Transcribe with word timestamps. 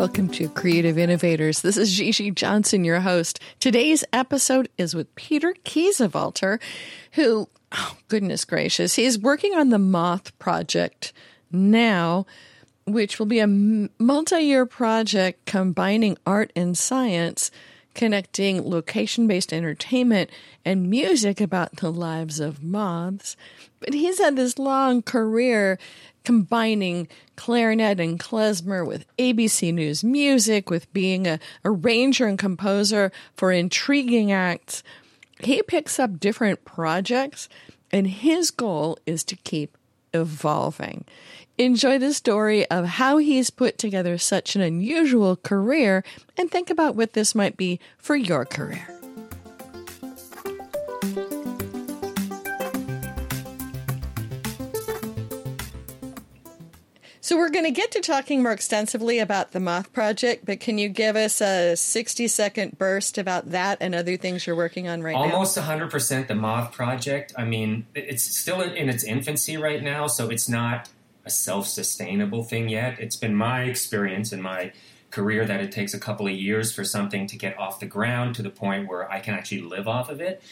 Welcome 0.00 0.30
to 0.30 0.48
Creative 0.48 0.96
Innovators. 0.96 1.60
This 1.60 1.76
is 1.76 1.92
Gigi 1.94 2.30
Johnson, 2.30 2.84
your 2.84 3.00
host. 3.00 3.38
Today's 3.60 4.02
episode 4.14 4.70
is 4.78 4.94
with 4.94 5.14
Peter 5.14 5.54
Kiesewalter, 5.66 6.58
who, 7.12 7.50
oh, 7.72 7.98
goodness 8.08 8.46
gracious, 8.46 8.94
he's 8.94 9.18
working 9.18 9.54
on 9.54 9.68
the 9.68 9.78
Moth 9.78 10.36
Project 10.38 11.12
now, 11.52 12.24
which 12.86 13.18
will 13.18 13.26
be 13.26 13.40
a 13.40 13.46
multi 13.46 14.40
year 14.40 14.64
project 14.64 15.44
combining 15.44 16.16
art 16.24 16.50
and 16.56 16.78
science, 16.78 17.50
connecting 17.94 18.66
location 18.66 19.26
based 19.26 19.52
entertainment 19.52 20.30
and 20.64 20.88
music 20.88 21.42
about 21.42 21.76
the 21.76 21.92
lives 21.92 22.40
of 22.40 22.62
moths. 22.62 23.36
But 23.80 23.92
he's 23.92 24.18
had 24.18 24.34
this 24.34 24.58
long 24.58 25.02
career 25.02 25.78
combining 26.24 27.08
clarinet 27.36 28.00
and 28.00 28.18
klezmer 28.18 28.86
with 28.86 29.06
ABC 29.16 29.72
News 29.72 30.04
music, 30.04 30.70
with 30.70 30.92
being 30.92 31.26
a 31.26 31.40
arranger 31.64 32.26
and 32.26 32.38
composer 32.38 33.10
for 33.34 33.52
intriguing 33.52 34.32
acts. 34.32 34.82
He 35.42 35.62
picks 35.62 35.98
up 35.98 36.20
different 36.20 36.64
projects, 36.64 37.48
and 37.90 38.06
his 38.06 38.50
goal 38.50 38.98
is 39.06 39.24
to 39.24 39.36
keep 39.36 39.76
evolving. 40.12 41.04
Enjoy 41.56 41.98
the 41.98 42.14
story 42.14 42.68
of 42.70 42.86
how 42.86 43.18
he's 43.18 43.50
put 43.50 43.78
together 43.78 44.16
such 44.18 44.56
an 44.56 44.62
unusual 44.62 45.36
career 45.36 46.02
and 46.36 46.50
think 46.50 46.70
about 46.70 46.96
what 46.96 47.12
this 47.12 47.34
might 47.34 47.56
be 47.56 47.78
for 47.98 48.16
your 48.16 48.44
career. 48.44 48.99
So 57.30 57.36
we're 57.36 57.50
going 57.50 57.64
to 57.64 57.70
get 57.70 57.92
to 57.92 58.00
talking 58.00 58.42
more 58.42 58.50
extensively 58.50 59.20
about 59.20 59.52
the 59.52 59.60
Moth 59.60 59.92
Project, 59.92 60.44
but 60.44 60.58
can 60.58 60.78
you 60.78 60.88
give 60.88 61.14
us 61.14 61.40
a 61.40 61.76
60 61.76 62.26
second 62.26 62.76
burst 62.76 63.18
about 63.18 63.52
that 63.52 63.78
and 63.80 63.94
other 63.94 64.16
things 64.16 64.48
you're 64.48 64.56
working 64.56 64.88
on 64.88 65.00
right 65.00 65.14
Almost 65.14 65.56
now? 65.56 65.62
Almost 65.62 65.94
100% 65.94 66.26
the 66.26 66.34
Moth 66.34 66.72
Project. 66.72 67.32
I 67.38 67.44
mean, 67.44 67.86
it's 67.94 68.24
still 68.24 68.60
in 68.60 68.88
its 68.88 69.04
infancy 69.04 69.56
right 69.56 69.80
now, 69.80 70.08
so 70.08 70.28
it's 70.28 70.48
not 70.48 70.88
a 71.24 71.30
self-sustainable 71.30 72.42
thing 72.42 72.68
yet. 72.68 72.98
It's 72.98 73.14
been 73.14 73.36
my 73.36 73.62
experience 73.62 74.32
in 74.32 74.42
my 74.42 74.72
career 75.12 75.46
that 75.46 75.60
it 75.60 75.70
takes 75.70 75.94
a 75.94 76.00
couple 76.00 76.26
of 76.26 76.32
years 76.32 76.72
for 76.72 76.82
something 76.82 77.28
to 77.28 77.36
get 77.36 77.56
off 77.56 77.78
the 77.78 77.86
ground 77.86 78.34
to 78.34 78.42
the 78.42 78.50
point 78.50 78.88
where 78.88 79.08
I 79.08 79.20
can 79.20 79.34
actually 79.34 79.60
live 79.60 79.86
off 79.86 80.10
of 80.10 80.20
it. 80.20 80.42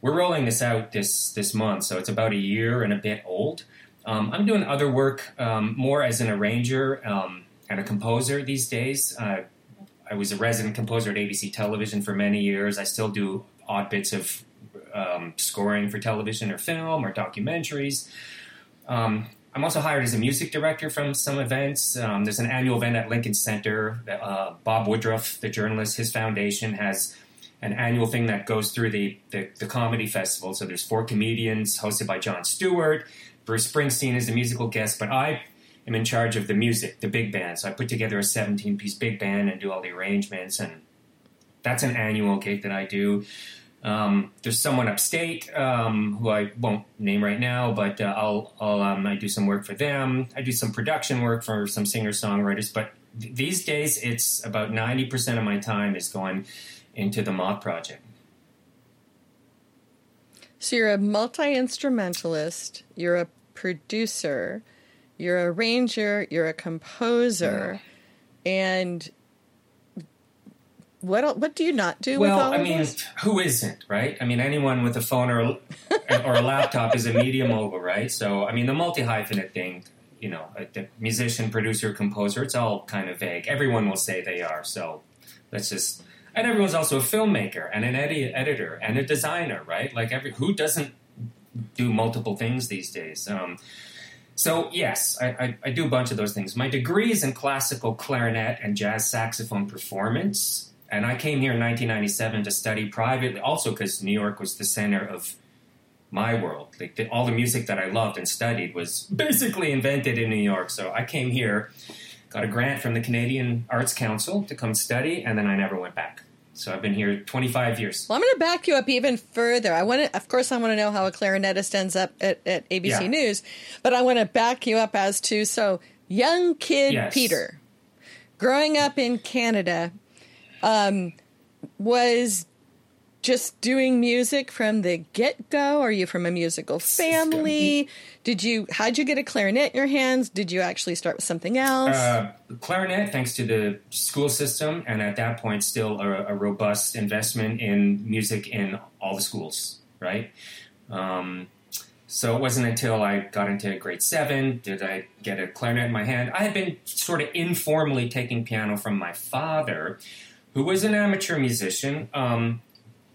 We're 0.00 0.16
rolling 0.16 0.44
this 0.44 0.60
out 0.60 0.90
this 0.90 1.30
this 1.30 1.54
month, 1.54 1.84
so 1.84 1.98
it's 1.98 2.08
about 2.08 2.32
a 2.32 2.36
year 2.36 2.82
and 2.82 2.92
a 2.92 2.96
bit 2.96 3.22
old. 3.24 3.62
Um, 4.06 4.32
I'm 4.32 4.46
doing 4.46 4.62
other 4.62 4.88
work 4.88 5.32
um, 5.38 5.74
more 5.76 6.02
as 6.02 6.20
an 6.20 6.30
arranger 6.30 7.06
um, 7.06 7.44
and 7.68 7.80
a 7.80 7.82
composer 7.82 8.42
these 8.42 8.68
days. 8.68 9.16
Uh, 9.18 9.42
I 10.08 10.14
was 10.14 10.30
a 10.30 10.36
resident 10.36 10.76
composer 10.76 11.10
at 11.10 11.16
ABC 11.16 11.52
Television 11.52 12.00
for 12.00 12.14
many 12.14 12.40
years. 12.40 12.78
I 12.78 12.84
still 12.84 13.08
do 13.08 13.44
odd 13.68 13.90
bits 13.90 14.12
of 14.12 14.44
um, 14.94 15.34
scoring 15.36 15.90
for 15.90 15.98
television 15.98 16.52
or 16.52 16.58
film 16.58 17.04
or 17.04 17.12
documentaries. 17.12 18.08
Um, 18.86 19.26
I'm 19.52 19.64
also 19.64 19.80
hired 19.80 20.04
as 20.04 20.14
a 20.14 20.18
music 20.18 20.52
director 20.52 20.90
from 20.90 21.12
some 21.14 21.38
events. 21.38 21.96
Um, 21.96 22.24
there's 22.24 22.38
an 22.38 22.46
annual 22.46 22.76
event 22.76 22.94
at 22.94 23.08
Lincoln 23.08 23.34
Center. 23.34 24.00
Uh, 24.08 24.54
Bob 24.62 24.86
Woodruff, 24.86 25.40
the 25.40 25.48
journalist, 25.48 25.96
his 25.96 26.12
foundation 26.12 26.74
has 26.74 27.16
an 27.62 27.72
annual 27.72 28.06
thing 28.06 28.26
that 28.26 28.46
goes 28.46 28.70
through 28.70 28.90
the, 28.90 29.18
the, 29.30 29.48
the 29.58 29.66
comedy 29.66 30.06
festival. 30.06 30.54
So 30.54 30.66
there's 30.66 30.84
four 30.84 31.04
comedians 31.04 31.80
hosted 31.80 32.06
by 32.06 32.18
Jon 32.18 32.44
Stewart. 32.44 33.06
Bruce 33.46 33.72
Springsteen 33.72 34.16
is 34.16 34.28
a 34.28 34.32
musical 34.32 34.66
guest, 34.66 34.98
but 34.98 35.10
I 35.10 35.42
am 35.86 35.94
in 35.94 36.04
charge 36.04 36.36
of 36.36 36.48
the 36.48 36.54
music, 36.54 37.00
the 37.00 37.08
big 37.08 37.32
band. 37.32 37.60
So 37.60 37.68
I 37.68 37.72
put 37.72 37.88
together 37.88 38.18
a 38.18 38.24
17 38.24 38.76
piece 38.76 38.94
big 38.94 39.18
band 39.18 39.48
and 39.48 39.60
do 39.60 39.72
all 39.72 39.80
the 39.80 39.90
arrangements, 39.90 40.58
and 40.58 40.82
that's 41.62 41.84
an 41.84 41.96
annual 41.96 42.36
gig 42.38 42.62
that 42.64 42.72
I 42.72 42.84
do. 42.84 43.24
Um, 43.84 44.32
there's 44.42 44.58
someone 44.58 44.88
upstate 44.88 45.48
um, 45.56 46.16
who 46.16 46.28
I 46.28 46.50
won't 46.58 46.84
name 46.98 47.22
right 47.22 47.38
now, 47.38 47.72
but 47.72 48.00
uh, 48.00 48.14
I'll, 48.16 48.52
I'll 48.60 48.82
um, 48.82 49.06
I 49.06 49.14
do 49.14 49.28
some 49.28 49.46
work 49.46 49.64
for 49.64 49.74
them. 49.74 50.28
I 50.34 50.42
do 50.42 50.50
some 50.50 50.72
production 50.72 51.22
work 51.22 51.44
for 51.44 51.68
some 51.68 51.86
singer 51.86 52.10
songwriters, 52.10 52.72
but 52.72 52.90
th- 53.20 53.36
these 53.36 53.64
days 53.64 54.02
it's 54.02 54.44
about 54.44 54.72
90% 54.72 55.38
of 55.38 55.44
my 55.44 55.58
time 55.58 55.94
is 55.94 56.08
going 56.08 56.46
into 56.96 57.22
the 57.22 57.30
Moth 57.30 57.62
Project. 57.62 58.02
So 60.58 60.74
you're 60.74 60.92
a 60.92 60.98
multi 60.98 61.54
instrumentalist, 61.54 62.82
you're 62.96 63.16
a 63.16 63.28
producer, 63.56 64.62
you're 65.18 65.48
a 65.48 65.52
arranger, 65.52 66.28
you're 66.30 66.46
a 66.46 66.52
composer, 66.52 67.80
yeah. 68.44 68.52
and 68.52 69.10
what 71.00 71.38
what 71.38 71.54
do 71.54 71.64
you 71.64 71.72
not 71.72 72.00
do? 72.00 72.18
Well, 72.18 72.52
I 72.52 72.58
mean, 72.58 72.84
who 73.22 73.38
isn't 73.38 73.84
right? 73.88 74.16
I 74.20 74.24
mean, 74.24 74.40
anyone 74.40 74.82
with 74.82 74.96
a 74.96 75.00
phone 75.00 75.30
or 75.30 75.58
or 76.24 76.34
a 76.34 76.42
laptop 76.42 76.94
is 76.94 77.06
a 77.06 77.14
media 77.14 77.46
mogul, 77.46 77.80
right? 77.80 78.10
So, 78.10 78.46
I 78.46 78.52
mean, 78.52 78.66
the 78.66 78.74
multi 78.74 79.02
hyphenate 79.02 79.52
thing, 79.52 79.84
you 80.20 80.28
know, 80.28 80.46
uh, 80.58 80.64
a 80.76 80.88
musician, 80.98 81.50
producer, 81.50 81.92
composer, 81.92 82.42
it's 82.42 82.54
all 82.54 82.84
kind 82.84 83.08
of 83.08 83.18
vague. 83.18 83.46
Everyone 83.46 83.88
will 83.88 83.96
say 83.96 84.22
they 84.22 84.42
are. 84.42 84.64
So, 84.64 85.02
let's 85.52 85.68
just. 85.70 86.02
And 86.34 86.46
everyone's 86.46 86.74
also 86.74 86.98
a 86.98 87.02
filmmaker 87.02 87.70
and 87.72 87.82
an 87.82 87.96
edi- 87.96 88.34
editor 88.34 88.78
and 88.82 88.98
a 88.98 89.02
designer, 89.02 89.62
right? 89.66 89.94
Like 89.94 90.12
every 90.12 90.32
who 90.32 90.52
doesn't 90.52 90.92
do 91.74 91.92
multiple 91.92 92.36
things 92.36 92.68
these 92.68 92.90
days. 92.90 93.28
Um, 93.28 93.58
so 94.34 94.68
yes, 94.72 95.16
I, 95.20 95.26
I, 95.26 95.58
I, 95.64 95.70
do 95.70 95.86
a 95.86 95.88
bunch 95.88 96.10
of 96.10 96.18
those 96.18 96.34
things. 96.34 96.56
My 96.56 96.68
degree 96.68 97.10
is 97.10 97.24
in 97.24 97.32
classical 97.32 97.94
clarinet 97.94 98.58
and 98.62 98.76
jazz 98.76 99.10
saxophone 99.10 99.66
performance, 99.66 100.72
and 100.90 101.06
I 101.06 101.16
came 101.16 101.40
here 101.40 101.52
in 101.52 101.60
1997 101.60 102.44
to 102.44 102.50
study 102.50 102.88
privately, 102.88 103.40
also 103.40 103.70
because 103.70 104.02
New 104.02 104.12
York 104.12 104.38
was 104.38 104.56
the 104.56 104.64
center 104.64 105.00
of 105.00 105.34
my 106.10 106.34
world. 106.40 106.76
Like 106.78 106.96
the, 106.96 107.08
all 107.08 107.24
the 107.24 107.32
music 107.32 107.66
that 107.66 107.78
I 107.78 107.86
loved 107.86 108.18
and 108.18 108.28
studied 108.28 108.74
was 108.74 109.04
basically 109.04 109.72
invented 109.72 110.18
in 110.18 110.30
New 110.30 110.36
York. 110.36 110.70
So 110.70 110.92
I 110.92 111.04
came 111.04 111.30
here, 111.30 111.72
got 112.30 112.44
a 112.44 112.48
grant 112.48 112.82
from 112.82 112.94
the 112.94 113.00
Canadian 113.00 113.64
Arts 113.70 113.94
Council 113.94 114.42
to 114.44 114.54
come 114.54 114.74
study, 114.74 115.22
and 115.24 115.38
then 115.38 115.46
I 115.46 115.56
never 115.56 115.80
went 115.80 115.94
back. 115.94 116.22
So 116.56 116.72
I've 116.72 116.80
been 116.80 116.94
here 116.94 117.20
25 117.20 117.78
years. 117.78 118.06
Well, 118.08 118.16
I'm 118.16 118.22
going 118.22 118.34
to 118.34 118.40
back 118.40 118.66
you 118.66 118.76
up 118.76 118.88
even 118.88 119.18
further. 119.18 119.74
I 119.74 119.82
want 119.82 120.04
to, 120.04 120.16
of 120.16 120.26
course, 120.28 120.50
I 120.50 120.56
want 120.56 120.72
to 120.72 120.76
know 120.76 120.90
how 120.90 121.06
a 121.06 121.12
clarinetist 121.12 121.74
ends 121.74 121.94
up 121.94 122.12
at, 122.20 122.40
at 122.46 122.68
ABC 122.70 123.02
yeah. 123.02 123.06
News, 123.06 123.42
but 123.82 123.92
I 123.92 124.00
want 124.00 124.18
to 124.18 124.24
back 124.24 124.66
you 124.66 124.78
up 124.78 124.96
as 124.96 125.20
to 125.22 125.44
so 125.44 125.80
young 126.08 126.54
kid 126.54 126.94
yes. 126.94 127.12
Peter, 127.12 127.60
growing 128.38 128.78
up 128.78 128.98
in 128.98 129.18
Canada, 129.18 129.92
um, 130.62 131.12
was 131.78 132.46
just 133.26 133.60
doing 133.60 133.98
music 133.98 134.52
from 134.52 134.82
the 134.82 134.98
get 135.12 135.50
go? 135.50 135.82
Are 135.82 135.90
you 135.90 136.06
from 136.06 136.26
a 136.26 136.30
musical 136.30 136.78
family? 136.78 137.88
Did 138.22 138.44
you? 138.44 138.68
How'd 138.70 138.98
you 138.98 139.04
get 139.04 139.18
a 139.18 139.24
clarinet 139.24 139.72
in 139.72 139.76
your 139.76 139.88
hands? 139.88 140.28
Did 140.28 140.52
you 140.52 140.60
actually 140.60 140.94
start 140.94 141.16
with 141.16 141.24
something 141.24 141.58
else? 141.58 141.96
Uh, 141.96 142.30
clarinet, 142.60 143.10
thanks 143.10 143.34
to 143.34 143.44
the 143.44 143.80
school 143.90 144.28
system, 144.28 144.84
and 144.86 145.02
at 145.02 145.16
that 145.16 145.40
point, 145.42 145.64
still 145.64 146.00
a, 146.00 146.26
a 146.26 146.34
robust 146.34 146.94
investment 146.94 147.60
in 147.60 148.08
music 148.08 148.46
in 148.46 148.78
all 149.00 149.16
the 149.16 149.22
schools. 149.22 149.80
Right. 149.98 150.30
Um, 150.88 151.48
so 152.06 152.36
it 152.36 152.40
wasn't 152.40 152.68
until 152.68 153.02
I 153.02 153.18
got 153.18 153.50
into 153.50 153.76
grade 153.78 154.04
seven 154.04 154.60
did 154.62 154.80
I 154.80 155.08
get 155.24 155.40
a 155.40 155.48
clarinet 155.48 155.86
in 155.86 155.92
my 155.92 156.04
hand. 156.04 156.30
I 156.32 156.44
had 156.44 156.54
been 156.54 156.76
sort 156.84 157.22
of 157.22 157.30
informally 157.34 158.08
taking 158.08 158.44
piano 158.44 158.76
from 158.76 158.96
my 158.96 159.12
father, 159.12 159.98
who 160.54 160.62
was 160.62 160.84
an 160.84 160.94
amateur 160.94 161.40
musician. 161.40 162.08
Um, 162.14 162.62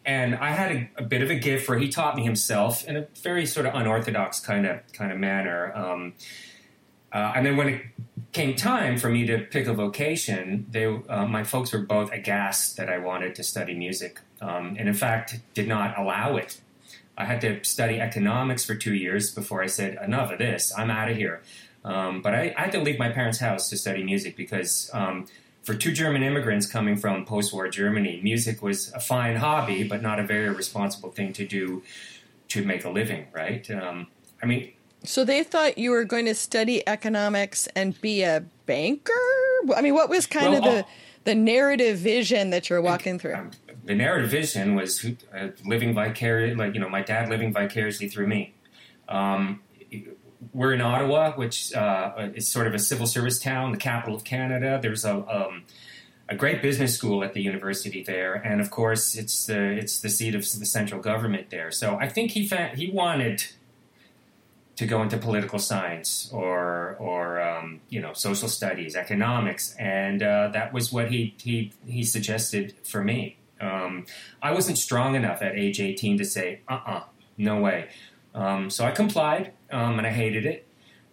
and 0.05 0.35
I 0.35 0.51
had 0.51 0.71
a, 0.71 0.89
a, 0.97 1.03
bit 1.03 1.21
of 1.21 1.29
a 1.29 1.35
gift 1.35 1.65
for 1.65 1.77
he 1.77 1.89
taught 1.89 2.15
me 2.15 2.23
himself 2.23 2.87
in 2.87 2.97
a 2.97 3.07
very 3.21 3.45
sort 3.45 3.65
of 3.65 3.75
unorthodox 3.75 4.39
kind 4.39 4.65
of 4.65 4.79
kind 4.93 5.11
of 5.11 5.17
manner. 5.17 5.73
Um, 5.75 6.13
uh, 7.13 7.33
and 7.35 7.45
then 7.45 7.57
when 7.57 7.67
it 7.67 7.81
came 8.31 8.55
time 8.55 8.97
for 8.97 9.09
me 9.09 9.25
to 9.27 9.39
pick 9.39 9.67
a 9.67 9.73
vocation, 9.73 10.65
they 10.71 10.85
uh, 10.85 11.25
my 11.25 11.43
folks 11.43 11.73
were 11.73 11.79
both 11.79 12.11
aghast 12.11 12.77
that 12.77 12.89
I 12.89 12.97
wanted 12.97 13.35
to 13.35 13.43
study 13.43 13.73
music, 13.73 14.19
um, 14.41 14.75
and 14.79 14.87
in 14.87 14.95
fact 14.95 15.39
did 15.53 15.67
not 15.67 15.97
allow 15.97 16.37
it. 16.37 16.59
I 17.17 17.25
had 17.25 17.41
to 17.41 17.63
study 17.63 17.99
economics 17.99 18.65
for 18.65 18.73
two 18.73 18.93
years 18.93 19.31
before 19.31 19.61
I 19.61 19.67
said 19.67 19.99
enough 20.01 20.31
of 20.31 20.39
this. 20.39 20.73
I'm 20.75 20.89
out 20.89 21.09
of 21.09 21.17
here. 21.17 21.41
Um, 21.83 22.21
but 22.21 22.33
I, 22.33 22.53
I, 22.55 22.61
had 22.61 22.71
to 22.73 22.79
leave 22.79 22.99
my 22.99 23.09
parents' 23.09 23.39
house 23.39 23.69
to 23.69 23.77
study 23.77 24.03
music 24.03 24.37
because 24.37 24.89
um, 24.93 25.25
for 25.63 25.75
two 25.75 25.91
German 25.91 26.23
immigrants 26.23 26.65
coming 26.65 26.97
from 26.97 27.25
post 27.25 27.53
war 27.53 27.67
Germany, 27.69 28.19
music 28.23 28.61
was 28.61 28.91
a 28.93 28.99
fine 28.99 29.35
hobby, 29.35 29.83
but 29.83 30.01
not 30.01 30.19
a 30.19 30.23
very 30.23 30.49
responsible 30.49 31.11
thing 31.11 31.33
to 31.33 31.45
do 31.45 31.83
to 32.49 32.63
make 32.65 32.83
a 32.83 32.89
living, 32.89 33.27
right? 33.33 33.69
Um, 33.71 34.07
I 34.41 34.45
mean, 34.45 34.73
so 35.03 35.23
they 35.25 35.43
thought 35.43 35.77
you 35.77 35.91
were 35.91 36.03
going 36.03 36.25
to 36.25 36.35
study 36.35 36.87
economics 36.87 37.67
and 37.75 37.99
be 38.01 38.23
a 38.23 38.43
banker? 38.71 39.13
I 39.75 39.81
mean, 39.81 39.93
what 39.93 40.09
was 40.09 40.25
kind 40.27 40.53
well, 40.53 40.57
of 40.57 40.63
the, 40.63 40.85
the 41.23 41.35
narrative 41.35 41.97
vision 41.97 42.51
that 42.51 42.69
you're 42.69 42.81
walking 42.81 43.19
through? 43.19 43.35
Um, 43.35 43.51
the 43.83 43.95
narrative 43.95 44.29
vision 44.29 44.75
was 44.75 45.05
uh, 45.35 45.49
living 45.65 45.93
vicariously, 45.93 46.55
like, 46.55 46.73
you 46.73 46.79
know, 46.79 46.89
my 46.89 47.01
dad 47.01 47.29
living 47.29 47.51
vicariously 47.51 48.07
through 48.07 48.27
me. 48.27 48.53
Um, 49.09 49.61
we're 50.53 50.73
in 50.73 50.81
Ottawa, 50.81 51.33
which 51.33 51.73
uh, 51.73 52.29
is 52.33 52.47
sort 52.47 52.67
of 52.67 52.73
a 52.73 52.79
civil 52.79 53.05
service 53.05 53.39
town, 53.39 53.71
the 53.71 53.77
capital 53.77 54.15
of 54.15 54.23
Canada. 54.23 54.79
There's 54.81 55.05
a 55.05 55.15
um, 55.15 55.63
a 56.29 56.35
great 56.35 56.61
business 56.61 56.95
school 56.95 57.23
at 57.23 57.33
the 57.33 57.41
university 57.41 58.03
there, 58.03 58.35
and 58.35 58.61
of 58.61 58.71
course, 58.71 59.15
it's 59.15 59.45
the 59.45 59.61
it's 59.61 59.99
the 59.99 60.09
seat 60.09 60.33
of 60.33 60.41
the 60.41 60.65
central 60.65 61.01
government 61.01 61.49
there. 61.49 61.71
So 61.71 61.97
I 61.97 62.07
think 62.07 62.31
he 62.31 62.47
fa- 62.47 62.71
he 62.73 62.89
wanted 62.89 63.43
to 64.77 64.85
go 64.87 65.01
into 65.03 65.17
political 65.17 65.59
science 65.59 66.29
or 66.31 66.95
or 66.99 67.41
um, 67.41 67.81
you 67.89 68.01
know 68.01 68.13
social 68.13 68.47
studies, 68.47 68.95
economics, 68.95 69.75
and 69.77 70.23
uh, 70.23 70.49
that 70.53 70.73
was 70.73 70.91
what 70.91 71.11
he 71.11 71.35
he 71.37 71.73
he 71.85 72.03
suggested 72.03 72.73
for 72.83 73.03
me. 73.03 73.37
Um, 73.59 74.05
I 74.41 74.53
wasn't 74.53 74.77
strong 74.77 75.15
enough 75.15 75.41
at 75.41 75.55
age 75.55 75.79
18 75.79 76.17
to 76.17 76.25
say, 76.25 76.61
uh 76.67 76.79
uh 76.85 77.03
no 77.37 77.59
way. 77.59 77.89
Um, 78.33 78.69
so 78.69 78.85
I 78.85 78.91
complied, 78.91 79.53
um, 79.71 79.97
and 79.97 80.07
I 80.07 80.11
hated 80.11 80.45
it. 80.45 80.67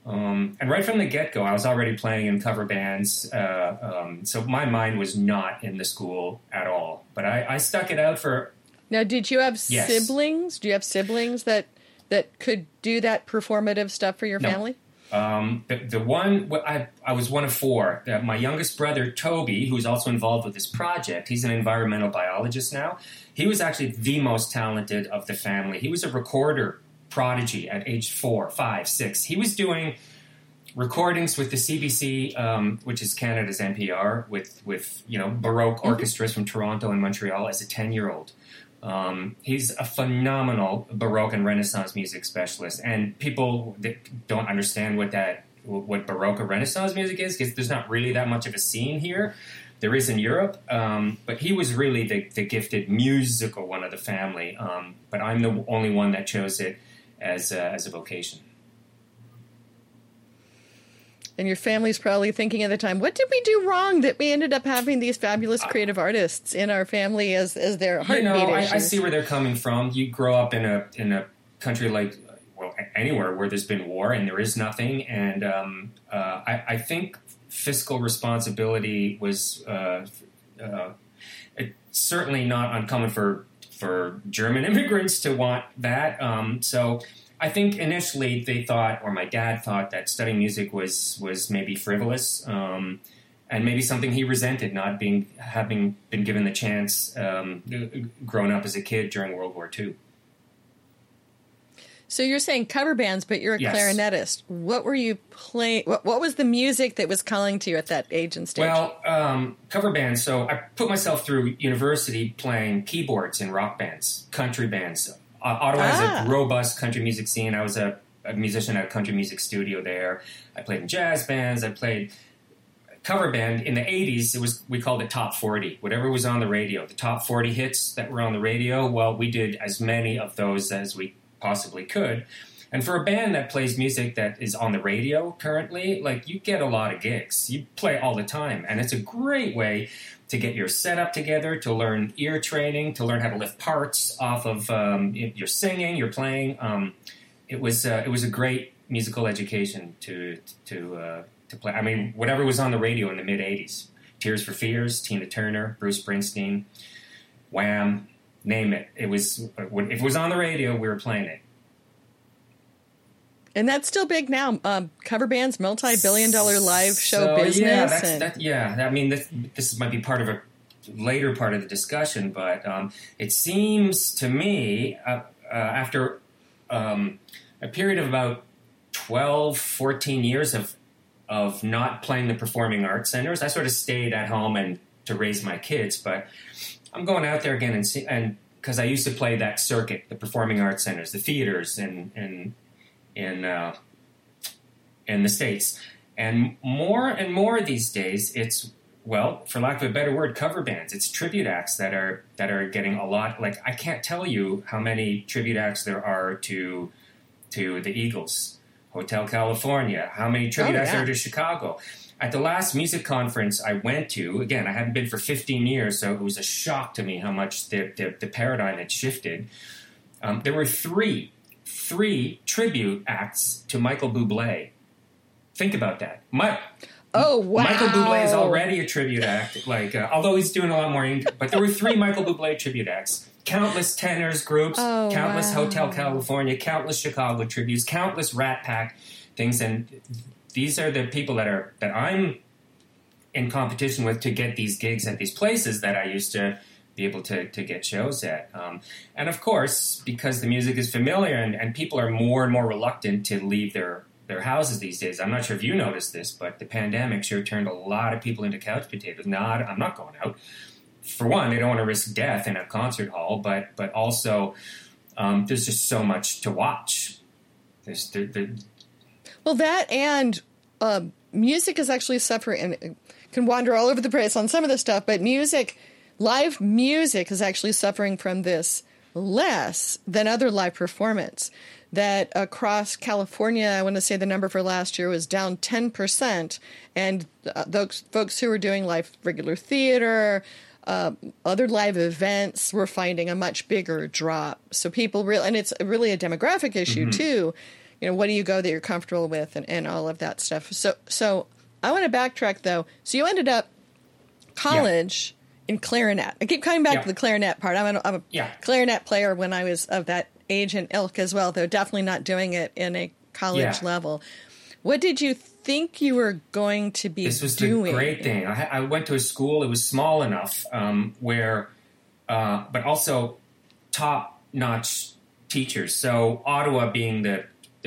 Um, 0.07 0.57
and 0.61 0.71
right 0.71 0.85
from 0.85 0.99
the 0.99 1.07
get 1.07 1.33
go, 1.33 1.43
I 1.43 1.53
was 1.53 1.67
already 1.67 1.97
playing 1.97 2.27
in 2.27 2.41
cover 2.41 2.65
bands. 2.65 3.31
Uh, 3.33 3.77
um, 4.07 4.25
so 4.25 4.41
my 4.43 4.65
mind 4.65 4.99
was 4.99 5.17
not 5.19 5.63
in 5.63 5.77
the 5.77 5.85
school 5.85 6.41
at 6.51 6.67
all. 6.67 7.05
But 7.15 7.27
I, 7.27 7.45
I 7.49 7.59
stuck 7.59 7.91
it 7.91 7.99
out 7.99 8.19
for. 8.19 8.53
Now, 8.89 9.05
did 9.05 9.31
you 9.31 9.41
have 9.41 9.61
Yes. 9.69 9.89
siblings? 9.89 10.59
Do 10.59 10.69
you 10.69 10.73
have 10.73 10.85
siblings 10.85 11.43
that 11.45 11.67
that 12.09 12.39
could 12.39 12.67
do 12.81 13.03
that 13.03 13.27
performative 13.27 13.91
stuff 13.91 14.17
for 14.17 14.25
your 14.25 14.41
No. 14.41 14.49
family? 14.51 14.77
Um, 15.13 15.65
the, 15.69 15.77
the 15.77 16.01
one 16.01 16.51
I, 16.67 16.89
I 17.07 17.13
was 17.13 17.29
one 17.31 17.45
of 17.45 17.53
four. 17.53 18.03
Uh, 18.07 18.19
my 18.21 18.37
youngest 18.37 18.77
brother 18.79 19.11
Toby, 19.11 19.67
who's 19.69 19.85
also 19.87 20.09
involved 20.11 20.45
with 20.47 20.55
this 20.55 20.67
project, 20.67 21.29
he's 21.29 21.45
an 21.45 21.51
environmental 21.51 22.09
biologist 22.09 22.73
now. 22.73 22.99
He 23.35 23.47
was 23.47 23.61
actually 23.61 23.93
the 23.93 24.21
most 24.21 24.53
talented 24.53 25.07
of 25.09 25.27
the 25.27 25.35
family. 25.35 25.79
He 25.79 25.89
was 25.89 26.05
a 26.05 26.11
recorder 26.11 26.81
prodigy 27.19 27.69
at 27.69 27.89
age 27.89 28.13
four, 28.13 28.49
five, 28.49 28.87
six. 28.87 29.25
He 29.25 29.35
was 29.35 29.57
doing 29.57 29.97
recordings 30.77 31.37
with 31.37 31.51
the 31.51 31.57
CBC, 31.57 32.39
um, 32.39 32.79
which 32.85 33.03
is 33.03 33.13
Canada's 33.13 33.59
NPR, 33.59 34.29
with 34.29 34.63
with 34.65 35.03
you 35.09 35.19
know 35.19 35.29
baroque 35.29 35.85
orchestras 35.85 36.33
from 36.33 36.45
Toronto 36.45 36.93
and 36.93 37.01
Montreal 37.03 37.49
as 37.49 37.61
a 37.61 37.67
ten 37.67 37.93
year 37.93 38.09
old. 38.09 38.31
Um, 38.85 39.35
he's 39.43 39.77
a 39.79 39.85
phenomenal 39.85 40.87
Baroque 40.93 41.33
and 41.33 41.45
Renaissance 41.45 41.97
music 41.97 42.25
specialist, 42.25 42.81
and 42.85 43.19
people 43.19 43.75
that 43.81 44.29
don't 44.29 44.47
understand 44.47 44.97
what 44.97 45.11
that 45.11 45.45
what 45.65 46.07
Baroque 46.07 46.39
or 46.39 46.45
Renaissance 46.45 46.95
music 46.95 47.19
is 47.19 47.37
because 47.37 47.57
there's 47.57 47.69
not 47.69 47.91
really 47.91 48.13
that 48.13 48.29
much 48.29 48.47
of 48.47 48.55
a 48.55 48.61
scene 48.61 49.01
here. 49.01 49.35
There 49.81 49.97
is 49.97 50.09
in 50.09 50.21
Europe, 50.21 50.63
um, 50.71 51.19
but 51.27 51.39
he 51.39 51.53
was 51.53 51.75
really 51.75 52.07
the, 52.07 52.29
the 52.35 52.45
gifted 52.45 52.89
musical 52.89 53.67
one 53.67 53.83
of 53.83 53.91
the 53.91 53.97
family. 53.97 54.57
Um, 54.57 54.95
but 55.11 55.21
I'm 55.21 55.41
the 55.41 55.65
only 55.67 55.91
one 55.91 56.13
that 56.13 56.29
chose 56.29 56.61
it 56.61 56.79
as 57.21 57.53
a, 57.53 57.63
as 57.73 57.87
a 57.87 57.91
vocation. 57.91 58.41
And 61.39 61.47
your 61.47 61.57
family's 61.57 62.01
probably 62.01 62.33
thinking 62.33 62.65
at 62.65 62.71
the 62.71 62.77
time, 62.77 62.99
what 62.99 63.15
did 63.15 63.29
we 63.31 63.41
do 63.43 63.69
wrong 63.69 64.01
that 64.01 64.19
we 64.19 64.33
ended 64.33 64.53
up 64.53 64.65
having 64.65 64.99
these 64.99 65.17
fabulous 65.17 65.63
creative 65.63 65.97
artists 65.97 66.53
in 66.53 66.69
our 66.69 66.85
family 66.85 67.37
as 67.37 67.57
as 67.57 67.79
their 67.79 68.01
you 68.01 68.05
heartbeat 68.05 68.25
know, 68.25 68.51
I, 68.51 68.69
I 68.73 68.79
see 68.79 68.99
where 68.99 69.11
they're 69.11 69.23
coming 69.23 69.55
from. 69.55 69.93
You 69.93 70.11
grow 70.11 70.35
up 70.35 70.53
in 70.53 70.65
a 70.65 70.87
in 70.97 71.13
a 71.13 71.27
country 71.61 71.91
like 71.91 72.19
well 72.57 72.75
anywhere 72.97 73.37
where 73.37 73.49
there's 73.49 73.67
been 73.67 73.87
war 73.87 74.13
and 74.13 74.27
there 74.27 74.41
is 74.41 74.57
nothing, 74.57 75.07
and 75.07 75.45
um, 75.45 75.93
uh, 76.13 76.43
I, 76.45 76.65
I 76.71 76.77
think 76.77 77.17
fiscal 77.49 78.01
responsibility 78.01 79.17
was 79.21 79.65
uh, 79.69 80.07
uh, 80.61 80.91
certainly 81.93 82.47
not 82.47 82.75
uncommon 82.75 83.11
for 83.11 83.47
for 83.79 84.21
German 84.29 84.65
immigrants 84.71 85.21
to 85.21 85.35
want 85.35 85.65
that. 85.79 86.21
Um, 86.23 86.63
so. 86.63 87.01
I 87.41 87.51
think 87.51 87.79
initially 87.79 88.43
they 88.43 88.65
thought, 88.65 89.01
or 89.05 89.13
my 89.13 89.25
dad 89.25 89.63
thought, 89.63 89.93
that 89.93 90.09
studying 90.09 90.39
music 90.39 90.73
was 90.73 91.17
was 91.21 91.51
maybe 91.51 91.77
frivolous, 91.77 92.45
um, 92.49 92.99
and 93.49 93.65
maybe 93.65 93.81
something 93.81 94.11
he 94.11 94.25
resented, 94.25 94.75
not 94.75 94.99
being 94.99 95.29
having 95.39 95.95
been 96.11 96.25
given 96.25 96.43
the 96.43 96.51
chance 96.51 97.17
um, 97.17 97.63
growing 98.27 98.51
up 98.51 98.65
as 98.65 98.75
a 98.75 98.83
kid 98.83 99.11
during 99.11 99.37
World 99.37 99.55
War 99.55 99.71
II. 99.79 99.95
So 102.11 102.23
you're 102.23 102.39
saying 102.39 102.67
cover 102.67 102.95
bands, 102.95 103.25
but 103.27 103.41
you're 103.43 103.57
a 103.57 103.61
Yes. 103.61 103.77
clarinetist. 103.77 104.43
What 104.49 104.85
were 104.85 104.95
you 104.95 105.17
playing? 105.31 105.83
What, 105.85 106.07
what 106.07 106.21
was 106.21 106.37
the 106.37 106.45
music 106.45 106.97
that 106.97 107.07
was 107.09 107.21
calling 107.21 107.59
to 107.61 107.71
you 107.71 107.77
at 107.77 107.87
that 107.89 108.07
age 108.11 108.37
and 108.37 108.49
stage? 108.49 108.63
Well, 108.63 108.97
um, 109.05 109.57
cover 109.69 109.93
bands. 109.93 110.23
So 110.23 110.49
I 110.49 110.55
put 110.77 110.89
myself 110.89 111.27
through 111.27 111.57
university 111.59 112.31
playing 112.39 112.85
keyboards 112.85 113.41
in 113.43 113.51
rock 113.51 113.79
bands, 113.79 114.27
country 114.31 114.67
bands. 114.67 115.11
Uh, 115.43 115.59
Ottawa 115.61 115.83
Ah. 115.85 115.87
has 115.87 116.27
a 116.27 116.31
robust 116.31 116.81
country 116.81 117.03
music 117.03 117.29
scene. 117.29 117.55
I 117.55 117.63
was 117.63 117.77
a, 117.77 117.99
a 118.25 118.33
musician 118.33 118.77
at 118.79 118.87
a 118.87 118.89
country 118.89 119.15
music 119.15 119.39
studio 119.39 119.83
there. 119.83 120.23
I 120.57 120.63
played 120.63 120.81
in 120.81 120.89
jazz 120.89 121.27
bands. 121.27 121.63
I 121.63 121.71
played 121.73 122.13
cover 123.05 123.31
band 123.31 123.63
in 123.63 123.73
the 123.75 123.81
80s 123.81 124.35
it 124.35 124.41
was 124.41 124.63
we 124.69 124.83
called 124.83 125.01
it 125.01 125.09
top 125.09 125.33
40 125.35 125.79
whatever 125.81 126.11
was 126.11 126.27
on 126.27 126.41
the 126.41 126.49
radio 126.49 126.85
the 126.85 126.93
top 126.93 127.25
40 127.25 127.55
hits 127.55 127.95
that 127.95 128.11
were 128.11 128.21
on 128.21 128.35
the 128.35 128.41
radio 128.41 128.87
well 128.87 129.17
we 129.17 129.31
did 129.31 129.55
as 129.65 129.81
many 129.81 130.19
of 130.19 130.37
those 130.37 130.71
as 130.73 130.95
we 130.95 131.15
possibly 131.41 131.85
could. 131.85 132.27
And 132.71 132.85
for 132.85 132.97
a 132.97 133.05
band 133.05 133.35
that 133.35 133.51
plays 133.51 133.79
music 133.79 134.15
that 134.17 134.43
is 134.43 134.55
on 134.55 134.73
the 134.73 134.81
radio 134.81 135.35
currently 135.39 136.03
like 136.03 136.29
you 136.29 136.39
get 136.39 136.61
a 136.61 136.67
lot 136.67 136.93
of 136.93 137.01
gigs. 137.01 137.49
You 137.49 137.67
play 137.77 137.99
all 137.99 138.15
the 138.15 138.25
time. 138.25 138.67
And 138.69 138.79
it's 138.79 138.93
a 138.93 138.99
great 138.99 139.57
way 139.57 139.89
to 140.29 140.39
get 140.39 140.55
your 140.55 140.69
setup 140.69 141.13
together 141.13 141.57
to 141.57 141.73
learn 141.73 142.13
ear 142.17 142.41
training 142.41 142.95
to 142.95 143.05
learn 143.05 143.21
how 143.21 143.31
to 143.31 143.37
lift 143.37 143.59
parts 143.59 144.17
off 144.21 144.47
of 144.47 144.69
um, 144.71 145.15
your 145.15 145.47
singing 145.47 145.97
your 145.97 146.13
playing. 146.13 146.59
Um, 146.61 146.95
it 147.49 147.61
was 147.61 147.87
uh, 147.87 148.03
it 148.05 148.11
was 148.11 148.25
a 148.25 148.29
great 148.29 148.75
musical 148.89 149.27
education 149.27 149.97
to 150.01 150.39
to 150.67 150.97
uh, 150.97 151.23
to 151.49 151.57
play. 151.57 151.73
I 151.73 151.83
mean, 151.83 152.13
whatever 152.15 152.45
was 152.45 152.61
on 152.61 152.71
the 152.71 152.79
radio 152.79 153.11
in 153.11 153.17
the 153.17 153.25
mid 153.25 153.41
'80s, 153.41 153.87
Tears 154.21 154.43
for 154.43 154.53
Fears, 154.53 155.01
Tina 155.01 155.27
Turner, 155.27 155.77
Bruce 155.81 156.03
Springsteen, 156.03 156.65
Wham, 157.51 158.09
name 158.45 158.73
it. 158.73 158.89
It 158.97 159.07
was 159.07 159.49
if 159.57 159.73
it 159.91 160.03
was 160.03 160.17
on 160.17 160.31
the 160.31 160.37
radio, 160.37 160.77
we 160.77 160.89
were 160.89 160.97
playing 160.97 161.25
it. 161.27 161.41
and 163.55 163.69
that's 163.69 163.89
still 163.89 164.07
big 164.07 164.29
now. 164.29 164.61
Um, 164.65 164.91
cover 165.05 165.27
bands, 165.27 165.59
multi-billion 165.59 166.31
dollar 166.31 166.61
live 166.61 166.95
show 166.99 167.37
So, 167.37 167.37
business. 167.37 167.59
Yeah, 167.59 167.87
that's, 167.87 168.09
and, 168.09 168.23
that, 168.23 168.41
yeah. 168.41 168.87
I 168.87 168.91
mean, 168.91 169.09
this, 169.09 169.29
this 169.55 169.79
might 169.79 169.91
be 169.91 170.01
part 170.01 170.21
of 170.23 170.29
a 170.29 170.41
later 170.97 171.35
part 171.35 171.55
of 171.55 171.63
the 171.63 171.67
discussion, 171.69 172.31
but 172.31 172.67
um, 172.67 172.93
it 173.19 173.33
seems 173.33 174.15
to 174.17 174.29
me 174.29 174.97
uh, 175.07 175.23
uh, 175.51 175.55
after 175.55 176.21
um, 176.71 177.19
a 177.61 177.69
period 177.69 177.99
of 177.99 178.07
about 178.09 178.45
12, 178.93 179.59
14 179.59 180.25
years 180.25 180.55
of 180.55 180.75
of 181.29 181.63
not 181.63 182.03
playing 182.03 182.27
the 182.27 182.35
performing 182.35 182.87
arts 182.87 183.11
centers, 183.11 183.43
I 183.43 183.49
sort 183.49 183.67
of 183.67 183.73
stayed 183.73 184.15
at 184.15 184.29
home 184.31 184.57
and 184.57 184.79
to 185.05 185.15
raise 185.15 185.45
my 185.45 185.59
kids. 185.59 185.99
But 185.99 186.27
I'm 186.93 187.05
going 187.05 187.25
out 187.25 187.43
there 187.43 187.55
again 187.55 187.75
and 187.75 187.87
see, 187.87 188.07
and 188.07 188.37
because 188.61 188.79
I 188.79 188.85
used 188.85 189.07
to 189.07 189.13
play 189.13 189.37
that 189.37 189.61
circuit, 189.61 190.05
the 190.09 190.15
performing 190.15 190.61
arts 190.61 190.85
centers, 190.85 191.13
the 191.13 191.19
theaters, 191.19 191.79
and 191.79 192.11
and 192.17 192.55
in 193.15 193.45
uh, 193.45 193.75
in 195.07 195.23
the 195.23 195.29
states, 195.29 195.81
and 196.17 196.57
more 196.63 197.09
and 197.09 197.33
more 197.33 197.61
these 197.61 197.91
days, 197.93 198.33
it's 198.35 198.73
well, 199.05 199.45
for 199.47 199.61
lack 199.61 199.83
of 199.83 199.91
a 199.91 199.93
better 199.93 200.15
word, 200.15 200.35
cover 200.35 200.63
bands. 200.63 200.93
It's 200.93 201.11
tribute 201.11 201.47
acts 201.47 201.77
that 201.77 201.95
are 201.95 202.25
that 202.37 202.51
are 202.51 202.69
getting 202.69 202.95
a 202.97 203.07
lot. 203.07 203.41
Like 203.41 203.57
I 203.67 203.73
can't 203.73 204.03
tell 204.03 204.27
you 204.27 204.65
how 204.67 204.79
many 204.81 205.23
tribute 205.23 205.57
acts 205.57 205.85
there 205.85 206.05
are 206.05 206.35
to 206.35 206.93
to 207.51 207.81
the 207.81 207.91
Eagles, 207.91 208.59
Hotel 208.91 209.27
California. 209.27 210.11
How 210.15 210.29
many 210.29 210.51
tribute 210.51 210.77
Oh, 210.77 210.81
acts 210.81 210.89
yeah. 210.89 210.95
there 210.95 211.03
are 211.05 211.07
to 211.07 211.15
Chicago? 211.15 211.79
At 212.21 212.33
the 212.33 212.41
last 212.41 212.75
music 212.75 213.05
conference 213.05 213.63
I 213.63 213.75
went 213.75 214.09
to, 214.11 214.41
again, 214.41 214.67
I 214.67 214.73
hadn't 214.73 214.93
been 214.93 215.07
for 215.07 215.19
15 215.19 215.67
years, 215.67 216.01
so 216.01 216.13
it 216.15 216.21
was 216.21 216.37
a 216.37 216.43
shock 216.43 216.95
to 216.95 217.03
me 217.03 217.19
how 217.19 217.31
much 217.31 217.69
the, 217.69 217.93
the, 217.97 218.15
the 218.19 218.27
paradigm 218.27 218.79
had 218.79 218.91
shifted. 218.91 219.49
Um, 220.21 220.41
there 220.43 220.53
were 220.53 220.67
three, 220.67 221.33
three 221.65 222.41
tribute 222.45 223.05
acts 223.07 223.65
to 223.69 223.79
Michael 223.79 224.11
Bublé. 224.11 224.71
Think 225.55 225.75
about 225.75 226.01
that. 226.01 226.23
My, 226.33 226.59
oh 227.15 227.39
wow! 227.39 227.65
Michael 227.65 227.89
Bublé 227.89 228.25
is 228.25 228.33
already 228.33 228.81
a 228.81 228.87
tribute 228.87 229.25
act, 229.25 229.67
like 229.67 229.95
uh, 229.95 230.09
although 230.13 230.37
he's 230.37 230.53
doing 230.53 230.71
a 230.71 230.77
lot 230.77 230.93
more. 230.93 231.21
But 231.39 231.51
there 231.51 231.61
were 231.61 231.69
three 231.69 231.97
Michael 232.05 232.25
Bublé 232.25 232.59
tribute 232.59 232.87
acts. 232.89 233.29
Countless 233.45 233.97
tenors 233.97 234.43
groups, 234.43 234.79
Oh, 234.79 235.09
countless 235.13 235.49
wow. 235.49 235.65
Hotel 235.65 235.93
California, 235.93 236.57
countless 236.57 236.99
Chicago 236.99 237.45
tributes, 237.45 237.83
countless 237.83 238.35
Rat 238.35 238.63
Pack 238.63 238.97
things, 239.37 239.61
and 239.61 239.89
these 240.59 240.77
are 240.81 240.91
the 240.91 241.07
people 241.07 241.37
that 241.37 241.47
are 241.47 241.73
that 241.79 241.95
I'm 241.95 242.39
in 243.33 243.49
competition 243.49 244.05
with 244.05 244.19
to 244.23 244.33
get 244.33 244.57
these 244.57 244.77
gigs 244.77 245.07
at 245.07 245.19
these 245.19 245.31
places 245.31 245.83
that 245.83 245.97
I 245.97 246.05
used 246.05 246.33
to 246.33 246.59
be 246.97 247.05
able 247.05 247.23
to, 247.23 247.49
to 247.49 247.63
get 247.63 247.87
shows 247.87 248.25
at. 248.25 248.51
Um, 248.53 248.81
and 249.15 249.29
of 249.29 249.41
course, 249.41 250.03
because 250.05 250.41
the 250.41 250.49
music 250.49 250.77
is 250.77 250.91
familiar 250.91 251.37
and, 251.37 251.55
and 251.55 251.77
people 251.77 252.01
are 252.01 252.11
more 252.11 252.43
and 252.43 252.53
more 252.53 252.67
reluctant 252.67 253.25
to 253.27 253.39
leave 253.39 253.73
their, 253.73 254.05
their 254.27 254.41
houses 254.41 254.81
these 254.81 254.99
days. 254.99 255.21
I'm 255.21 255.31
not 255.31 255.45
sure 255.45 255.55
if 255.55 255.63
you 255.63 255.77
noticed 255.77 256.13
this, 256.13 256.33
but 256.33 256.59
the 256.59 256.65
pandemic 256.65 257.23
sure 257.23 257.41
turned 257.45 257.69
a 257.69 257.73
lot 257.73 258.13
of 258.13 258.21
people 258.21 258.43
into 258.43 258.59
couch 258.59 258.91
potatoes. 258.91 259.27
Not, 259.27 259.63
I'm 259.63 259.79
not 259.79 259.97
going 259.97 260.17
out. 260.25 260.37
For 261.03 261.29
one, 261.29 261.51
they 261.51 261.61
don't 261.61 261.69
want 261.69 261.79
to 261.79 261.87
risk 261.87 262.13
death 262.15 262.49
in 262.49 262.57
a 262.57 262.67
concert 262.67 263.11
hall, 263.11 263.39
but 263.39 263.77
but 263.77 263.93
also 263.93 264.55
um, 265.17 265.47
there's 265.47 265.65
just 265.65 265.89
so 265.89 266.03
much 266.03 266.43
to 266.43 266.51
watch. 266.51 267.21
There's 267.85 268.11
there, 268.11 268.27
there, 268.27 268.51
Well, 269.45 269.55
that 269.55 269.91
and 269.91 270.43
uh, 270.81 271.03
music 271.33 271.79
is 271.79 271.91
actually 271.91 272.19
suffering 272.19 272.77
and 272.83 272.97
can 273.33 273.47
wander 273.47 273.75
all 273.75 273.89
over 273.89 274.01
the 274.01 274.11
place 274.11 274.37
on 274.37 274.49
some 274.49 274.65
of 274.65 274.71
the 274.71 274.79
stuff, 274.79 275.05
but 275.07 275.21
music, 275.21 275.79
live 276.19 276.61
music, 276.61 277.31
is 277.31 277.43
actually 277.43 277.73
suffering 277.73 278.17
from 278.17 278.43
this 278.43 278.83
less 279.15 279.99
than 280.07 280.27
other 280.27 280.51
live 280.51 280.75
performance. 280.75 281.51
That 281.91 282.31
across 282.37 282.97
California, 282.97 283.67
I 283.67 283.83
want 283.83 283.97
to 283.97 284.03
say 284.03 284.17
the 284.17 284.27
number 284.27 284.51
for 284.51 284.63
last 284.63 284.99
year 284.99 285.09
was 285.09 285.27
down 285.27 285.57
10%. 285.57 286.59
And 286.95 287.27
uh, 287.55 287.65
those 287.67 288.05
folks 288.13 288.39
who 288.39 288.51
were 288.51 288.59
doing 288.59 288.85
live 288.85 289.11
regular 289.25 289.57
theater, 289.57 290.45
uh, 290.87 291.13
other 291.47 291.67
live 291.67 291.97
events, 291.97 292.75
were 292.75 292.87
finding 292.87 293.31
a 293.31 293.35
much 293.35 293.69
bigger 293.69 294.07
drop. 294.07 294.61
So 294.71 294.91
people 294.91 295.25
really, 295.25 295.47
and 295.47 295.57
it's 295.57 295.73
really 295.81 296.11
a 296.11 296.19
demographic 296.19 296.77
issue 296.77 297.07
mm-hmm. 297.07 297.11
too. 297.11 297.55
You 298.01 298.09
know, 298.09 298.15
what 298.15 298.27
do 298.27 298.33
you 298.33 298.43
go 298.43 298.61
that 298.61 298.71
you're 298.71 298.81
comfortable 298.81 299.29
with 299.29 299.57
and, 299.57 299.69
and 299.69 299.87
all 299.87 300.09
of 300.09 300.19
that 300.19 300.41
stuff. 300.41 300.73
So, 300.73 300.95
so 301.09 301.47
I 301.83 301.91
want 301.93 302.11
to 302.11 302.17
backtrack 302.17 302.63
though. 302.63 302.87
So 303.05 303.19
you 303.19 303.27
ended 303.27 303.49
up 303.49 303.69
college 304.55 305.35
yeah. 305.37 305.75
in 305.75 305.79
clarinet. 305.79 306.35
I 306.41 306.47
keep 306.47 306.63
coming 306.63 306.83
back 306.83 306.95
yeah. 306.95 307.03
to 307.03 307.09
the 307.09 307.15
clarinet 307.15 307.61
part. 307.61 307.77
I'm 307.77 307.97
a, 307.97 308.01
I'm 308.05 308.15
a 308.17 308.23
yeah. 308.31 308.51
clarinet 308.63 309.05
player 309.05 309.35
when 309.35 309.53
I 309.53 309.65
was 309.65 309.87
of 309.87 310.07
that 310.07 310.29
age 310.49 310.75
and 310.75 310.89
ilk 310.93 311.19
as 311.19 311.35
well, 311.35 311.53
though 311.53 311.67
definitely 311.67 312.03
not 312.03 312.25
doing 312.25 312.53
it 312.53 312.73
in 312.77 312.97
a 312.97 313.13
college 313.33 313.83
level. 313.83 314.23
What 314.83 315.01
did 315.01 315.21
you 315.21 315.35
think 315.35 316.01
you 316.01 316.15
were 316.15 316.41
going 316.53 316.93
to 316.93 317.09
be 317.09 317.25
this 317.25 317.43
was 317.43 317.57
doing? 317.57 317.93
the 317.93 317.93
great 317.93 318.23
thing. 318.23 318.47
I, 318.47 318.65
I, 318.65 318.81
went 318.81 319.07
to 319.07 319.15
a 319.15 319.19
school. 319.21 319.63
It 319.63 319.69
was 319.69 319.85
small 319.85 320.23
enough 320.23 320.65
um, 320.73 321.15
where, 321.21 321.69
uh, 322.29 322.65
but 322.73 322.85
also 322.85 323.37
top 323.91 324.41
notch 324.53 325.13
teachers. 325.49 325.95
So 325.95 326.43
Ottawa 326.47 326.91
being 326.91 327.23
the 327.23 327.45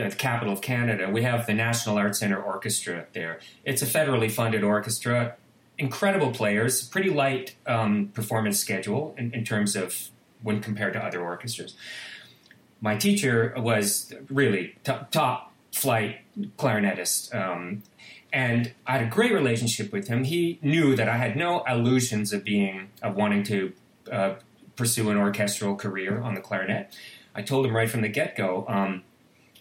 the 0.09 0.15
capital 0.15 0.53
of 0.53 0.61
Canada, 0.61 1.09
we 1.09 1.23
have 1.23 1.47
the 1.47 1.53
National 1.53 1.97
Arts 1.97 2.19
Centre 2.19 2.41
Orchestra 2.41 3.05
there. 3.13 3.39
It's 3.63 3.81
a 3.81 3.85
federally 3.85 4.31
funded 4.31 4.63
orchestra, 4.63 5.35
incredible 5.77 6.31
players, 6.31 6.87
pretty 6.87 7.09
light 7.09 7.55
um, 7.67 8.07
performance 8.13 8.59
schedule 8.59 9.15
in, 9.17 9.33
in, 9.33 9.43
terms 9.43 9.75
of 9.75 10.09
when 10.41 10.61
compared 10.61 10.93
to 10.93 10.99
other 10.99 11.21
orchestras. 11.21 11.75
My 12.79 12.95
teacher 12.95 13.53
was 13.57 14.13
really 14.29 14.75
top, 14.83 15.11
top 15.11 15.53
flight 15.71 16.21
clarinetist. 16.57 17.33
Um, 17.35 17.83
and 18.33 18.73
I 18.87 18.93
had 18.93 19.01
a 19.03 19.09
great 19.09 19.33
relationship 19.33 19.91
with 19.91 20.07
him. 20.07 20.23
He 20.23 20.59
knew 20.61 20.95
that 20.95 21.09
I 21.09 21.17
had 21.17 21.35
no 21.35 21.63
illusions 21.63 22.31
of 22.33 22.43
being 22.43 22.89
of 23.01 23.15
wanting 23.15 23.43
to 23.43 23.73
uh, 24.11 24.33
pursue 24.75 25.09
an 25.09 25.17
orchestral 25.17 25.75
career 25.75 26.21
on 26.21 26.33
the 26.33 26.41
clarinet. 26.41 26.95
I 27.35 27.41
told 27.41 27.65
him 27.65 27.75
right 27.75 27.89
from 27.89 28.01
the 28.01 28.09
get 28.09 28.35
go. 28.35 28.65
Um, 28.67 29.03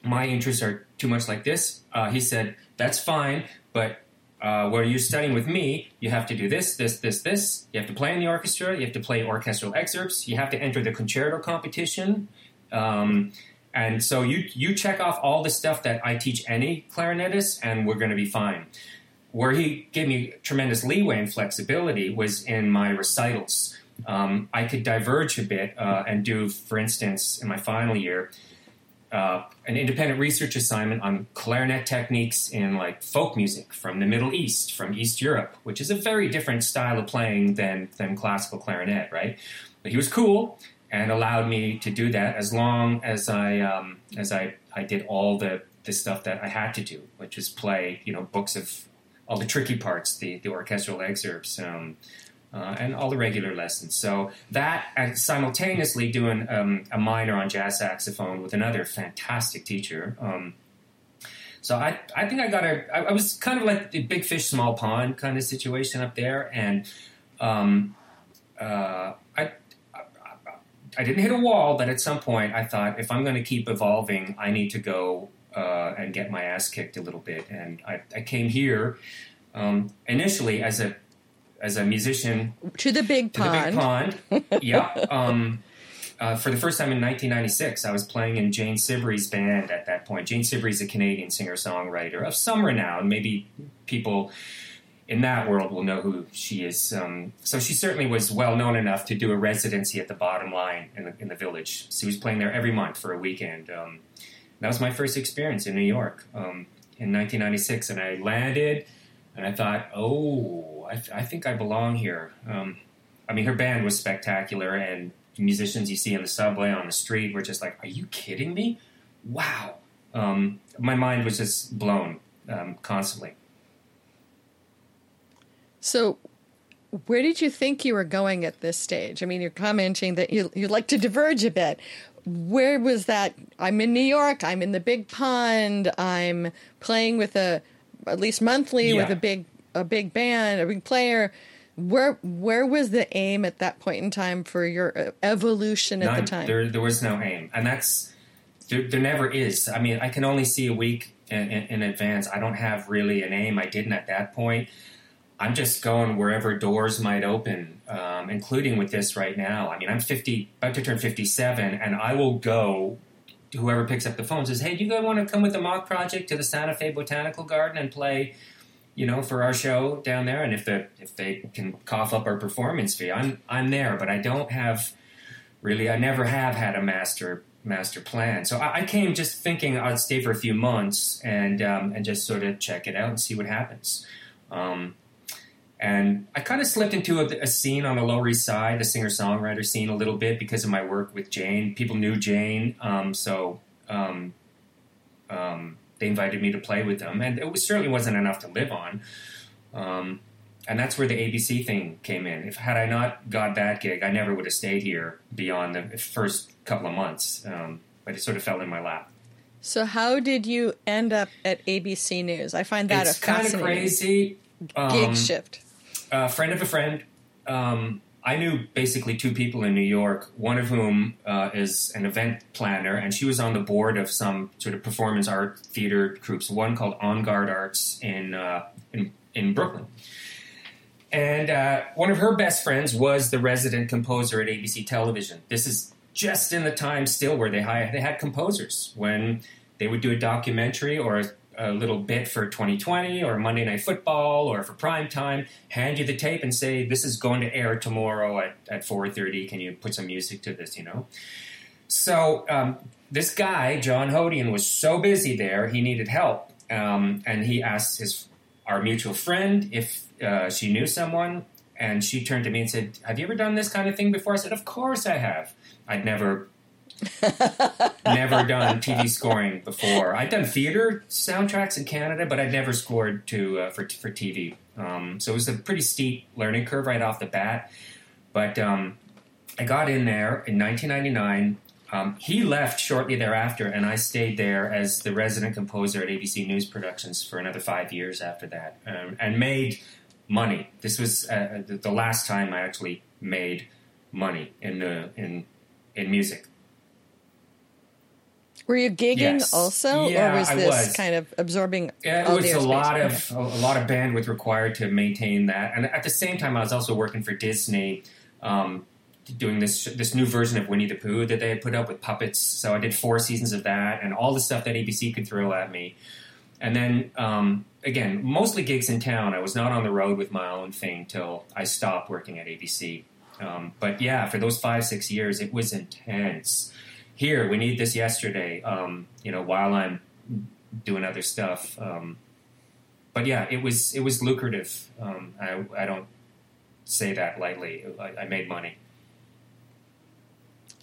my 0.03 0.27
interests 0.27 0.63
are 0.63 0.87
too 0.99 1.09
much 1.09 1.29
like 1.29 1.45
this. 1.45 1.81
Uh, 1.93 2.11
he 2.11 2.21
said, 2.21 2.57
that's 2.77 2.99
fine, 2.99 3.45
but 3.73 4.01
uh, 4.41 4.71
where 4.71 4.83
you're 4.83 4.99
studying 4.99 5.35
with 5.35 5.47
me, 5.47 5.91
you 6.01 6.11
have 6.11 6.27
to 6.27 6.35
do 6.35 6.49
this, 6.49 6.77
this, 6.77 6.99
this, 7.01 7.23
this. 7.23 7.67
You 7.73 7.81
have 7.81 7.89
to 7.89 7.95
play 7.95 8.15
in 8.15 8.21
the 8.21 8.27
orchestra. 8.27 8.75
You 8.75 8.85
have 8.85 8.95
to 8.95 9.01
play 9.01 9.23
orchestral 9.23 9.75
excerpts. 9.75 10.27
You 10.27 10.37
have 10.37 10.51
to 10.51 10.57
enter 10.57 10.83
the 10.83 10.93
concerto 10.93 11.39
competition. 11.41 12.29
Um, 12.73 13.33
and 13.73 14.03
so 14.03 14.23
you 14.23 14.49
you 14.53 14.75
check 14.75 14.99
off 14.99 15.19
all 15.23 15.43
the 15.43 15.51
stuff 15.51 15.83
that 15.85 16.05
I 16.05 16.17
teach 16.17 16.43
any 16.49 16.87
clarinetist, 16.93 17.61
and 17.63 17.87
we're 17.87 17.95
going 17.97 18.11
to 18.11 18.17
be 18.17 18.27
fine. 18.27 18.67
Where 19.33 19.53
he 19.53 19.89
gave 19.93 20.09
me 20.09 20.35
tremendous 20.43 20.83
leeway 20.83 21.19
and 21.21 21.33
flexibility 21.33 22.11
was 22.11 22.43
in 22.43 22.71
my 22.71 22.91
recitals. 22.91 23.79
Um, 24.07 24.49
I 24.53 24.65
could 24.65 24.83
diverge 24.83 25.39
a 25.39 25.43
bit 25.43 25.79
uh, 25.79 26.03
and 26.07 26.25
do, 26.25 26.49
for 26.49 26.79
instance, 26.79 27.41
in 27.41 27.47
my 27.47 27.59
final 27.59 27.95
year, 27.95 28.31
uh, 29.13 29.43
an 29.67 29.77
independent 29.77 30.21
research 30.21 30.55
assignment 30.55 31.03
on 31.03 31.27
clarinet 31.35 31.85
techniques 31.85 32.49
in 32.49 32.77
like 32.77 33.03
folk 33.03 33.37
music 33.37 33.73
from 33.73 33.99
the 33.99 34.07
Middle 34.07 34.33
East, 34.33 34.73
from 34.73 34.95
East 34.95 35.21
Europe, 35.21 35.57
which 35.65 35.81
is 35.81 35.91
a 35.91 35.97
very 35.97 36.29
different 36.29 36.63
style 36.63 36.99
of 36.99 37.07
playing 37.07 37.55
than 37.55 37.89
than 37.97 38.17
classical 38.17 38.59
clarinet, 38.59 39.11
right? 39.13 39.39
But 39.83 39.91
he 39.91 39.97
was 39.97 40.09
cool 40.09 40.59
and 40.93 41.11
allowed 41.11 41.49
me 41.49 41.79
to 41.79 41.91
do 41.91 42.11
that 42.13 42.37
as 42.37 42.53
long 42.53 43.03
as 43.05 43.29
I 43.29 43.61
um, 43.61 43.99
as 44.17 44.33
I, 44.33 44.55
I 44.75 44.85
did 44.85 45.07
all 45.07 45.39
the 45.39 45.63
the 45.85 45.93
stuff 45.93 46.25
that 46.25 46.43
I 46.43 46.49
had 46.49 46.73
to 46.75 46.83
do, 46.83 47.03
which 47.17 47.39
is 47.39 47.49
play 47.49 48.03
you 48.05 48.13
know 48.13 48.23
books 48.23 48.55
of 48.57 48.87
all 49.27 49.39
the 49.39 49.47
tricky 49.47 49.77
parts, 49.77 50.17
the 50.19 50.39
the 50.39 50.51
orchestral 50.51 51.01
excerpts. 51.01 51.59
Um, 51.59 51.97
uh, 52.53 52.77
and 52.79 52.95
all 52.95 53.11
the 53.11 53.17
regular 53.17 53.55
lessons. 53.55 53.95
So 53.95 54.31
that 54.51 54.89
and 54.97 55.19
simultaneously 55.19 56.11
doing 56.11 56.47
um, 56.49 56.85
a 56.91 56.99
minor 56.99 57.35
on 57.35 57.49
jazz 57.49 57.79
saxophone 57.79 58.43
with 58.43 58.53
another 58.53 58.85
fantastic 58.85 59.65
teacher. 59.65 60.17
Um, 60.21 60.55
so 61.63 61.77
I, 61.77 62.01
I 62.17 62.29
think 62.29 62.41
I 62.41 62.49
got 62.49 62.65
a. 62.65 62.87
I, 62.95 63.05
I 63.05 63.13
was 63.13 63.35
kind 63.35 63.61
of 63.61 63.67
like 63.67 63.91
the 63.91 64.03
big 64.03 64.25
fish, 64.25 64.47
small 64.47 64.75
pond 64.75 65.19
kind 65.19 65.37
of 65.37 65.45
situation 65.45 66.01
up 66.01 66.15
there, 66.15 66.51
and 66.55 66.91
um, 67.39 67.95
uh, 68.59 69.13
I, 69.37 69.53
I, 69.95 70.01
I 70.97 71.05
didn't 71.05 71.23
hit 71.23 71.33
a 71.33 71.39
wall, 71.39 71.77
but 71.77 71.89
at 71.89 72.01
some 72.01 72.19
point 72.19 72.55
I 72.55 72.65
thought 72.65 72.99
if 72.99 73.11
I'm 73.11 73.25
going 73.25 73.37
to 73.37 73.43
keep 73.43 73.69
evolving, 73.69 74.37
I 74.39 74.51
need 74.51 74.71
to 74.71 74.79
go 74.79 75.29
uh, 75.55 75.95
and 75.99 76.15
get 76.15 76.31
my 76.31 76.43
ass 76.43 76.71
kicked 76.71 76.97
a 76.97 77.03
little 77.03 77.21
bit, 77.21 77.47
and 77.51 77.83
I, 77.87 78.03
I 78.17 78.23
came 78.23 78.49
here 78.49 78.99
um, 79.55 79.93
initially 80.07 80.63
as 80.63 80.81
a 80.81 80.97
as 81.61 81.77
a 81.77 81.85
musician 81.85 82.55
to 82.79 82.93
the 82.93 83.03
big 83.03 83.33
to 83.35 83.41
pond. 83.41 84.13
The 84.31 84.41
big 84.41 84.49
pond. 84.51 84.63
yeah. 84.63 85.07
Um, 85.11 85.63
uh, 86.19 86.37
for 86.37 86.51
the 86.51 86.57
first 86.57 86.77
time 86.77 86.93
in 86.93 87.01
1996, 87.01 87.85
I 87.85 87.93
was 87.93 88.05
playing 88.05 88.37
in 88.37 88.53
Jane 88.53 88.77
Siberry's 88.77 89.29
band 89.29 89.71
at 89.71 89.87
that 89.87 90.05
point. 90.05 90.29
Jane 90.29 90.45
Siberry's 90.45 90.83
a 90.83 90.87
Canadian 90.87 91.31
singer 91.31 91.55
songwriter 91.55 92.27
of 92.27 92.35
some 92.35 92.65
renown. 92.65 93.09
Maybe 93.09 93.49
people 93.87 94.31
in 95.09 95.23
that 95.23 95.49
world 95.49 95.73
will 95.73 95.83
know 95.83 96.03
who 96.03 96.27
she 96.31 96.65
is. 96.65 96.93
Um, 96.93 97.33
so 97.43 97.59
she 97.59 97.73
certainly 97.73 98.07
was 98.07 98.31
well 98.31 98.55
known 98.55 98.77
enough 98.77 99.07
to 99.07 99.15
do 99.15 99.33
a 99.33 99.37
residency 99.37 99.99
at 99.99 100.09
the 100.09 100.15
Bottom 100.15 100.53
Line 100.53 100.91
in 100.95 101.05
the, 101.05 101.15
in 101.19 101.29
the 101.29 101.35
Village. 101.35 101.93
She 101.93 102.07
was 102.07 102.17
playing 102.17 102.39
there 102.39 102.53
every 102.53 102.71
month 102.71 102.99
for 102.99 103.13
a 103.13 103.19
weekend. 103.19 103.71
Um, 103.71 104.01
that 104.61 104.69
was 104.69 104.81
my 104.81 104.91
first 104.91 105.17
experience 105.17 105.67
in 105.67 105.75
New 105.75 105.81
York 105.81 106.27
um, 106.35 106.67
in 106.99 107.13
1996, 107.13 107.91
and 107.91 107.99
I 107.99 108.17
landed 108.17 108.85
and 109.35 109.47
I 109.47 109.53
thought, 109.53 109.89
oh, 109.95 110.80
I, 110.91 110.95
th- 110.95 111.11
I 111.13 111.23
think 111.23 111.47
I 111.47 111.55
belong 111.55 111.97
here. 111.97 112.33
Um, 112.49 112.79
I 113.29 113.33
mean, 113.33 113.45
her 113.45 113.55
band 113.55 113.85
was 113.85 113.99
spectacular, 113.99 114.75
and 114.75 115.13
musicians 115.39 115.89
you 115.89 115.97
see 115.97 116.15
in 116.15 116.23
the 116.23 116.29
subway 116.29 116.73
on 116.73 116.87
the 116.87 116.93
street 116.93 117.33
were 117.33 117.43
just 117.43 117.63
like, 117.63 117.79
"Are 117.83 117.89
you 117.89 118.07
kidding 118.07 118.53
me? 118.53 118.81
Wow!" 119.25 119.77
Um, 120.13 120.61
my 120.79 120.97
mind 120.97 121.25
was 121.25 121.39
just 121.39 121.79
blown 121.79 122.19
um, 122.49 122.77
constantly. 122.83 123.35
So, 125.81 126.19
where 127.07 127.23
did 127.23 127.41
you 127.41 127.51
think 127.51 127.85
you 127.85 127.95
were 127.95 128.05
going 128.05 128.45
at 128.45 128.61
this 128.61 128.77
stage? 128.77 129.23
I 129.23 129.27
mean, 129.27 129.41
you're 129.41 129.51
commenting 129.51 130.17
that 130.17 130.33
you 130.33 130.51
you 130.55 130.67
like 130.67 130.89
to 130.89 130.99
diverge 130.99 131.45
a 131.45 131.53
bit. 131.53 131.79
Where 132.27 132.81
was 132.81 133.07
that? 133.07 133.35
I'm 133.61 133.81
in 133.81 133.93
New 133.93 134.01
York. 134.01 134.43
I'm 134.43 134.61
in 134.61 134.73
the 134.73 134.81
Big 134.81 135.07
Pond. 135.07 135.91
I'm 135.97 136.51
playing 136.81 137.17
with 137.17 137.37
a 137.37 137.63
at 138.07 138.19
least 138.19 138.43
monthly 138.43 138.91
yeah. 138.91 138.97
with 138.97 139.11
a 139.11 139.17
big 139.17 139.45
a 139.75 139.85
big 139.85 140.13
band, 140.13 140.61
a 140.61 140.67
big 140.67 140.85
player. 140.85 141.33
Where 141.77 142.19
where 142.23 142.67
was 142.67 142.91
the 142.91 143.15
aim 143.17 143.45
at 143.45 143.59
that 143.59 143.79
point 143.79 144.05
in 144.05 144.11
time 144.11 144.45
for 144.45 144.67
your 144.67 144.97
uh, 144.99 145.11
evolution 145.23 146.03
at 146.03 146.07
None, 146.07 146.21
the 146.25 146.31
time? 146.31 146.47
There 146.47 146.69
there 146.69 146.81
was 146.81 147.03
no 147.03 147.21
aim, 147.21 147.51
and 147.55 147.67
that's 147.67 148.13
there, 148.69 148.83
there 148.87 149.01
never 149.01 149.29
is. 149.29 149.69
I 149.69 149.81
mean, 149.81 149.99
I 150.01 150.09
can 150.09 150.25
only 150.25 150.45
see 150.45 150.67
a 150.67 150.73
week 150.73 151.15
in, 151.31 151.51
in, 151.51 151.63
in 151.69 151.83
advance. 151.83 152.29
I 152.29 152.39
don't 152.39 152.55
have 152.55 152.89
really 152.89 153.23
an 153.23 153.33
aim. 153.33 153.59
I 153.59 153.67
didn't 153.67 153.93
at 153.93 154.07
that 154.09 154.35
point. 154.35 154.69
I'm 155.39 155.55
just 155.55 155.83
going 155.83 156.17
wherever 156.19 156.57
doors 156.59 157.01
might 157.01 157.25
open, 157.25 157.81
um, 157.89 158.29
including 158.29 158.77
with 158.77 158.91
this 158.91 159.17
right 159.17 159.37
now. 159.37 159.71
I 159.71 159.79
mean, 159.79 159.89
I'm 159.89 160.01
50, 160.01 160.51
about 160.59 160.75
to 160.75 160.83
turn 160.83 160.99
57, 160.99 161.75
and 161.75 161.97
I 161.97 162.13
will 162.15 162.39
go 162.39 162.99
whoever 163.57 163.87
picks 163.87 164.07
up 164.07 164.17
the 164.17 164.23
phone 164.23 164.47
says, 164.47 164.61
"Hey, 164.61 164.77
do 164.77 164.85
you 164.85 164.91
guys 164.91 165.03
want 165.03 165.19
to 165.19 165.33
come 165.33 165.43
with 165.43 165.53
the 165.53 165.61
Moth 165.61 165.87
project 165.87 166.29
to 166.29 166.37
the 166.37 166.45
Santa 166.45 166.75
Fe 166.75 166.91
Botanical 166.91 167.45
Garden 167.45 167.79
and 167.79 167.91
play, 167.91 168.35
you 168.95 169.07
know, 169.07 169.23
for 169.23 169.43
our 169.43 169.55
show 169.55 170.03
down 170.05 170.27
there?" 170.27 170.43
And 170.43 170.53
if 170.53 170.65
they 170.65 170.87
if 170.99 171.17
they 171.17 171.49
can 171.55 171.75
cough 171.85 172.13
up 172.13 172.27
our 172.27 172.37
performance 172.37 172.95
fee, 172.95 173.11
I'm 173.11 173.43
I'm 173.49 173.71
there. 173.71 173.97
But 173.97 174.09
I 174.09 174.19
don't 174.19 174.51
have 174.51 174.93
really. 175.63 175.91
I 175.91 175.97
never 175.97 176.25
have 176.25 176.55
had 176.55 176.75
a 176.75 176.83
master 176.83 177.45
master 177.65 178.01
plan. 178.01 178.45
So 178.45 178.59
I, 178.59 178.81
I 178.81 178.85
came 178.85 179.15
just 179.15 179.43
thinking 179.43 179.79
I'd 179.79 180.01
stay 180.01 180.23
for 180.23 180.31
a 180.31 180.35
few 180.35 180.55
months 180.55 181.21
and 181.23 181.61
um, 181.63 181.93
and 181.95 182.05
just 182.05 182.27
sort 182.27 182.43
of 182.43 182.59
check 182.59 182.87
it 182.87 182.97
out 182.97 183.09
and 183.09 183.21
see 183.21 183.35
what 183.35 183.47
happens. 183.47 184.07
Um, 184.51 184.95
and 185.79 186.27
I 186.35 186.41
kind 186.41 186.61
of 186.61 186.67
slipped 186.67 186.93
into 186.93 187.21
a, 187.21 187.25
a, 187.43 187.47
scene 187.47 187.87
on 187.87 187.97
the 187.97 188.03
Lower 188.03 188.29
East 188.29 188.45
Side, 188.45 188.79
the 188.79 188.85
singer 188.85 189.07
songwriter 189.07 189.65
scene, 189.65 189.89
a 189.89 189.97
little 189.97 190.19
bit 190.19 190.39
because 190.39 190.63
of 190.63 190.71
my 190.71 190.85
work 190.85 191.15
with 191.15 191.31
Jane. 191.31 191.75
People 191.75 191.97
knew 191.97 192.17
Jane, 192.17 192.75
um, 192.83 193.15
so 193.15 193.61
um, 193.89 194.35
um, 195.31 195.79
they 196.01 196.09
invited 196.09 196.43
me 196.43 196.51
to 196.51 196.59
play 196.59 196.83
with 196.83 196.99
them, 196.99 197.21
and 197.23 197.39
it 197.39 197.51
was, 197.51 197.65
certainly 197.65 197.89
wasn't 197.89 198.17
enough 198.17 198.41
to 198.41 198.49
live 198.49 198.73
on. 198.73 199.01
Um, 199.73 200.21
and 200.67 200.79
that's 200.79 200.99
where 200.99 201.07
the 201.07 201.15
ABC 201.17 201.65
thing 201.65 202.01
came 202.03 202.27
in. 202.27 202.47
If 202.49 202.57
had 202.57 202.77
I 202.77 202.87
not 202.87 203.31
got 203.31 203.55
that 203.55 203.81
gig, 203.81 204.03
I 204.03 204.11
never 204.11 204.35
would 204.35 204.45
have 204.47 204.53
stayed 204.53 204.83
here 204.83 205.21
beyond 205.35 205.75
the 205.75 205.97
first 205.99 206.53
couple 206.65 206.89
of 206.89 206.95
months. 206.95 207.45
Um, 207.47 207.81
but 208.05 208.15
it 208.15 208.21
sort 208.23 208.37
of 208.37 208.43
fell 208.43 208.61
in 208.61 208.69
my 208.69 208.81
lap. 208.81 209.11
So, 209.63 209.85
how 209.85 210.21
did 210.21 210.47
you 210.47 210.73
end 210.87 211.13
up 211.13 211.29
at 211.45 211.65
ABC 211.67 212.25
News? 212.25 212.55
I 212.55 212.63
find 212.63 212.89
that 212.89 213.07
it's 213.07 213.19
a 213.19 213.23
kind 213.23 213.47
of 213.47 213.61
crazy. 213.61 214.39
gig 214.67 214.77
Um, 214.77 215.15
shift. 215.15 215.61
a 216.11 216.29
friend 216.29 216.53
of 216.53 216.63
a 216.63 216.67
friend. 216.67 217.05
Um, 217.47 218.01
I 218.23 218.37
knew 218.37 218.67
basically 218.75 219.17
two 219.17 219.33
people 219.33 219.65
in 219.65 219.75
New 219.75 219.81
York, 219.81 220.31
one 220.37 220.59
of 220.59 220.69
whom 220.69 221.15
uh, 221.25 221.51
is 221.55 221.91
an 221.95 222.05
event 222.05 222.43
planner, 222.53 222.95
and 222.95 223.15
she 223.15 223.25
was 223.25 223.41
on 223.41 223.55
the 223.55 223.61
board 223.61 223.97
of 223.97 224.11
some 224.11 224.51
sort 224.59 224.75
of 224.75 224.83
performance 224.83 225.27
art 225.27 225.59
theater 225.61 226.19
groups, 226.21 226.51
one 226.51 226.77
called 226.77 226.97
En 227.01 227.23
Garde 227.23 227.49
Arts 227.49 227.99
in, 228.03 228.35
uh, 228.35 228.67
in, 228.93 229.13
in 229.35 229.55
Brooklyn. 229.55 229.87
And 231.13 231.51
uh, 231.51 231.83
one 231.95 232.11
of 232.11 232.19
her 232.19 232.37
best 232.37 232.63
friends 232.63 232.95
was 232.95 233.31
the 233.31 233.39
resident 233.39 233.89
composer 233.89 234.41
at 234.41 234.49
ABC 234.49 234.87
Television. 234.87 235.41
This 235.49 235.67
is 235.67 235.93
just 236.13 236.53
in 236.53 236.65
the 236.65 236.71
time 236.71 237.07
still 237.07 237.37
where 237.37 237.51
they, 237.51 237.63
they 237.93 238.01
had 238.01 238.19
composers 238.19 238.93
when 238.97 239.41
they 239.79 239.87
would 239.87 240.03
do 240.03 240.11
a 240.13 240.17
documentary 240.17 240.99
or 240.99 241.21
a, 241.21 241.31
a 241.61 241.73
little 241.73 241.99
bit 241.99 242.27
for 242.27 242.47
2020 242.47 243.23
or 243.23 243.39
Monday 243.39 243.65
Night 243.65 243.83
Football 243.83 244.49
or 244.49 244.63
for 244.63 244.73
prime 244.73 245.09
time, 245.09 245.47
hand 245.69 245.99
you 245.99 246.07
the 246.07 246.17
tape 246.17 246.43
and 246.43 246.55
say, 246.55 246.87
this 246.87 247.05
is 247.05 247.17
going 247.17 247.43
to 247.43 247.55
air 247.55 247.79
tomorrow 247.79 248.39
at, 248.41 248.57
at 248.69 248.81
4.30. 248.87 249.49
Can 249.49 249.61
you 249.61 249.73
put 249.73 249.95
some 249.95 250.07
music 250.07 250.43
to 250.43 250.55
this, 250.55 250.79
you 250.79 250.85
know? 250.85 251.07
So 251.87 252.47
um, 252.49 252.79
this 253.11 253.35
guy, 253.35 253.79
John 253.79 254.09
Hodian, 254.11 254.53
was 254.53 254.67
so 254.67 254.99
busy 254.99 255.37
there, 255.37 255.69
he 255.69 255.83
needed 255.83 256.09
help. 256.09 256.51
Um, 256.71 257.23
and 257.27 257.45
he 257.45 257.63
asked 257.63 257.99
his 257.99 258.29
our 258.67 258.81
mutual 258.81 259.15
friend 259.15 259.69
if 259.73 260.05
uh, 260.23 260.49
she 260.49 260.73
knew 260.73 260.87
someone. 260.87 261.45
And 261.77 262.05
she 262.05 262.23
turned 262.25 262.45
to 262.45 262.51
me 262.51 262.61
and 262.61 262.71
said, 262.71 262.99
Have 263.05 263.19
you 263.19 263.25
ever 263.25 263.35
done 263.35 263.55
this 263.55 263.69
kind 263.71 263.89
of 263.89 263.97
thing 263.97 264.13
before? 264.13 264.35
I 264.35 264.37
said, 264.37 264.53
Of 264.53 264.65
course 264.65 265.07
I 265.07 265.17
have. 265.17 265.55
I'd 265.89 266.05
never 266.05 266.49
never 268.05 268.45
done 268.45 268.81
TV 268.81 269.09
scoring 269.09 269.63
before. 269.65 270.15
I'd 270.15 270.31
done 270.31 270.45
theater 270.45 271.05
soundtracks 271.09 271.79
in 271.79 271.85
Canada, 271.85 272.27
but 272.27 272.41
I'd 272.41 272.53
never 272.53 272.73
scored 272.73 273.27
to 273.29 273.61
uh, 273.61 273.71
for 273.71 273.89
for 273.89 274.11
TV. 274.11 274.57
Um, 274.77 275.21
so 275.21 275.33
it 275.33 275.35
was 275.35 275.49
a 275.49 275.55
pretty 275.55 275.83
steep 275.83 276.27
learning 276.37 276.67
curve 276.67 276.87
right 276.87 277.03
off 277.03 277.19
the 277.19 277.27
bat. 277.27 277.71
But 278.33 278.59
um, 278.59 278.99
I 279.59 279.65
got 279.65 279.91
in 279.91 280.05
there 280.05 280.45
in 280.47 280.59
1999. 280.59 281.59
Um, 281.93 282.17
he 282.21 282.45
left 282.45 282.79
shortly 282.79 283.17
thereafter, 283.17 283.67
and 283.67 283.85
I 283.85 283.97
stayed 283.97 284.37
there 284.37 284.73
as 284.73 285.01
the 285.01 285.13
resident 285.13 285.55
composer 285.55 286.03
at 286.03 286.09
ABC 286.09 286.47
News 286.47 286.65
Productions 286.65 287.25
for 287.25 287.39
another 287.39 287.59
five 287.59 287.93
years 287.93 288.21
after 288.21 288.47
that, 288.47 288.79
um, 288.87 289.17
and 289.19 289.39
made 289.39 289.81
money. 290.29 290.71
This 290.81 290.99
was 290.99 291.29
uh, 291.29 291.63
the 291.67 291.77
the 291.77 291.91
last 291.91 292.27
time 292.27 292.55
I 292.55 292.61
actually 292.61 293.03
made 293.21 293.67
money 294.13 294.53
in 294.63 294.79
the 294.79 295.11
in 295.17 295.47
in 295.95 296.11
music. 296.11 296.47
Were 298.71 298.77
you 298.77 298.91
gigging 298.93 299.41
Yes. 299.41 299.53
also, 299.53 300.07
Yeah, 300.07 300.33
or 300.33 300.39
was 300.39 300.49
this 300.49 300.69
was. 300.69 300.93
kind 300.93 301.17
of 301.17 301.35
absorbing 301.37 301.91
Yeah, 302.05 302.23
all 302.29 302.35
it 302.35 302.43
was 302.43 302.53
the 302.53 302.59
a 302.59 302.61
lot 302.61 303.01
of 303.01 303.33
a, 303.33 303.37
a 303.37 303.59
lot 303.59 303.77
of 303.77 303.89
bandwidth 303.89 304.29
required 304.29 304.77
to 304.77 304.87
maintain 304.87 305.47
that, 305.47 305.73
and 305.75 305.87
at 305.87 306.05
the 306.05 306.09
same 306.09 306.39
time, 306.39 306.57
I 306.57 306.61
was 306.61 306.73
also 306.73 306.95
working 306.95 307.25
for 307.25 307.35
Disney, 307.35 308.05
um, 308.41 308.87
doing 309.37 309.59
this 309.59 309.87
this 309.87 310.15
new 310.15 310.25
version 310.25 310.57
of 310.57 310.69
Winnie 310.69 310.87
the 310.87 310.95
Pooh 310.95 311.27
that 311.27 311.41
they 311.41 311.49
had 311.49 311.63
put 311.63 311.75
up 311.75 311.89
with 311.89 312.01
puppets. 312.01 312.39
So 312.39 312.73
I 312.73 312.79
did 312.79 312.95
four 312.95 313.19
seasons 313.19 313.53
of 313.53 313.65
that, 313.65 314.05
and 314.05 314.15
all 314.15 314.33
the 314.35 314.41
stuff 314.41 314.63
that 314.67 314.77
ABC 314.77 315.13
could 315.13 315.27
throw 315.27 315.53
at 315.53 315.73
me. 315.73 315.97
And 316.61 316.77
then 316.77 317.11
um, 317.17 317.65
again, 317.83 318.21
mostly 318.23 318.63
gigs 318.63 318.89
in 318.89 319.01
town. 319.01 319.35
I 319.35 319.41
was 319.41 319.57
not 319.57 319.73
on 319.73 319.83
the 319.83 319.91
road 319.91 320.17
with 320.17 320.31
my 320.31 320.49
own 320.49 320.71
thing 320.71 321.07
till 321.07 321.43
I 321.57 321.65
stopped 321.65 322.09
working 322.09 322.39
at 322.39 322.47
ABC. 322.47 323.03
Um, 323.41 323.73
but 323.81 324.01
yeah, 324.01 324.29
for 324.29 324.39
those 324.39 324.61
five 324.61 324.85
six 324.85 325.11
years, 325.11 325.41
it 325.41 325.53
was 325.53 325.73
intense. 325.73 326.73
Here, 327.21 327.51
we 327.51 327.59
need 327.59 327.77
this 327.77 327.95
yesterday. 327.95 328.63
Um, 328.63 329.07
you 329.23 329.31
know, 329.31 329.43
while 329.43 329.75
I'm 329.75 330.01
doing 330.87 331.05
other 331.05 331.21
stuff. 331.21 331.79
Um, 331.79 332.17
but 333.13 333.27
yeah, 333.27 333.47
it 333.51 333.63
was 333.63 333.95
it 333.95 334.01
was 334.01 334.23
lucrative. 334.23 334.89
Um, 334.99 335.35
I, 335.39 335.63
I 335.77 335.85
don't 335.85 336.07
say 336.87 337.13
that 337.13 337.39
lightly. 337.39 337.85
I, 338.01 338.23
I 338.23 338.25
made 338.25 338.49
money. 338.49 338.79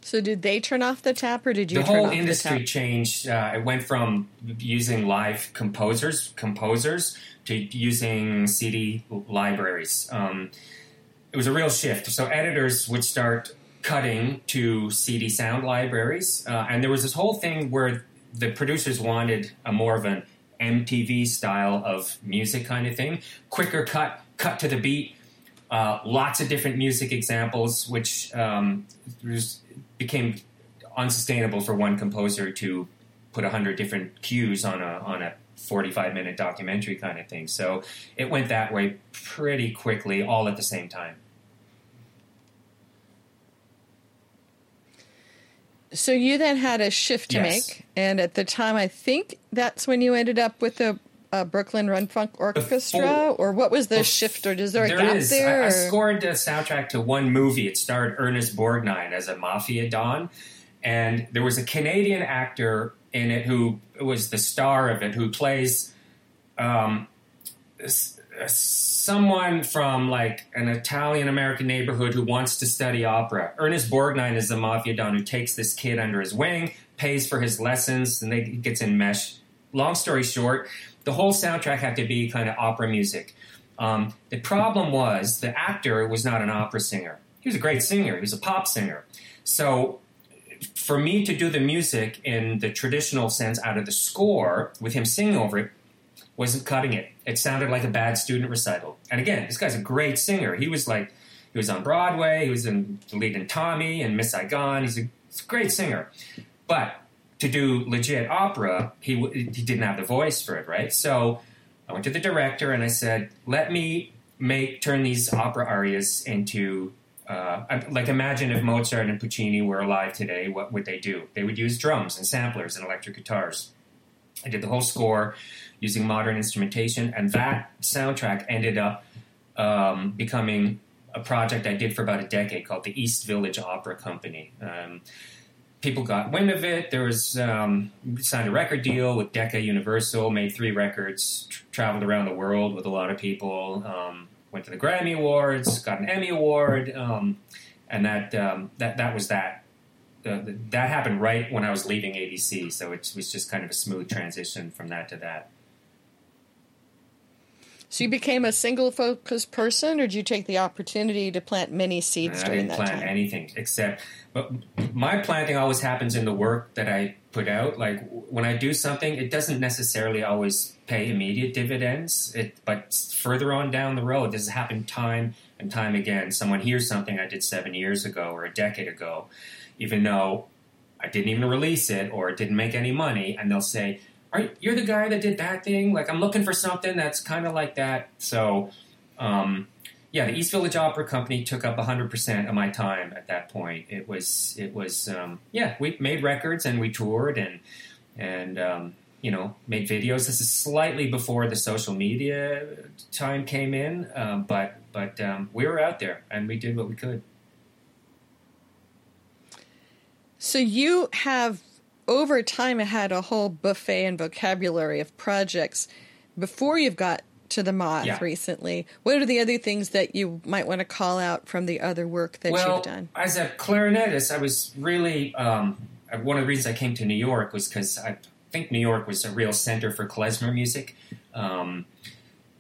So, 0.02 0.22
did 0.22 0.44
they 0.44 0.60
turn 0.60 0.84
off 0.84 1.02
the 1.02 1.12
tap, 1.12 1.44
or 1.48 1.54
did 1.54 1.72
you 1.72 1.80
the 1.80 1.86
whole 1.86 2.12
industry 2.12 2.60
the 2.60 2.66
changed. 2.66 3.28
Uh, 3.28 3.54
it 3.56 3.66
went 3.66 3.82
from 3.82 4.30
using 4.60 5.08
live 5.08 5.50
composers 5.54 6.34
composers 6.36 7.18
to 7.46 7.56
using 7.56 8.46
CD 8.46 9.04
libraries. 9.10 10.08
Um, 10.12 10.52
it 11.32 11.38
was 11.38 11.48
a 11.48 11.52
real 11.52 11.70
shift. 11.70 12.06
So 12.12 12.28
editors 12.28 12.88
would 12.88 13.04
start 13.04 13.56
cutting 13.82 14.42
to 14.48 14.92
CD 14.92 15.30
sound 15.30 15.66
libraries, 15.66 16.46
uh, 16.48 16.68
and 16.70 16.84
there 16.84 16.90
was 16.90 17.04
this 17.04 17.14
whole 17.14 17.36
thing 17.36 17.72
where 17.72 18.06
the 18.34 18.52
producers 18.52 19.00
wanted 19.00 19.52
a 19.66 19.72
more 19.72 19.96
of 19.96 20.06
an 20.06 20.24
MTV 20.60 21.28
style 21.28 21.82
of 21.86 22.18
music 22.24 22.66
kind 22.66 22.88
of 22.88 22.96
thing, 22.96 23.22
quicker 23.50 23.84
cut, 23.84 24.22
cut 24.38 24.60
to 24.60 24.68
the 24.68 24.78
beat. 24.78 25.16
Uh, 25.70 26.00
lots 26.06 26.40
of 26.40 26.48
different 26.48 26.78
music 26.78 27.12
examples, 27.12 27.90
which 27.90 28.34
um, 28.34 28.86
was, 29.24 29.62
became 29.98 30.36
unsustainable 30.96 31.62
for 31.62 31.74
one 31.74 31.98
composer 31.98 32.52
to 32.52 32.88
put 33.34 33.44
a 33.44 33.50
hundred 33.50 33.76
different 33.76 34.22
cues 34.22 34.66
on 34.66 34.82
a 34.82 35.02
on 35.06 35.22
a 35.22 35.34
45 35.58 36.14
minute 36.14 36.38
documentary 36.38 36.96
kind 36.96 37.20
of 37.20 37.28
thing. 37.28 37.48
So 37.48 37.84
it 38.16 38.30
went 38.30 38.50
that 38.50 38.74
way 38.74 38.98
pretty 39.12 39.72
quickly, 39.72 40.24
all 40.24 40.48
at 40.48 40.56
the 40.56 40.64
same 40.64 40.88
time. 40.88 41.16
So 45.94 46.12
you 46.12 46.38
then 46.38 46.58
had 46.58 46.82
a 46.82 46.92
shift 46.92 47.32
to 47.32 47.38
Yes. 47.38 47.68
make, 47.70 47.86
and 47.96 48.20
at 48.20 48.34
the 48.34 48.44
time, 48.44 48.76
I 48.76 48.88
think 48.88 49.38
that's 49.54 49.88
when 49.88 50.02
you 50.02 50.14
ended 50.14 50.38
up 50.38 50.62
with 50.62 50.78
the 50.78 51.00
uh, 51.32 51.44
Brooklyn 51.44 51.88
Rundfunk 51.88 52.32
Orkestrat, 52.38 52.92
Before- 52.94 53.36
or 53.36 53.52
what 53.52 53.70
was 53.72 53.88
the 53.88 53.98
Bef- 53.98 54.06
shift, 54.18 54.46
or 54.46 54.52
is 54.54 54.72
there 54.74 54.88
gap 54.88 55.16
is. 55.16 55.30
there? 55.30 55.62
I, 55.64 55.66
I 55.66 55.68
or- 55.68 55.72
scored 55.88 56.24
a 56.24 56.32
soundtrack 56.32 56.90
to 56.90 57.02
one 57.02 57.32
movie. 57.32 57.68
It 57.68 57.78
starred 57.78 58.16
Ernest 58.18 58.56
Borgnine 58.56 59.12
as 59.12 59.28
a 59.28 59.36
mafia 59.38 59.90
don, 59.90 60.30
and 60.84 61.28
there 61.32 61.44
was 61.44 61.58
a 61.58 61.64
Canadian 61.64 62.22
actor 62.22 62.94
in 63.14 63.32
it 63.32 63.46
who 63.46 63.80
was 64.02 64.30
the 64.30 64.38
star 64.38 64.90
of 64.90 65.02
it, 65.04 65.16
who 65.16 65.30
plays 65.30 65.94
um, 66.58 67.08
s- 67.80 68.17
someone 68.46 69.64
from 69.64 70.10
like 70.10 70.46
an 70.54 70.68
Italian 70.68 71.28
American 71.28 71.68
neighborhood 71.68 72.14
who 72.14 72.24
wants 72.24 72.58
to 72.58 72.66
study 72.66 73.06
opera. 73.06 73.54
Ernest 73.58 73.90
Borgnine 73.90 74.36
is 74.36 74.50
the 74.50 74.58
mafia 74.58 74.96
don 74.96 75.16
who 75.16 75.24
takes 75.24 75.56
this 75.56 75.74
kid 75.74 75.98
under 75.98 76.20
his 76.20 76.34
wing, 76.34 76.74
pays 76.98 77.28
for 77.28 77.40
his 77.40 77.60
lessons, 77.60 78.22
and 78.22 78.32
they, 78.32 78.44
he 78.44 78.58
gets 78.58 78.82
in 78.82 78.98
mesh. 78.98 79.36
Long 79.74 79.96
story 79.96 80.24
short, 80.24 80.68
the 81.04 81.14
whole 81.14 81.34
soundtrack 81.34 81.78
had 81.78 81.96
to 81.96 82.06
be 82.06 82.30
kind 82.30 82.50
of 82.50 82.56
opera 82.58 82.88
music. 82.88 83.36
Um, 83.80 84.14
the 84.30 84.40
problem 84.40 84.92
was 84.92 85.40
the 85.40 85.58
actor 85.58 86.08
was 86.08 86.26
not 86.26 86.42
an 86.42 86.50
opera 86.50 86.80
singer. 86.80 87.20
He 87.40 87.50
was 87.50 87.56
a 87.56 87.60
great 87.60 87.84
singer. 87.84 88.16
He 88.16 88.22
was 88.22 88.34
a 88.34 88.38
pop 88.38 88.68
singer. 88.68 89.06
So 89.44 90.00
for 90.76 90.98
me 90.98 91.24
to 91.26 91.36
do 91.36 91.50
the 91.50 91.60
music 91.60 92.20
in 92.24 92.60
the 92.60 92.72
traditional 92.72 93.30
sense 93.30 93.60
out 93.64 93.78
of 93.78 93.86
the 93.86 93.92
score 93.92 94.74
with 94.82 94.94
him 94.94 95.06
singing 95.06 95.38
over 95.38 95.58
it 95.60 95.72
wasn't 96.38 96.66
cutting 96.66 96.94
it. 96.94 97.12
It 97.26 97.38
sounded 97.38 97.70
like 97.70 97.84
a 97.84 97.90
bad 97.90 98.18
student 98.18 98.50
recital. 98.50 98.98
And 99.12 99.20
again, 99.20 99.48
this 99.48 99.58
guy's 99.58 99.76
a 99.76 99.82
great 99.82 100.18
singer. 100.18 100.56
He 100.56 100.70
was 100.70 100.88
like, 100.88 101.12
he 101.52 101.58
was 101.58 101.70
on 101.70 101.84
Broadway. 101.84 102.46
He 102.46 102.50
was 102.50 102.66
in 102.66 103.00
the 103.10 103.18
lead 103.18 103.36
in 103.36 103.48
Tommy 103.48 104.02
and 104.04 104.16
Miss 104.16 104.32
Saigon. 104.32 104.84
He's 104.84 104.98
a, 104.98 105.08
he's 105.28 105.42
a 105.42 105.46
great 105.48 105.72
singer. 105.72 106.10
But 106.68 106.96
to 107.40 107.50
do 107.50 107.84
legit 107.88 108.30
opera, 108.30 108.94
he 109.00 109.16
he 109.16 109.64
didn't 109.64 109.84
have 109.84 109.98
the 109.98 110.04
voice 110.04 110.42
for 110.42 110.56
it, 110.58 110.68
right? 110.68 110.94
So 110.94 111.42
I 111.90 111.94
went 111.94 112.04
to 112.06 112.12
the 112.12 112.20
director 112.20 112.72
and 112.72 112.84
I 112.84 112.88
said, 112.88 113.30
"Let 113.46 113.72
me 113.72 114.14
make 114.38 114.82
turn 114.82 115.04
these 115.04 115.34
opera 115.34 115.66
arias 115.66 116.22
into 116.24 116.94
uh, 117.28 117.82
like 117.90 118.08
imagine 118.08 118.52
if 118.52 118.64
Mozart 118.64 119.08
and 119.08 119.20
Puccini 119.20 119.62
were 119.62 119.80
alive 119.80 120.14
today, 120.14 120.50
what 120.50 120.72
would 120.74 120.86
they 120.86 121.00
do? 121.00 121.24
They 121.34 121.44
would 121.44 121.58
use 121.58 121.78
drums 121.78 122.18
and 122.18 122.28
samplers 122.28 122.76
and 122.76 122.86
electric 122.86 123.16
guitars." 123.16 123.72
I 124.46 124.50
did 124.50 124.62
the 124.62 124.68
whole 124.68 124.82
score 124.82 125.36
using 125.80 126.06
modern 126.06 126.36
instrumentation, 126.36 127.14
and 127.16 127.32
that 127.32 127.72
soundtrack 127.82 128.46
ended 128.50 128.78
up 128.78 129.06
um, 129.58 130.12
becoming 130.12 130.80
a 131.14 131.20
project 131.20 131.66
I 131.66 131.74
did 131.74 131.96
for 131.96 132.04
about 132.04 132.24
a 132.24 132.28
decade 132.28 132.66
called 132.66 132.84
the 132.84 133.00
East 133.00 133.26
Village 133.26 133.60
Opera 133.60 133.96
Company. 133.96 134.52
Um, 134.62 135.02
people 135.82 136.04
got 136.04 136.32
wind 136.32 136.50
of 136.50 136.64
it. 136.64 136.92
There 136.92 137.04
was 137.04 137.38
um, 137.40 137.92
signed 138.20 138.48
a 138.48 138.52
record 138.52 138.82
deal 138.82 139.16
with 139.16 139.32
Decca 139.32 139.60
Universal, 139.60 140.30
made 140.30 140.54
three 140.54 140.72
records, 140.72 141.48
tr- 141.50 141.64
traveled 141.72 142.04
around 142.04 142.26
the 142.26 142.34
world 142.34 142.76
with 142.76 142.86
a 142.86 142.90
lot 142.90 143.10
of 143.10 143.18
people, 143.18 143.84
um, 143.86 144.28
went 144.52 144.66
to 144.66 144.72
the 144.72 144.78
Grammy 144.78 145.16
Awards, 145.16 145.80
got 145.80 146.00
an 146.00 146.10
Emmy 146.10 146.30
Award, 146.30 146.96
um, 146.96 147.38
and 147.90 148.06
that 148.06 148.34
um, 148.36 148.72
that 148.78 148.98
that 148.98 149.14
was 149.14 149.28
that. 149.28 149.64
That 150.24 150.90
happened 150.90 151.22
right 151.22 151.50
when 151.50 151.64
I 151.64 151.72
was 151.72 151.86
leaving 151.86 152.16
ABC, 152.16 152.74
so 152.74 152.92
it 152.92 153.14
was 153.16 153.32
just 153.32 153.50
kind 153.50 153.64
of 153.64 153.70
a 153.70 153.74
smooth 153.74 154.10
transition 154.10 154.72
from 154.72 154.90
that 154.90 155.08
to 155.10 155.16
that. 155.18 155.50
So 157.90 158.04
you 158.04 158.10
became 158.10 158.44
a 158.44 158.52
single 158.52 158.92
focused 158.92 159.52
person, 159.52 160.00
or 160.00 160.08
did 160.08 160.14
you 160.14 160.24
take 160.24 160.46
the 160.46 160.58
opportunity 160.58 161.32
to 161.32 161.40
plant 161.40 161.72
many 161.72 162.02
seeds 162.02 162.44
I 162.44 162.48
during 162.48 162.60
didn't 162.68 162.70
that 162.72 162.78
plant 162.78 163.00
time? 163.00 163.08
anything 163.08 163.52
except, 163.56 164.02
but 164.34 164.52
my 164.94 165.20
planting 165.20 165.56
always 165.56 165.80
happens 165.80 166.16
in 166.16 166.26
the 166.26 166.34
work 166.34 166.74
that 166.74 166.90
I 166.90 167.16
put 167.32 167.48
out. 167.48 167.80
Like 167.80 168.06
when 168.10 168.44
I 168.44 168.58
do 168.58 168.74
something, 168.74 169.14
it 169.14 169.32
doesn't 169.32 169.62
necessarily 169.62 170.22
always 170.22 170.76
pay 170.86 171.10
immediate 171.10 171.54
dividends. 171.54 172.36
It, 172.36 172.58
but 172.66 172.94
further 172.94 173.54
on 173.54 173.72
down 173.72 173.96
the 173.96 174.04
road, 174.04 174.34
this 174.34 174.48
has 174.48 174.54
happened 174.54 174.90
time 174.90 175.36
and 175.58 175.72
time 175.72 175.96
again. 175.96 176.32
Someone 176.32 176.60
hears 176.60 176.90
something 176.90 177.18
I 177.20 177.26
did 177.26 177.42
seven 177.42 177.74
years 177.74 178.04
ago 178.04 178.32
or 178.32 178.44
a 178.44 178.54
decade 178.54 178.90
ago, 178.90 179.28
even 179.80 180.04
though 180.04 180.48
I 181.00 181.08
didn't 181.08 181.30
even 181.30 181.46
release 181.46 181.90
it 181.90 182.12
or 182.12 182.30
it 182.30 182.38
didn't 182.38 182.56
make 182.56 182.76
any 182.76 182.92
money, 182.92 183.38
and 183.40 183.50
they'll 183.50 183.62
say, 183.62 184.02
"Are 184.34 184.50
you're 184.60 184.76
the 184.76 184.86
guy 184.86 185.10
that 185.10 185.22
did 185.22 185.38
that 185.38 185.64
thing? 185.64 185.94
Like 185.94 186.10
I'm 186.10 186.20
looking 186.20 186.44
for 186.44 186.54
something 186.54 186.96
that's 186.98 187.20
kind 187.20 187.46
of 187.46 187.54
like 187.54 187.76
that." 187.76 188.10
So. 188.18 188.72
Um, 189.20 189.68
yeah, 190.12 190.26
the 190.26 190.34
East 190.34 190.52
Village 190.52 190.76
Opera 190.76 191.06
Company 191.06 191.44
took 191.44 191.66
up 191.66 191.78
100% 191.78 192.48
of 192.48 192.56
my 192.56 192.70
time 192.70 193.14
at 193.16 193.28
that 193.28 193.50
point. 193.50 193.88
It 193.90 194.08
was, 194.08 194.56
it 194.58 194.74
was, 194.74 195.10
um, 195.10 195.40
yeah, 195.52 195.76
we 195.80 195.98
made 196.00 196.24
records 196.24 196.66
and 196.66 196.80
we 196.80 196.92
toured 196.92 197.38
and, 197.38 197.60
and, 198.18 198.58
um, 198.58 198.96
you 199.22 199.32
know, 199.32 199.56
made 199.68 199.88
videos. 199.88 200.26
This 200.28 200.40
is 200.40 200.52
slightly 200.52 201.08
before 201.10 201.48
the 201.48 201.56
social 201.56 201.94
media 201.94 202.66
time 203.12 203.46
came 203.46 203.74
in, 203.74 204.10
um, 204.16 204.44
but, 204.44 204.80
but 204.94 205.20
um, 205.20 205.50
we 205.52 205.68
were 205.68 205.80
out 205.80 206.00
there 206.00 206.24
and 206.32 206.48
we 206.48 206.58
did 206.58 206.78
what 206.78 206.88
we 206.88 206.96
could. 206.96 207.22
So 210.40 210.58
you 210.58 211.10
have 211.14 211.62
over 212.08 212.42
time 212.42 212.80
I 212.80 212.84
had 212.84 213.12
a 213.12 213.22
whole 213.22 213.50
buffet 213.50 214.06
and 214.06 214.18
vocabulary 214.18 215.00
of 215.00 215.16
projects 215.18 215.88
before 216.38 216.78
you've 216.78 216.96
got 216.96 217.22
to 217.50 217.64
the 217.64 217.74
moth 217.74 218.06
Yeah. 218.06 218.18
recently. 218.22 218.86
What 219.04 219.18
are 219.22 219.26
the 219.26 219.40
other 219.40 219.58
things 219.58 219.90
that 219.90 220.16
you 220.16 220.42
might 220.46 220.68
want 220.68 220.80
to 220.80 220.86
call 220.86 221.18
out 221.20 221.48
from 221.48 221.66
the 221.66 221.80
other 221.80 222.08
work 222.08 222.40
that 222.42 222.52
well, 222.52 222.76
you've 222.76 222.84
done? 222.84 223.10
as 223.16 223.38
a 223.38 223.48
clarinetist, 223.58 224.34
I 224.34 224.38
was 224.38 224.74
really 224.78 225.34
um, 225.36 225.78
one 226.24 226.38
of 226.38 226.44
the 226.44 226.48
reasons 226.48 226.68
I 226.68 226.78
came 226.78 226.94
to 226.96 227.06
New 227.06 227.16
York 227.16 227.54
was 227.54 227.68
because 227.68 227.98
I 227.98 228.18
think 228.52 228.72
New 228.72 228.80
York 228.80 229.08
was 229.08 229.24
a 229.26 229.32
real 229.32 229.54
center 229.54 229.92
for 229.92 230.08
klezmer 230.08 230.54
music, 230.54 230.96
um, 231.34 231.86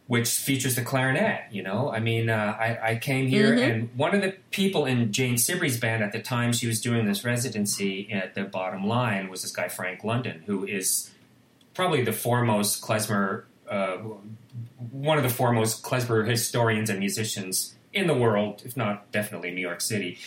which 0.07 0.29
features 0.29 0.75
the 0.75 0.81
clarinet. 0.81 1.41
You 1.51 1.63
know, 1.63 1.91
I 1.91 1.99
mean, 1.99 2.29
uh, 2.29 2.55
I, 2.59 2.91
I 2.91 2.95
came 2.95 3.27
here, 3.27 3.55
Mhm. 3.55 3.69
and 3.69 3.89
one 3.95 4.15
of 4.15 4.21
the 4.21 4.35
people 4.51 4.85
in 4.85 5.11
Jane 5.11 5.37
Siberry's 5.37 5.79
band 5.79 6.01
at 6.03 6.11
the 6.13 6.19
time 6.21 6.53
she 6.53 6.65
was 6.67 6.81
doing 6.81 7.05
this 7.05 7.23
residency 7.23 8.09
at 8.11 8.33
the 8.33 8.43
Bottom 8.43 8.87
Line 8.87 9.29
was 9.29 9.41
this 9.41 9.51
guy 9.51 9.67
Frank 9.67 10.03
London, 10.03 10.43
who 10.45 10.65
is 10.65 11.11
probably 11.73 12.03
the 12.03 12.13
foremost 12.13 12.81
klezmer. 12.81 13.43
Uh, 13.69 13.97
one 14.91 15.17
of 15.17 15.23
the 15.23 15.29
foremost 15.29 15.83
klezmer 15.83 16.25
historians 16.27 16.89
and 16.89 16.99
musicians 16.99 17.75
in 17.93 18.07
the 18.07 18.13
world, 18.13 18.61
if 18.65 18.77
not 18.77 19.11
definitely 19.11 19.51
New 19.51 19.61
York 19.61 19.81
City. 19.81 20.17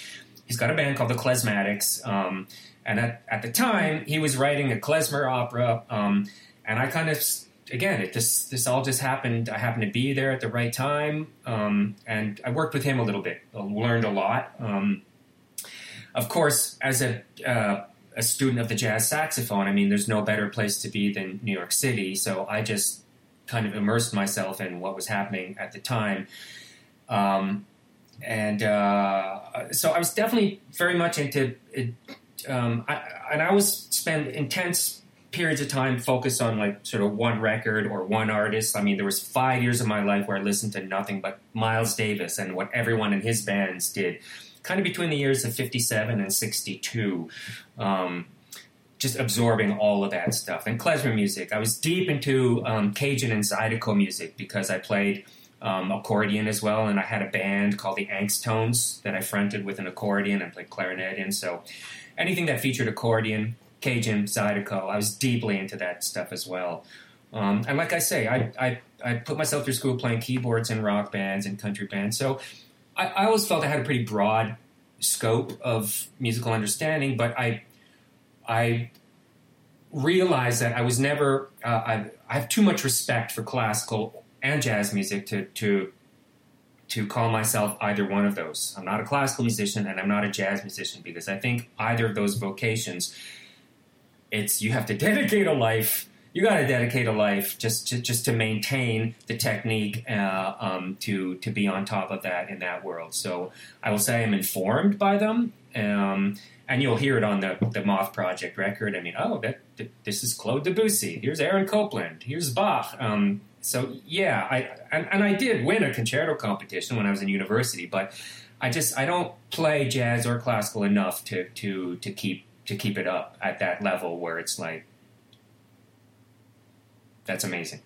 He's 0.46 0.56
got 0.56 0.70
a 0.70 0.74
band 0.74 0.96
called 0.96 1.08
the 1.10 1.14
Klezmatics, 1.14 2.06
um, 2.06 2.48
and 2.84 2.98
at, 3.00 3.22
at 3.28 3.42
the 3.42 3.50
time 3.50 4.04
he 4.06 4.18
was 4.18 4.36
writing 4.36 4.72
a 4.72 4.76
klezmer 4.76 5.30
opera. 5.30 5.84
Um, 5.88 6.26
and 6.64 6.78
I 6.78 6.88
kind 6.88 7.08
of, 7.08 7.22
again, 7.72 8.00
it 8.02 8.12
this 8.12 8.44
this 8.46 8.66
all 8.66 8.82
just 8.82 9.00
happened. 9.00 9.48
I 9.48 9.58
happened 9.58 9.82
to 9.82 9.90
be 9.90 10.12
there 10.12 10.30
at 10.30 10.40
the 10.40 10.48
right 10.48 10.72
time, 10.72 11.28
um, 11.46 11.96
and 12.06 12.40
I 12.44 12.50
worked 12.50 12.74
with 12.74 12.84
him 12.84 12.98
a 12.98 13.02
little 13.02 13.22
bit. 13.22 13.42
I 13.54 13.58
learned 13.58 14.04
a 14.04 14.10
lot. 14.10 14.52
Um, 14.58 15.02
of 16.14 16.28
course, 16.28 16.76
as 16.80 17.02
a 17.02 17.22
uh, 17.46 17.84
a 18.16 18.22
student 18.22 18.60
of 18.60 18.68
the 18.68 18.74
jazz 18.74 19.08
saxophone, 19.08 19.66
I 19.66 19.72
mean, 19.72 19.88
there's 19.88 20.08
no 20.08 20.22
better 20.22 20.48
place 20.48 20.82
to 20.82 20.88
be 20.88 21.12
than 21.12 21.40
New 21.42 21.52
York 21.52 21.72
City. 21.72 22.14
So 22.14 22.46
I 22.48 22.62
just 22.62 23.02
kind 23.46 23.66
of 23.66 23.74
immersed 23.74 24.14
myself 24.14 24.60
in 24.60 24.80
what 24.80 24.94
was 24.94 25.06
happening 25.06 25.56
at 25.58 25.72
the 25.72 25.80
time. 25.80 26.26
Um, 27.08 27.66
and 28.22 28.62
uh, 28.62 29.72
so 29.72 29.90
I 29.90 29.98
was 29.98 30.12
definitely 30.14 30.60
very 30.72 30.96
much 30.96 31.18
into 31.18 31.56
it. 31.72 31.94
Um, 32.48 32.84
I, 32.88 33.02
and 33.32 33.42
I 33.42 33.48
always 33.48 33.68
spend 33.68 34.28
intense 34.28 35.02
periods 35.30 35.60
of 35.60 35.68
time 35.68 35.98
focused 35.98 36.42
on 36.42 36.58
like 36.58 36.80
sort 36.84 37.02
of 37.02 37.16
one 37.16 37.40
record 37.40 37.86
or 37.86 38.04
one 38.04 38.30
artist. 38.30 38.76
I 38.76 38.82
mean, 38.82 38.96
there 38.96 39.04
was 39.04 39.20
five 39.20 39.62
years 39.62 39.80
of 39.80 39.86
my 39.86 40.02
life 40.02 40.26
where 40.26 40.36
I 40.36 40.40
listened 40.40 40.72
to 40.72 40.82
nothing 40.82 41.20
but 41.20 41.38
Miles 41.54 41.94
Davis 41.94 42.38
and 42.38 42.56
what 42.56 42.70
everyone 42.72 43.12
in 43.12 43.20
his 43.20 43.42
bands 43.42 43.92
did, 43.92 44.20
kind 44.62 44.80
of 44.80 44.84
between 44.84 45.10
the 45.10 45.16
years 45.16 45.44
of 45.44 45.54
57 45.54 46.20
and 46.20 46.32
62. 46.32 47.28
Um, 47.78 48.26
just 48.98 49.18
absorbing 49.18 49.72
all 49.78 50.04
of 50.04 50.10
that 50.10 50.34
stuff. 50.34 50.66
And 50.66 50.78
klezmer 50.78 51.14
music. 51.14 51.54
I 51.54 51.58
was 51.58 51.78
deep 51.78 52.10
into 52.10 52.62
um, 52.66 52.92
Cajun 52.92 53.32
and 53.32 53.42
Zydeco 53.42 53.96
music 53.96 54.36
because 54.36 54.68
I 54.68 54.78
played 54.78 55.24
um, 55.62 55.90
accordion 55.90 56.46
as 56.46 56.62
well, 56.62 56.86
and 56.86 57.00
I 57.00 57.02
had 57.02 57.22
a 57.22 57.30
band 57.30 57.78
called 57.78 57.96
the 57.96 58.06
Angst 58.06 58.42
Tones 58.42 59.00
that 59.02 59.14
I 59.14 59.22
fronted 59.22 59.64
with 59.64 59.78
an 59.78 59.86
accordion 59.86 60.42
and 60.42 60.52
played 60.52 60.70
clarinet 60.70 61.18
in. 61.18 61.32
So 61.32 61.62
anything 62.16 62.46
that 62.46 62.60
featured 62.60 62.88
accordion, 62.88 63.56
Cajun, 63.80 64.24
Zydeco, 64.24 64.88
I 64.88 64.96
was 64.96 65.14
deeply 65.14 65.58
into 65.58 65.76
that 65.76 66.04
stuff 66.04 66.32
as 66.32 66.46
well. 66.46 66.84
Um, 67.32 67.64
and 67.68 67.78
like 67.78 67.92
I 67.92 67.98
say, 67.98 68.26
I, 68.26 68.52
I, 68.58 68.80
I 69.04 69.14
put 69.14 69.38
myself 69.38 69.64
through 69.64 69.74
school 69.74 69.96
playing 69.96 70.20
keyboards 70.20 70.70
in 70.70 70.82
rock 70.82 71.12
bands 71.12 71.46
and 71.46 71.58
country 71.58 71.86
bands. 71.86 72.18
So 72.18 72.40
I, 72.96 73.06
I 73.06 73.26
always 73.26 73.46
felt 73.46 73.64
I 73.64 73.68
had 73.68 73.80
a 73.80 73.84
pretty 73.84 74.04
broad 74.04 74.56
scope 74.98 75.58
of 75.62 76.08
musical 76.18 76.52
understanding, 76.52 77.16
but 77.16 77.38
I 77.38 77.62
I 78.46 78.90
realized 79.92 80.60
that 80.60 80.76
I 80.76 80.82
was 80.82 80.98
never. 80.98 81.50
Uh, 81.64 81.68
I, 81.68 82.10
I 82.28 82.34
have 82.34 82.48
too 82.48 82.62
much 82.62 82.84
respect 82.84 83.32
for 83.32 83.42
classical 83.42 84.24
and 84.42 84.60
jazz 84.60 84.92
music 84.92 85.26
to 85.26 85.44
to 85.46 85.92
to 86.88 87.06
call 87.06 87.30
myself 87.30 87.76
either 87.80 88.04
one 88.04 88.26
of 88.26 88.34
those. 88.34 88.74
I'm 88.76 88.84
not 88.84 89.00
a 89.00 89.04
classical 89.04 89.44
musician 89.44 89.86
and 89.86 90.00
I'm 90.00 90.08
not 90.08 90.24
a 90.24 90.30
jazz 90.30 90.62
musician 90.62 91.02
because 91.02 91.28
I 91.28 91.38
think 91.38 91.70
either 91.78 92.06
of 92.06 92.16
those 92.16 92.34
vocations, 92.34 93.16
it's 94.30 94.62
you 94.62 94.72
have 94.72 94.86
to 94.86 94.96
dedicate 94.96 95.46
a 95.46 95.52
life. 95.52 96.08
You 96.32 96.42
got 96.42 96.58
to 96.58 96.66
dedicate 96.66 97.08
a 97.08 97.12
life 97.12 97.58
just 97.58 97.88
to, 97.88 98.00
just 98.00 98.24
to 98.26 98.32
maintain 98.32 99.16
the 99.26 99.36
technique 99.36 100.04
uh, 100.08 100.54
um, 100.60 100.96
to 101.00 101.36
to 101.36 101.50
be 101.50 101.66
on 101.66 101.84
top 101.84 102.10
of 102.10 102.22
that 102.22 102.50
in 102.50 102.60
that 102.60 102.84
world. 102.84 103.14
So 103.14 103.52
I 103.82 103.90
will 103.90 103.98
say 103.98 104.22
I'm 104.22 104.34
informed 104.34 104.98
by 104.98 105.16
them. 105.16 105.52
Um, 105.74 106.36
and 106.68 106.82
you'll 106.82 106.96
hear 106.96 107.16
it 107.16 107.24
on 107.24 107.40
the, 107.40 107.58
the 107.72 107.84
Moth 107.84 108.12
Project 108.12 108.56
record. 108.56 108.96
I 108.96 109.00
mean, 109.00 109.14
oh, 109.18 109.38
that, 109.40 109.58
th- 109.76 109.90
this 110.04 110.22
is 110.22 110.32
Claude 110.34 110.62
Debussy. 110.62 111.18
Here's 111.18 111.40
Aaron 111.40 111.66
Copland. 111.66 112.22
Here's 112.22 112.50
Bach. 112.50 112.96
Um, 113.00 113.40
so 113.60 113.96
yeah, 114.06 114.46
I 114.50 114.70
and, 114.92 115.08
and 115.10 115.22
I 115.22 115.34
did 115.34 115.64
win 115.64 115.82
a 115.82 115.92
concerto 115.92 116.34
competition 116.36 116.96
when 116.96 117.06
I 117.06 117.10
was 117.10 117.22
in 117.22 117.28
university, 117.28 117.86
but 117.86 118.12
I 118.60 118.70
just 118.70 118.96
I 118.96 119.04
don't 119.04 119.34
play 119.50 119.88
jazz 119.88 120.26
or 120.26 120.38
classical 120.38 120.84
enough 120.84 121.24
to 121.26 121.48
to 121.48 121.96
to 121.96 122.12
keep 122.12 122.44
to 122.70 122.76
keep 122.76 122.96
it 122.96 123.08
up 123.08 123.36
at 123.42 123.58
that 123.58 123.82
level 123.82 124.20
where 124.20 124.38
it's 124.38 124.56
like 124.56 124.86
that's 127.24 127.42
amazing. 127.42 127.80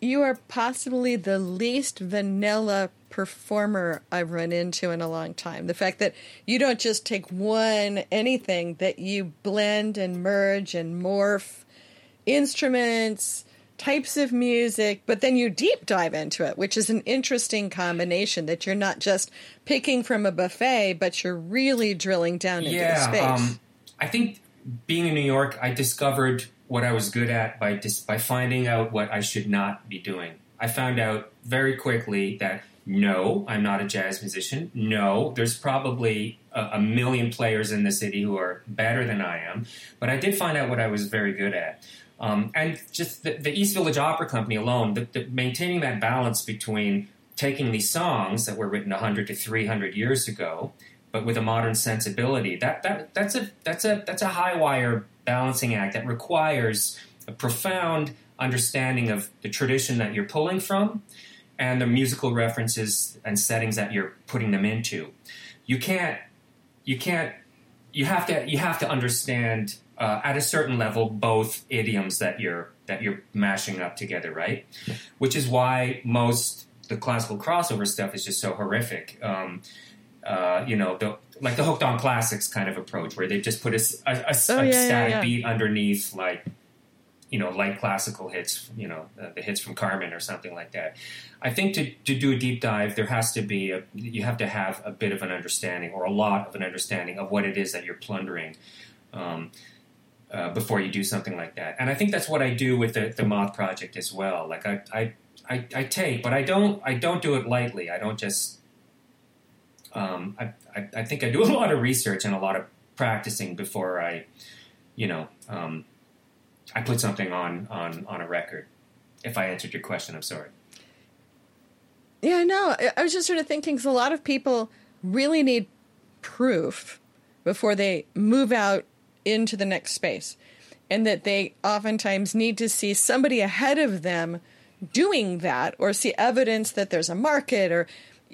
You 0.00 0.20
are 0.20 0.38
possibly 0.46 1.16
the 1.16 1.38
least 1.38 1.98
vanilla 1.98 2.90
performer 3.08 4.02
I've 4.12 4.30
run 4.30 4.52
into 4.52 4.90
in 4.90 5.00
a 5.00 5.08
long 5.08 5.32
time. 5.32 5.68
The 5.68 5.74
fact 5.74 5.98
that 6.00 6.14
you 6.46 6.58
don't 6.58 6.78
just 6.78 7.06
take 7.06 7.30
one 7.30 8.04
anything, 8.12 8.74
that 8.74 8.98
you 8.98 9.32
blend 9.42 9.96
and 9.96 10.22
merge 10.22 10.74
and 10.74 11.02
morph 11.02 11.64
instruments, 12.26 13.46
types 13.78 14.16
of 14.16 14.32
music, 14.32 15.02
but 15.06 15.20
then 15.20 15.36
you 15.36 15.50
deep 15.50 15.86
dive 15.86 16.14
into 16.14 16.46
it, 16.46 16.56
which 16.56 16.76
is 16.76 16.90
an 16.90 17.00
interesting 17.02 17.70
combination 17.70 18.46
that 18.46 18.66
you're 18.66 18.74
not 18.74 18.98
just 18.98 19.30
picking 19.64 20.02
from 20.02 20.26
a 20.26 20.32
buffet, 20.32 20.94
but 20.94 21.22
you're 21.22 21.36
really 21.36 21.94
drilling 21.94 22.38
down 22.38 22.64
into 22.64 22.78
the 22.78 22.96
space. 22.96 23.22
Um, 23.22 23.60
I 24.00 24.06
think 24.06 24.40
being 24.86 25.06
in 25.06 25.14
New 25.14 25.20
York, 25.20 25.58
I 25.60 25.72
discovered 25.72 26.46
what 26.68 26.84
I 26.84 26.92
was 26.92 27.10
good 27.10 27.30
at 27.30 27.58
by 27.60 27.74
dis- 27.74 28.00
by 28.00 28.18
finding 28.18 28.66
out 28.66 28.92
what 28.92 29.10
I 29.12 29.20
should 29.20 29.48
not 29.48 29.88
be 29.88 29.98
doing. 29.98 30.32
I 30.58 30.68
found 30.68 30.98
out 30.98 31.32
very 31.44 31.76
quickly 31.76 32.38
that 32.38 32.62
no, 32.86 33.44
I'm 33.48 33.62
not 33.62 33.80
a 33.80 33.86
jazz 33.86 34.20
musician. 34.20 34.70
No, 34.74 35.32
there's 35.36 35.56
probably 35.56 36.38
a, 36.52 36.70
a 36.74 36.80
million 36.80 37.30
players 37.30 37.72
in 37.72 37.82
the 37.82 37.92
city 37.92 38.22
who 38.22 38.36
are 38.36 38.62
better 38.66 39.06
than 39.06 39.22
I 39.22 39.38
am. 39.38 39.66
But 39.98 40.10
I 40.10 40.18
did 40.18 40.36
find 40.36 40.58
out 40.58 40.68
what 40.68 40.80
I 40.80 40.88
was 40.88 41.06
very 41.06 41.32
good 41.32 41.54
at. 41.54 41.82
Um, 42.20 42.52
and 42.54 42.80
just 42.92 43.24
the, 43.24 43.36
the 43.36 43.50
East 43.50 43.74
Village 43.74 43.98
Opera 43.98 44.28
Company 44.28 44.56
alone, 44.56 44.94
the, 44.94 45.06
the, 45.12 45.26
maintaining 45.26 45.80
that 45.80 46.00
balance 46.00 46.42
between 46.42 47.08
taking 47.36 47.72
these 47.72 47.90
songs 47.90 48.46
that 48.46 48.56
were 48.56 48.68
written 48.68 48.90
100 48.90 49.26
to 49.26 49.34
300 49.34 49.94
years 49.96 50.28
ago, 50.28 50.72
but 51.10 51.26
with 51.26 51.36
a 51.36 51.42
modern 51.42 51.74
sensibility, 51.74 52.56
that, 52.56 52.82
that 52.82 53.14
that's 53.14 53.34
a 53.34 53.50
that's 53.62 53.84
a 53.84 54.02
that's 54.06 54.22
a 54.22 54.28
high 54.28 54.56
wire 54.56 55.06
balancing 55.24 55.74
act 55.74 55.94
that 55.94 56.06
requires 56.06 56.98
a 57.26 57.32
profound 57.32 58.12
understanding 58.38 59.10
of 59.10 59.30
the 59.42 59.48
tradition 59.48 59.98
that 59.98 60.14
you're 60.14 60.24
pulling 60.24 60.60
from 60.60 61.02
and 61.58 61.80
the 61.80 61.86
musical 61.86 62.32
references 62.32 63.18
and 63.24 63.38
settings 63.38 63.76
that 63.76 63.92
you're 63.92 64.14
putting 64.26 64.50
them 64.50 64.64
into. 64.64 65.12
You 65.66 65.78
can't 65.78 66.18
you 66.84 66.98
can't 66.98 67.34
you 67.92 68.04
have 68.04 68.26
to 68.26 68.48
you 68.48 68.58
have 68.58 68.78
to 68.80 68.88
understand 68.88 69.76
uh, 69.98 70.20
at 70.24 70.36
a 70.36 70.40
certain 70.40 70.78
level 70.78 71.08
both 71.08 71.64
idioms 71.68 72.18
that 72.18 72.40
you're 72.40 72.70
that 72.86 73.02
you're 73.02 73.22
mashing 73.32 73.80
up 73.80 73.96
together, 73.96 74.32
right? 74.32 74.66
Which 75.18 75.36
is 75.36 75.48
why 75.48 76.00
most 76.04 76.66
the 76.88 76.96
classical 76.96 77.38
crossover 77.38 77.86
stuff 77.86 78.14
is 78.14 78.24
just 78.24 78.40
so 78.40 78.52
horrific. 78.52 79.18
Um, 79.22 79.62
uh, 80.22 80.64
you 80.66 80.76
know, 80.76 80.96
the, 80.96 81.16
like 81.40 81.56
the 81.56 81.64
hooked 81.64 81.82
on 81.82 81.98
classics 81.98 82.48
kind 82.48 82.68
of 82.68 82.78
approach, 82.78 83.16
where 83.16 83.26
they 83.26 83.40
just 83.40 83.62
put 83.62 83.74
a, 83.74 83.82
a, 84.06 84.12
a, 84.12 84.34
oh, 84.50 84.58
a 84.58 84.64
yeah, 84.64 84.70
static 84.70 84.70
yeah, 84.90 85.08
yeah. 85.08 85.20
beat 85.20 85.44
underneath, 85.44 86.14
like 86.14 86.44
you 87.30 87.40
know, 87.40 87.50
light 87.50 87.80
classical 87.80 88.28
hits, 88.28 88.70
you 88.76 88.86
know, 88.86 89.06
uh, 89.20 89.30
the 89.34 89.42
hits 89.42 89.60
from 89.60 89.74
Carmen 89.74 90.12
or 90.12 90.20
something 90.20 90.54
like 90.54 90.70
that. 90.70 90.96
I 91.42 91.50
think 91.50 91.74
to, 91.74 91.90
to 91.90 92.16
do 92.16 92.30
a 92.30 92.38
deep 92.38 92.60
dive, 92.60 92.94
there 92.94 93.06
has 93.06 93.32
to 93.32 93.42
be, 93.42 93.72
a, 93.72 93.82
you 93.92 94.22
have 94.22 94.36
to 94.36 94.46
have 94.46 94.80
a 94.84 94.92
bit 94.92 95.10
of 95.10 95.20
an 95.20 95.32
understanding 95.32 95.90
or 95.90 96.04
a 96.04 96.12
lot 96.12 96.46
of 96.46 96.54
an 96.54 96.62
understanding 96.62 97.18
of 97.18 97.32
what 97.32 97.44
it 97.44 97.56
is 97.56 97.72
that 97.72 97.84
you're 97.84 97.96
plundering 97.96 98.54
um, 99.12 99.50
uh, 100.34 100.48
before 100.50 100.80
you 100.80 100.90
do 100.90 101.04
something 101.04 101.36
like 101.36 101.54
that. 101.54 101.76
And 101.78 101.88
I 101.88 101.94
think 101.94 102.10
that's 102.10 102.28
what 102.28 102.42
I 102.42 102.52
do 102.52 102.76
with 102.76 102.94
the, 102.94 103.14
the 103.16 103.24
Moth 103.24 103.54
project 103.54 103.96
as 103.96 104.12
well. 104.12 104.48
Like 104.48 104.66
I, 104.66 104.82
I, 104.92 105.12
I, 105.48 105.66
I 105.74 105.84
take, 105.84 106.22
but 106.22 106.32
I 106.32 106.42
don't, 106.42 106.82
I 106.84 106.94
don't 106.94 107.22
do 107.22 107.36
it 107.36 107.46
lightly. 107.46 107.88
I 107.88 107.98
don't 107.98 108.18
just, 108.18 108.58
um, 109.92 110.36
I, 110.38 110.52
I, 110.74 110.88
I, 110.96 111.04
think 111.04 111.22
I 111.22 111.30
do 111.30 111.42
a 111.44 111.46
lot 111.46 111.70
of 111.72 111.80
research 111.80 112.24
and 112.24 112.34
a 112.34 112.38
lot 112.38 112.56
of 112.56 112.64
practicing 112.96 113.54
before 113.54 114.00
I, 114.00 114.26
you 114.96 115.06
know, 115.06 115.28
um, 115.48 115.84
I 116.74 116.82
put 116.82 117.00
something 117.00 117.32
on 117.32 117.68
on 117.70 118.04
on 118.08 118.20
a 118.20 118.26
record. 118.26 118.66
If 119.22 119.38
I 119.38 119.46
answered 119.46 119.72
your 119.72 119.82
question, 119.82 120.14
I'm 120.14 120.22
sorry. 120.22 120.48
Yeah, 122.22 122.42
no, 122.42 122.74
I 122.96 123.02
was 123.02 123.12
just 123.12 123.26
sort 123.26 123.38
of 123.38 123.46
thinking 123.46 123.76
because 123.76 123.84
a 123.84 123.90
lot 123.90 124.12
of 124.12 124.24
people 124.24 124.70
really 125.02 125.42
need 125.42 125.66
proof 126.22 127.00
before 127.44 127.74
they 127.74 128.06
move 128.14 128.50
out 128.50 128.84
into 129.24 129.56
the 129.56 129.64
next 129.64 129.92
space, 129.92 130.36
and 130.90 131.06
that 131.06 131.24
they 131.24 131.54
oftentimes 131.62 132.34
need 132.34 132.58
to 132.58 132.68
see 132.68 132.94
somebody 132.94 133.40
ahead 133.40 133.78
of 133.78 134.02
them 134.02 134.40
doing 134.92 135.38
that 135.38 135.74
or 135.78 135.92
see 135.92 136.14
evidence 136.18 136.70
that 136.72 136.90
there's 136.90 137.08
a 137.08 137.14
market 137.14 137.72
or 137.72 137.86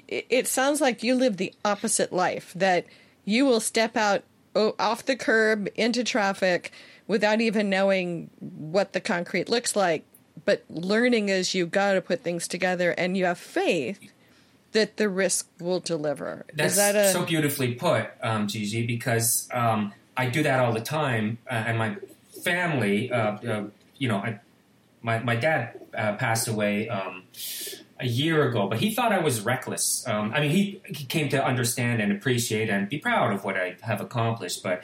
it, 0.07 0.47
sounds 0.47 0.81
like 0.81 1.03
you 1.03 1.15
live 1.15 1.37
the 1.37 1.53
opposite 1.63 2.11
life 2.11 2.51
that 2.55 2.85
you 3.23 3.45
will 3.45 3.61
step 3.61 3.95
out 3.95 4.23
off 4.55 5.05
the 5.05 5.15
curb 5.15 5.69
into 5.75 6.03
traffic 6.03 6.71
without 7.07 7.39
even 7.39 7.69
knowing 7.69 8.29
what 8.39 8.91
the 8.93 8.99
concrete 8.99 9.47
looks 9.47 9.75
like, 9.75 10.03
but 10.43 10.63
learning 10.69 11.29
is 11.29 11.55
you 11.55 11.65
got 11.65 11.93
to 11.93 12.01
put 12.01 12.21
things 12.21 12.47
together 12.47 12.91
and 12.91 13.15
you 13.15 13.25
have 13.25 13.37
faith 13.37 13.99
that 14.73 14.97
the 14.97 15.07
risk 15.09 15.47
will 15.59 15.79
deliver. 15.79 16.45
That's 16.53 16.75
that 16.75 16.95
a- 16.95 17.11
so 17.11 17.25
beautifully 17.25 17.73
put, 17.73 18.07
um, 18.21 18.47
Gigi, 18.47 18.85
because 18.85 19.47
um, 19.53 19.93
I 20.15 20.29
do 20.29 20.43
that 20.43 20.59
all 20.59 20.73
the 20.73 20.81
time, 20.81 21.37
uh, 21.49 21.53
and 21.53 21.77
my 21.77 21.97
family, 22.43 23.11
uh, 23.11 23.37
uh, 23.37 23.63
you 23.97 24.07
know, 24.07 24.17
I, 24.17 24.39
my 25.01 25.19
my 25.19 25.35
dad 25.35 25.79
uh, 25.97 26.15
passed 26.15 26.47
away 26.47 26.89
um, 26.89 27.23
a 27.99 28.07
year 28.07 28.47
ago, 28.47 28.67
but 28.67 28.79
he 28.79 28.93
thought 28.93 29.11
I 29.11 29.19
was 29.19 29.41
reckless. 29.41 30.05
Um, 30.07 30.33
I 30.33 30.41
mean, 30.41 30.51
he, 30.51 30.81
he 30.85 31.05
came 31.05 31.29
to 31.29 31.43
understand 31.43 32.01
and 32.01 32.11
appreciate 32.11 32.69
and 32.69 32.89
be 32.89 32.97
proud 32.97 33.33
of 33.33 33.43
what 33.43 33.55
I 33.55 33.75
have 33.81 34.01
accomplished, 34.01 34.63
but 34.63 34.83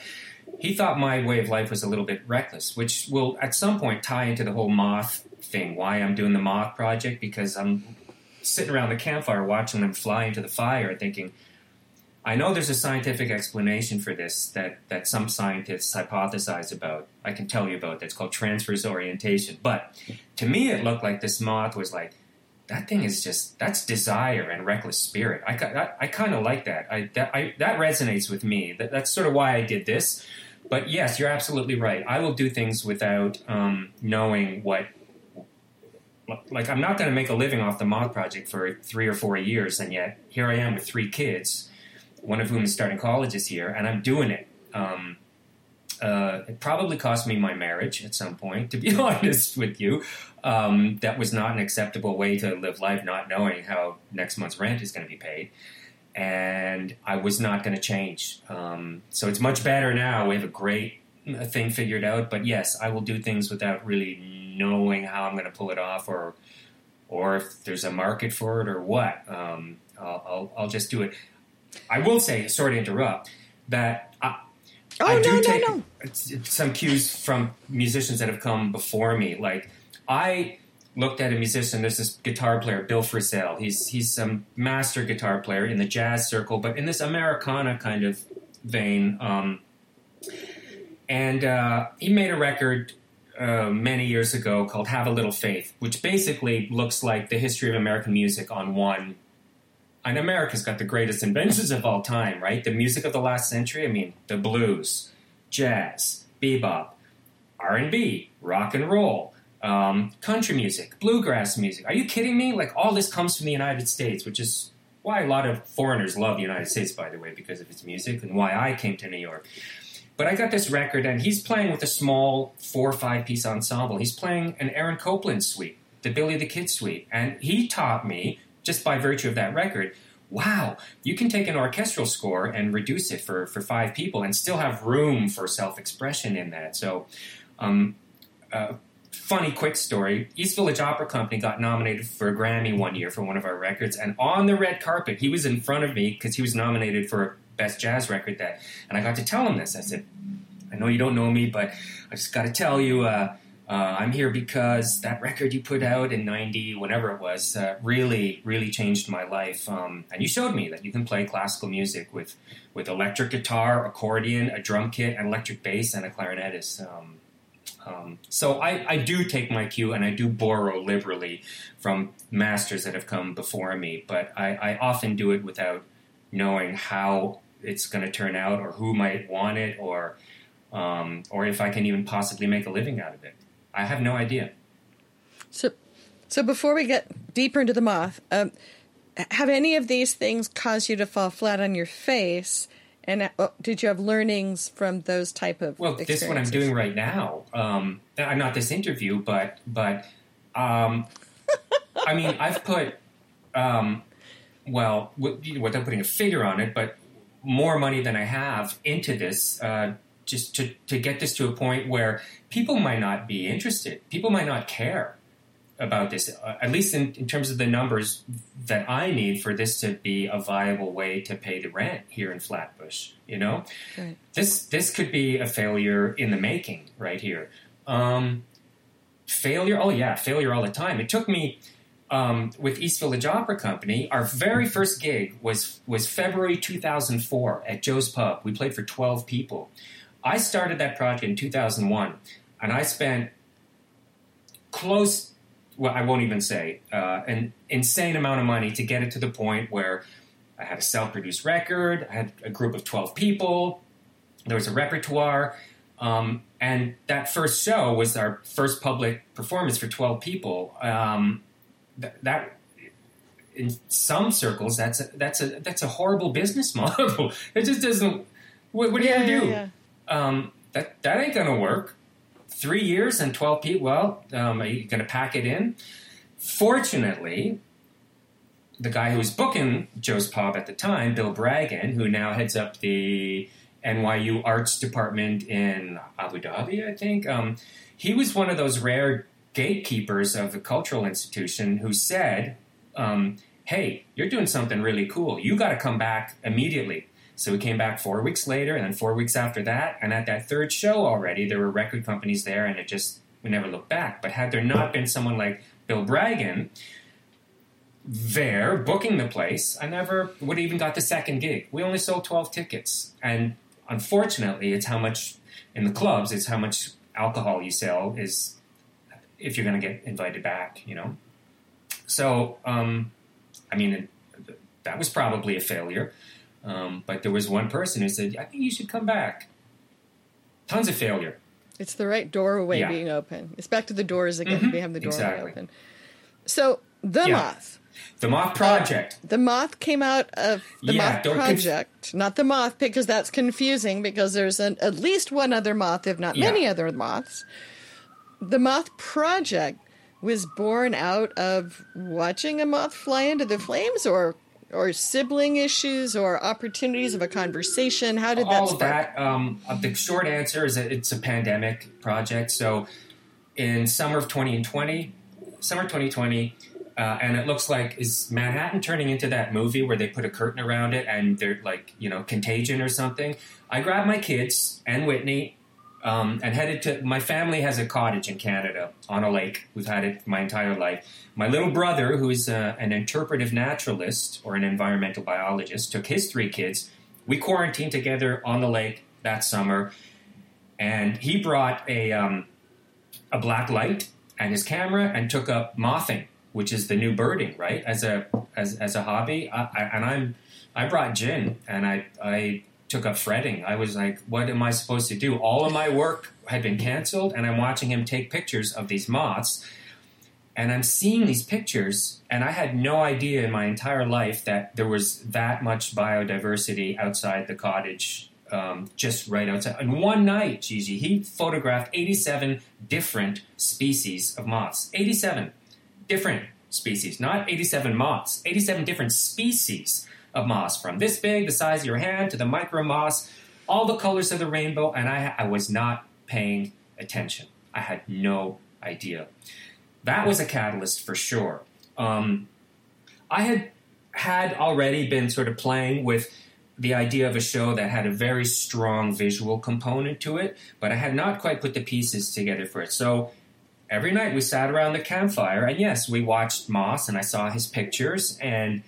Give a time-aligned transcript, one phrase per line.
[0.58, 3.78] he thought my way of life was a little bit reckless, which will at some
[3.78, 5.76] point tie into the whole moth thing.
[5.76, 7.96] Why I'm doing the moth project because I'm
[8.42, 11.32] sitting around the campfire watching them fly into the fire, thinking,
[12.28, 17.08] I know there's a scientific explanation for this that that some scientists hypothesize about.
[17.24, 18.00] I can tell you about.
[18.00, 19.56] That's called transverse orientation.
[19.62, 19.98] But
[20.36, 22.12] to me, it looked like this moth was like
[22.66, 25.42] that thing is just that's desire and reckless spirit.
[25.46, 26.86] I I, I kind of like that.
[26.92, 28.74] I that I, that resonates with me.
[28.78, 30.22] That, that's sort of why I did this.
[30.68, 32.04] But yes, you're absolutely right.
[32.06, 34.86] I will do things without um, knowing what.
[36.50, 39.14] Like I'm not going to make a living off the moth project for three or
[39.14, 41.70] four years, and yet here I am with three kids,
[42.22, 44.48] one of whom is starting college this year, and I'm doing it.
[44.74, 45.16] Um,
[46.00, 50.02] uh, it probably cost me my marriage at some point, to be honest with you.
[50.44, 54.60] Um, that was not an acceptable way to live life, not knowing how next month's
[54.60, 55.50] rent is going to be paid
[56.18, 58.40] and I was not going to change.
[58.48, 60.26] Um, so it's much better now.
[60.26, 62.28] We have a great uh, thing figured out.
[62.28, 65.78] But yes, I will do things without really knowing how I'm going to pull it
[65.78, 66.34] off, or
[67.06, 69.22] or if there's a market for it, or what.
[69.28, 71.14] Um, I'll, I'll, I'll just do it.
[71.90, 73.30] I will say, sorry to interrupt,
[73.68, 74.40] that I,
[75.00, 76.42] oh, I do no, take no, no.
[76.44, 79.36] some cues from musicians that have come before me.
[79.36, 79.70] Like
[80.08, 80.58] I
[80.96, 81.80] looked at a musician.
[81.80, 83.58] There's this guitar player, Bill Frisell.
[83.58, 88.04] He's he's a master guitar player in the jazz circle, but in this Americana kind
[88.04, 88.20] of
[88.64, 89.16] vein.
[89.20, 89.60] Um,
[91.08, 92.92] and uh, he made a record
[93.38, 97.70] uh, many years ago called "Have a Little Faith," which basically looks like the history
[97.70, 99.14] of American music on one.
[100.04, 102.62] And America's got the greatest inventions of all time, right?
[102.64, 103.84] The music of the last century.
[103.84, 105.10] I mean, the blues,
[105.50, 106.90] jazz, bebop,
[107.58, 111.86] R and B, rock and roll um, country music, bluegrass music.
[111.86, 112.52] Are you kidding me?
[112.52, 114.70] Like all this comes from the United States, which is
[115.02, 117.84] why a lot of foreigners love the United States, by the way, because of its
[117.84, 119.46] music and why I came to New York.
[120.16, 123.46] But I got this record, and he's playing with a small four or five piece
[123.46, 123.98] ensemble.
[123.98, 127.06] He's playing an Aaron Copland suite, the Billy the Kid suite.
[127.12, 129.94] And he taught me, just by virtue of that record,
[130.28, 134.36] wow, you can take an orchestral score and reduce it for, for five people and
[134.36, 136.76] still have room for self expression in that.
[136.76, 137.06] So,
[137.58, 137.96] um,
[138.52, 138.74] uh,
[139.10, 143.22] funny quick story east village opera company got nominated for a grammy one year for
[143.22, 146.10] one of our records and on the red carpet he was in front of me
[146.10, 149.58] because he was nominated for best jazz record that and i got to tell him
[149.58, 150.06] this i said
[150.72, 151.70] i know you don't know me but
[152.10, 153.34] i just got to tell you uh,
[153.68, 157.76] uh, i'm here because that record you put out in 90 whenever it was uh,
[157.82, 161.68] really really changed my life um, and you showed me that you can play classical
[161.68, 162.36] music with
[162.74, 167.18] with electric guitar accordion a drum kit an electric bass and a clarinetist um,
[167.86, 171.42] um, so I, I, do take my cue and I do borrow liberally
[171.78, 175.82] from masters that have come before me, but I, I often do it without
[176.30, 180.16] knowing how it's going to turn out or who might want it or
[180.72, 183.34] um, or if I can even possibly make a living out of it.
[183.74, 184.52] I have no idea.
[185.50, 185.70] So,
[186.28, 188.52] so before we get deeper into the moth, um,
[189.30, 192.68] have any of these things caused you to fall flat on your face
[193.08, 195.94] And uh, did you have learnings from those type of well?
[195.94, 197.44] This is what I'm doing right now.
[197.54, 200.04] Um, I'm not this interview, but but
[200.54, 201.06] um,
[201.96, 202.96] I mean, I've put
[203.54, 204.02] um,
[204.66, 206.96] well, without putting a figure on it, but
[207.42, 209.58] more money than I have into this.
[209.62, 209.94] Uh,
[210.28, 214.08] just to, to get this to a point where people might not be interested.
[214.10, 215.16] People might not care
[215.78, 218.24] about this, uh, at least in, in, terms of the numbers
[218.66, 222.32] that I need for this to be a viable way to pay the rent here
[222.32, 223.12] in Flatbush.
[223.26, 223.64] You know,
[223.96, 224.16] right.
[224.34, 227.50] this this could be a failure in the making right here.
[227.86, 228.44] Um,
[229.26, 230.98] failure, oh yeah, failure all the time.
[230.98, 231.60] It took me
[232.10, 234.10] um, with East Village Opera Company.
[234.10, 238.40] Our very first gig was was February 2004 at Joe's Pub.
[238.42, 239.70] We played for 12 people.
[240.28, 242.14] I started that project in 2001,
[242.60, 243.30] and I spent
[244.70, 245.32] close
[245.78, 249.20] well, I won't even say, uh, an insane amount of money to get it to
[249.20, 250.04] the point where
[250.58, 253.80] I had a self produced record, I had a group of 12 people,
[254.44, 255.56] there was a repertoire.
[256.00, 260.76] Um, and that first show was our first public performance for 12 people.
[260.80, 261.42] Um,
[262.00, 262.56] th- that
[263.54, 267.32] in some circles, that's a, that's a that's a horrible business model.
[267.54, 268.26] it just doesn't.
[268.72, 269.46] What, what are yeah, you gonna do?
[269.46, 269.68] Yeah, yeah.
[270.08, 271.96] Um, that that ain't gonna work
[272.48, 275.76] three years and 12 people, well, um, are you to pack it in?
[276.38, 277.60] Fortunately,
[278.80, 282.56] the guy who was booking Joe's Pub at the time, Bill Bragin, who now heads
[282.56, 283.48] up the
[283.84, 287.56] NYU Arts Department in Abu Dhabi, I think, um,
[287.96, 292.56] he was one of those rare gatekeepers of a cultural institution who said,
[292.96, 295.38] um, Hey, you're doing something really cool.
[295.38, 297.06] You got to come back immediately.
[297.38, 300.26] So we came back four weeks later, and then four weeks after that, and at
[300.26, 303.88] that third show already, there were record companies there, and it just we never looked
[303.88, 304.20] back.
[304.20, 306.70] But had there not been someone like Bill Bragin
[308.04, 311.68] there booking the place, I never would have even got the second gig.
[311.70, 313.54] We only sold twelve tickets, and
[313.88, 315.36] unfortunately, it's how much
[315.76, 316.32] in the clubs.
[316.32, 318.56] It's how much alcohol you sell is
[319.38, 320.82] if you're going to get invited back.
[320.88, 321.16] You know,
[322.04, 323.12] so um,
[323.70, 324.08] I mean,
[324.82, 326.12] that was probably a failure.
[326.68, 329.48] Um, but there was one person who said, I think you should come back.
[330.66, 331.38] Tons of failure.
[331.78, 332.88] It's the right doorway yeah.
[332.88, 333.54] being open.
[333.56, 334.60] It's back to the doors again.
[334.60, 334.70] Mm-hmm.
[334.72, 335.50] We have the doorway exactly.
[335.50, 335.70] open.
[336.44, 337.36] So, The yeah.
[337.36, 337.78] Moth.
[338.20, 339.14] The Moth Project.
[339.14, 343.06] Uh, the Moth came out of the yeah, Moth Project, conf- not the Moth, because
[343.06, 344.02] that's confusing.
[344.02, 347.44] Because there's an, at least one other moth, if not many other moths.
[348.40, 349.80] The Moth Project
[350.20, 354.36] was born out of watching a moth fly into the flames, or
[354.72, 358.16] or sibling issues or opportunities of a conversation?
[358.16, 359.18] How did that All of that.
[359.18, 362.50] Um, uh, the short answer is that it's a pandemic project.
[362.50, 362.86] So
[363.56, 365.12] in summer of 2020,
[365.60, 366.54] summer 2020,
[366.96, 370.30] uh, and it looks like is Manhattan turning into that movie where they put a
[370.30, 373.36] curtain around it and they're like you know Contagion or something.
[373.70, 375.57] I grabbed my kids and Whitney
[376.04, 379.68] um, and headed to my family has a cottage in Canada on a lake.
[379.74, 381.06] We've had it my entire life.
[381.34, 386.48] My little brother, who's uh, an interpretive naturalist or an environmental biologist, took his three
[386.48, 386.90] kids.
[387.26, 389.92] We quarantined together on the lake that summer,
[390.78, 392.46] and he brought a um,
[393.32, 394.08] a black light
[394.38, 397.82] and his camera and took up mothing, which is the new birding, right?
[397.84, 400.34] As a as, as a hobby, I, I, and I'm
[400.74, 403.64] I brought gin and I I took up fretting.
[403.64, 405.36] I was like, what am I supposed to do?
[405.36, 409.08] All of my work had been canceled, and I'm watching him take pictures of these
[409.08, 409.64] moths.
[410.56, 414.74] And I'm seeing these pictures, and I had no idea in my entire life that
[414.74, 419.76] there was that much biodiversity outside the cottage, um, just right outside.
[419.78, 424.90] And one night, Gigi, he photographed 87 different species of moths.
[424.94, 425.52] 87
[426.08, 431.80] different species, not 87 moths, 87 different species of moss, from this big, the size
[431.80, 433.30] of your hand, to the micro moss,
[433.68, 437.46] all the colors of the rainbow, and I, I was not paying attention.
[437.74, 439.28] I had no idea.
[440.04, 441.62] That was a catalyst for sure.
[441.96, 442.48] Um,
[443.30, 443.70] I had
[444.12, 446.34] had already been sort of playing with
[446.78, 450.92] the idea of a show that had a very strong visual component to it, but
[450.92, 452.92] I had not quite put the pieces together for it.
[452.92, 453.32] So
[453.90, 457.50] every night we sat around the campfire, and yes, we watched Moss, and I saw
[457.50, 458.82] his pictures, and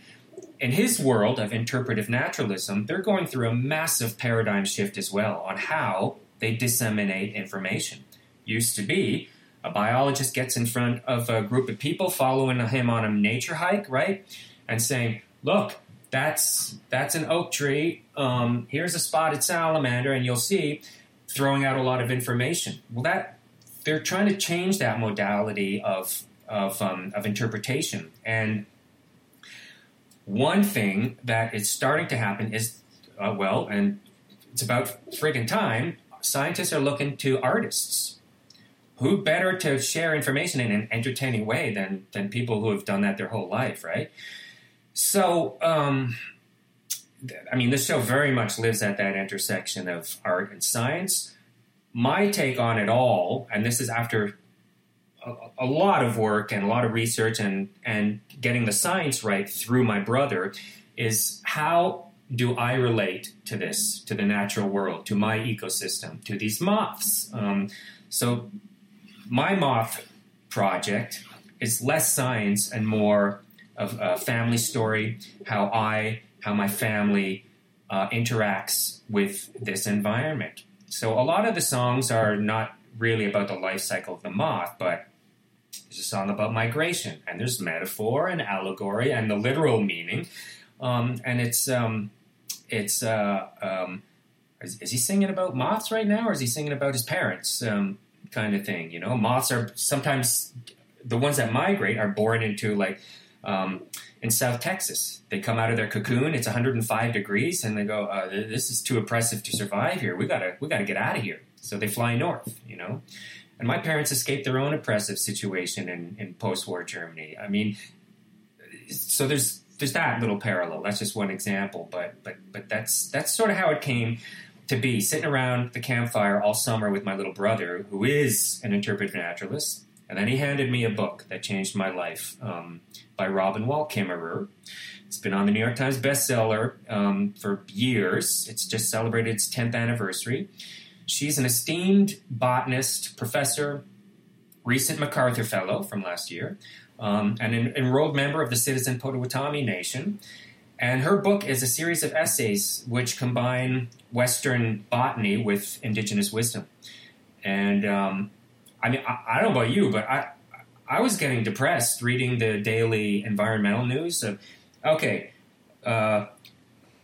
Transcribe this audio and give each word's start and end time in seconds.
in 0.60 0.72
his 0.72 1.00
world 1.00 1.40
of 1.40 1.52
interpretive 1.52 2.08
naturalism, 2.08 2.86
they're 2.86 3.02
going 3.02 3.26
through 3.26 3.48
a 3.48 3.54
massive 3.54 4.18
paradigm 4.18 4.64
shift 4.64 4.98
as 4.98 5.10
well 5.10 5.42
on 5.46 5.56
how 5.56 6.16
they 6.38 6.54
disseminate 6.54 7.34
information. 7.34 8.04
Used 8.44 8.76
to 8.76 8.82
be 8.82 9.28
a 9.64 9.70
biologist 9.70 10.34
gets 10.34 10.56
in 10.56 10.66
front 10.66 11.02
of 11.04 11.28
a 11.28 11.42
group 11.42 11.68
of 11.68 11.78
people 11.78 12.10
following 12.10 12.60
him 12.66 12.90
on 12.90 13.04
a 13.04 13.10
nature 13.10 13.56
hike, 13.56 13.88
right? 13.88 14.24
And 14.68 14.82
saying, 14.82 15.22
look, 15.42 15.76
that's 16.10 16.76
that's 16.90 17.14
an 17.14 17.26
oak 17.26 17.52
tree. 17.52 18.02
Um, 18.16 18.66
here's 18.70 18.94
a 18.94 18.98
spotted 18.98 19.44
salamander, 19.44 20.12
and 20.12 20.24
you'll 20.24 20.36
see 20.36 20.82
throwing 21.28 21.64
out 21.64 21.76
a 21.76 21.82
lot 21.82 22.00
of 22.00 22.10
information. 22.10 22.80
Well, 22.90 23.04
that 23.04 23.38
they're 23.84 24.02
trying 24.02 24.28
to 24.28 24.36
change 24.36 24.78
that 24.78 24.98
modality 24.98 25.80
of 25.82 26.22
of, 26.48 26.82
um, 26.82 27.12
of 27.14 27.26
interpretation, 27.26 28.10
and 28.24 28.66
one 30.30 30.62
thing 30.62 31.18
that 31.24 31.54
is 31.54 31.70
starting 31.70 32.06
to 32.08 32.16
happen 32.16 32.54
is, 32.54 32.78
uh, 33.18 33.34
well, 33.36 33.66
and 33.66 34.00
it's 34.52 34.62
about 34.62 35.10
friggin' 35.10 35.46
time. 35.46 35.96
Scientists 36.20 36.72
are 36.72 36.80
looking 36.80 37.16
to 37.18 37.40
artists. 37.40 38.20
Who 38.96 39.22
better 39.22 39.56
to 39.58 39.80
share 39.80 40.14
information 40.14 40.60
in 40.60 40.70
an 40.70 40.86
entertaining 40.90 41.46
way 41.46 41.72
than 41.72 42.06
than 42.12 42.28
people 42.28 42.60
who 42.60 42.70
have 42.70 42.84
done 42.84 43.00
that 43.00 43.16
their 43.16 43.28
whole 43.28 43.48
life, 43.48 43.82
right? 43.82 44.10
So, 44.92 45.56
um, 45.62 46.16
I 47.50 47.56
mean, 47.56 47.70
this 47.70 47.86
show 47.86 47.98
very 48.00 48.30
much 48.30 48.58
lives 48.58 48.82
at 48.82 48.98
that 48.98 49.16
intersection 49.16 49.88
of 49.88 50.16
art 50.22 50.52
and 50.52 50.62
science. 50.62 51.34
My 51.94 52.28
take 52.28 52.60
on 52.60 52.78
it 52.78 52.90
all, 52.90 53.48
and 53.50 53.64
this 53.64 53.80
is 53.80 53.88
after 53.88 54.38
a, 55.58 55.66
lot 55.66 56.04
of 56.04 56.16
work 56.16 56.52
and 56.52 56.64
a 56.64 56.66
lot 56.66 56.84
of 56.84 56.92
research 56.92 57.40
and 57.40 57.68
and 57.84 58.20
getting 58.40 58.64
the 58.64 58.72
science 58.72 59.22
right 59.22 59.48
through 59.48 59.84
my 59.84 60.00
brother, 60.00 60.54
is 60.96 61.40
how 61.44 62.10
do 62.32 62.56
I 62.56 62.74
relate 62.74 63.32
to 63.46 63.56
this, 63.56 64.00
to 64.04 64.14
the 64.14 64.22
natural 64.22 64.68
world, 64.68 65.06
to 65.06 65.16
my 65.16 65.38
ecosystem, 65.38 66.22
to 66.24 66.38
these 66.38 66.60
moths? 66.60 67.30
Um, 67.32 67.68
so, 68.08 68.50
my 69.28 69.54
moth 69.54 70.06
project 70.48 71.24
is 71.60 71.82
less 71.82 72.12
science 72.12 72.70
and 72.70 72.86
more 72.86 73.42
of 73.76 73.98
a 74.00 74.16
family 74.16 74.58
story, 74.58 75.18
how 75.46 75.66
I, 75.66 76.22
how 76.40 76.54
my 76.54 76.68
family 76.68 77.46
uh, 77.88 78.08
interacts 78.10 79.00
with 79.08 79.52
this 79.54 79.86
environment. 79.86 80.64
So, 80.86 81.18
a 81.18 81.22
lot 81.22 81.46
of 81.46 81.54
the 81.54 81.60
songs 81.60 82.10
are 82.10 82.36
not 82.36 82.76
really 82.98 83.24
about 83.24 83.48
the 83.48 83.54
life 83.54 83.80
cycle 83.80 84.14
of 84.14 84.22
the 84.22 84.30
moth, 84.30 84.76
but 84.78 85.06
there's 85.72 86.00
a 86.00 86.04
song 86.04 86.30
about 86.30 86.52
migration, 86.52 87.20
and 87.26 87.40
there's 87.40 87.60
metaphor 87.60 88.28
and 88.28 88.40
allegory 88.40 89.12
and 89.12 89.30
the 89.30 89.36
literal 89.36 89.80
meaning. 89.80 90.26
Um, 90.80 91.20
and 91.24 91.40
it's 91.40 91.68
um, 91.68 92.10
it's 92.68 93.02
uh, 93.02 93.48
um, 93.60 94.02
is, 94.60 94.80
is, 94.80 94.90
he 94.90 94.98
singing 94.98 95.28
about 95.28 95.56
moths 95.56 95.90
right 95.90 96.06
now, 96.06 96.28
or 96.28 96.32
is 96.32 96.40
he 96.40 96.46
singing 96.46 96.72
about 96.72 96.94
his 96.94 97.02
parents, 97.02 97.62
um, 97.62 97.98
kind 98.30 98.54
of 98.54 98.64
thing? 98.64 98.90
You 98.90 99.00
know, 99.00 99.16
moths 99.16 99.50
are 99.50 99.70
sometimes 99.74 100.54
the 101.04 101.18
ones 101.18 101.36
that 101.38 101.52
migrate 101.52 101.98
are 101.98 102.08
born 102.08 102.42
into 102.42 102.74
like 102.74 103.00
um, 103.44 103.82
in 104.22 104.30
South 104.30 104.60
Texas. 104.60 105.22
They 105.30 105.40
come 105.40 105.58
out 105.58 105.70
of 105.70 105.76
their 105.76 105.88
cocoon. 105.88 106.34
It's 106.34 106.46
105 106.46 107.12
degrees, 107.12 107.64
and 107.64 107.76
they 107.76 107.84
go, 107.84 108.06
uh, 108.06 108.28
"This 108.28 108.70
is 108.70 108.82
too 108.82 108.98
oppressive 108.98 109.42
to 109.42 109.56
survive 109.56 110.00
here. 110.00 110.16
We 110.16 110.26
gotta 110.26 110.56
we 110.60 110.68
gotta 110.68 110.84
get 110.84 110.96
out 110.96 111.16
of 111.16 111.22
here." 111.22 111.40
So 111.56 111.76
they 111.76 111.88
fly 111.88 112.16
north. 112.16 112.60
You 112.66 112.76
know. 112.76 113.02
And 113.60 113.68
my 113.68 113.76
parents 113.76 114.10
escaped 114.10 114.46
their 114.46 114.58
own 114.58 114.72
oppressive 114.72 115.18
situation 115.18 115.90
in, 115.90 116.16
in 116.18 116.32
post-war 116.32 116.82
Germany. 116.82 117.36
I 117.38 117.46
mean, 117.48 117.76
so 118.90 119.28
there's 119.28 119.60
there's 119.78 119.92
that 119.92 120.18
little 120.20 120.38
parallel. 120.38 120.82
That's 120.82 120.98
just 120.98 121.14
one 121.14 121.30
example, 121.30 121.86
but 121.92 122.22
but 122.24 122.36
but 122.50 122.70
that's 122.70 123.08
that's 123.08 123.34
sort 123.34 123.50
of 123.50 123.56
how 123.56 123.68
it 123.68 123.82
came 123.82 124.18
to 124.68 124.76
be. 124.76 125.02
Sitting 125.02 125.26
around 125.26 125.74
the 125.74 125.80
campfire 125.80 126.42
all 126.42 126.54
summer 126.54 126.88
with 126.90 127.04
my 127.04 127.14
little 127.14 127.34
brother, 127.34 127.84
who 127.90 128.02
is 128.02 128.62
an 128.64 128.72
interpretive 128.72 129.14
naturalist, 129.14 129.84
and 130.08 130.18
then 130.18 130.26
he 130.26 130.38
handed 130.38 130.70
me 130.70 130.84
a 130.84 130.90
book 130.90 131.26
that 131.28 131.42
changed 131.42 131.76
my 131.76 131.90
life 131.90 132.36
um, 132.40 132.80
by 133.14 133.28
Robin 133.28 133.66
Wall 133.66 133.86
Kimmerer. 133.86 134.48
It's 135.06 135.18
been 135.18 135.34
on 135.34 135.44
the 135.44 135.52
New 135.52 135.60
York 135.60 135.76
Times 135.76 135.98
bestseller 135.98 136.76
um, 136.88 137.34
for 137.38 137.62
years. 137.68 138.46
It's 138.48 138.64
just 138.64 138.88
celebrated 138.88 139.34
its 139.34 139.54
10th 139.54 139.74
anniversary. 139.74 140.48
She's 141.10 141.38
an 141.38 141.44
esteemed 141.44 142.20
botanist, 142.30 143.16
professor, 143.16 143.84
recent 144.64 145.00
MacArthur 145.00 145.42
Fellow 145.42 145.82
from 145.82 146.02
last 146.02 146.30
year, 146.30 146.56
um, 147.00 147.36
an 147.40 147.52
enrolled 147.54 148.14
member 148.14 148.42
of 148.42 148.50
the 148.50 148.56
Citizen 148.56 149.00
Potawatomi 149.00 149.62
Nation. 149.62 150.20
And 150.78 151.02
her 151.02 151.16
book 151.16 151.44
is 151.44 151.62
a 151.62 151.66
series 151.66 152.04
of 152.04 152.12
essays 152.14 152.84
which 152.86 153.18
combine 153.18 153.88
Western 154.12 154.84
botany 154.88 155.36
with 155.36 155.82
indigenous 155.82 156.32
wisdom. 156.32 156.68
And 157.42 157.84
um, 157.84 158.30
I 158.82 158.90
mean, 158.90 159.02
I, 159.06 159.18
I, 159.28 159.42
don't 159.42 159.52
know 159.52 159.60
about 159.60 159.74
you, 159.74 159.90
but 159.90 160.08
I, 160.08 160.28
I 160.88 161.00
was 161.00 161.16
getting 161.16 161.42
depressed 161.42 162.02
reading 162.02 162.38
the 162.38 162.60
daily 162.60 163.24
environmental 163.24 163.84
news 163.84 164.24
okay, 164.84 165.32
uh, 165.84 166.26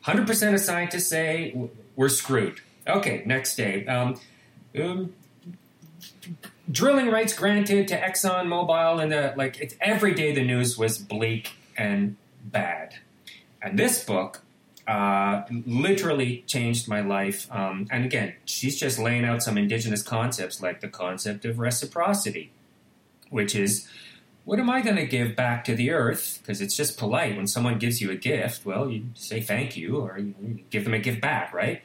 100% 0.05 0.55
of 0.55 0.61
scientists 0.61 1.09
say 1.09 1.55
we're 1.97 2.09
screwed. 2.09 2.61
Okay, 2.87 3.23
next 3.27 3.57
day. 3.57 3.85
Um, 3.87 4.21
um, 4.81 5.15
drilling 6.71 7.11
rights 7.11 7.33
granted 7.33 7.89
to 7.89 8.01
Exxon 8.01 8.47
Mobil, 8.47 9.03
and 9.03 9.11
the 9.11 9.35
like. 9.37 9.59
It's 9.61 9.75
every 9.81 10.15
day 10.15 10.33
the 10.33 10.45
news 10.45 10.79
was 10.79 10.99
bleak 10.99 11.53
and 11.77 12.17
bad, 12.45 12.97
and 13.61 13.79
this 13.79 14.05
book 14.05 14.43
uh, 14.87 15.43
literally 15.51 16.45
changed 16.47 16.87
my 16.87 17.01
life. 17.01 17.49
Um, 17.51 17.89
and 17.91 18.05
again, 18.05 18.35
she's 18.45 18.79
just 18.79 18.99
laying 18.99 19.25
out 19.25 19.43
some 19.43 19.59
indigenous 19.59 20.03
concepts 20.03 20.63
like 20.63 20.81
the 20.81 20.89
concept 20.89 21.45
of 21.45 21.59
reciprocity, 21.59 22.53
which 23.31 23.57
is 23.57 23.89
what 24.45 24.61
am 24.61 24.71
I 24.71 24.81
going 24.81 24.95
to 24.95 25.07
give 25.07 25.35
back 25.35 25.65
to 25.65 25.75
the 25.75 25.91
earth? 25.91 26.39
Because 26.41 26.61
it's 26.61 26.77
just 26.77 26.97
polite 26.97 27.37
when 27.37 27.49
someone 27.49 27.79
gives 27.81 28.01
you 28.01 28.13
a 28.13 28.15
gift. 28.15 28.65
Well, 28.65 28.89
you 28.89 29.07
say 29.15 29.41
thank 29.41 29.77
you, 29.77 29.97
or 29.97 30.19
you 30.19 30.61
give 30.71 30.85
them 30.85 30.95
a 30.95 31.01
gift 31.01 31.21
back, 31.21 31.53
right? 31.53 31.83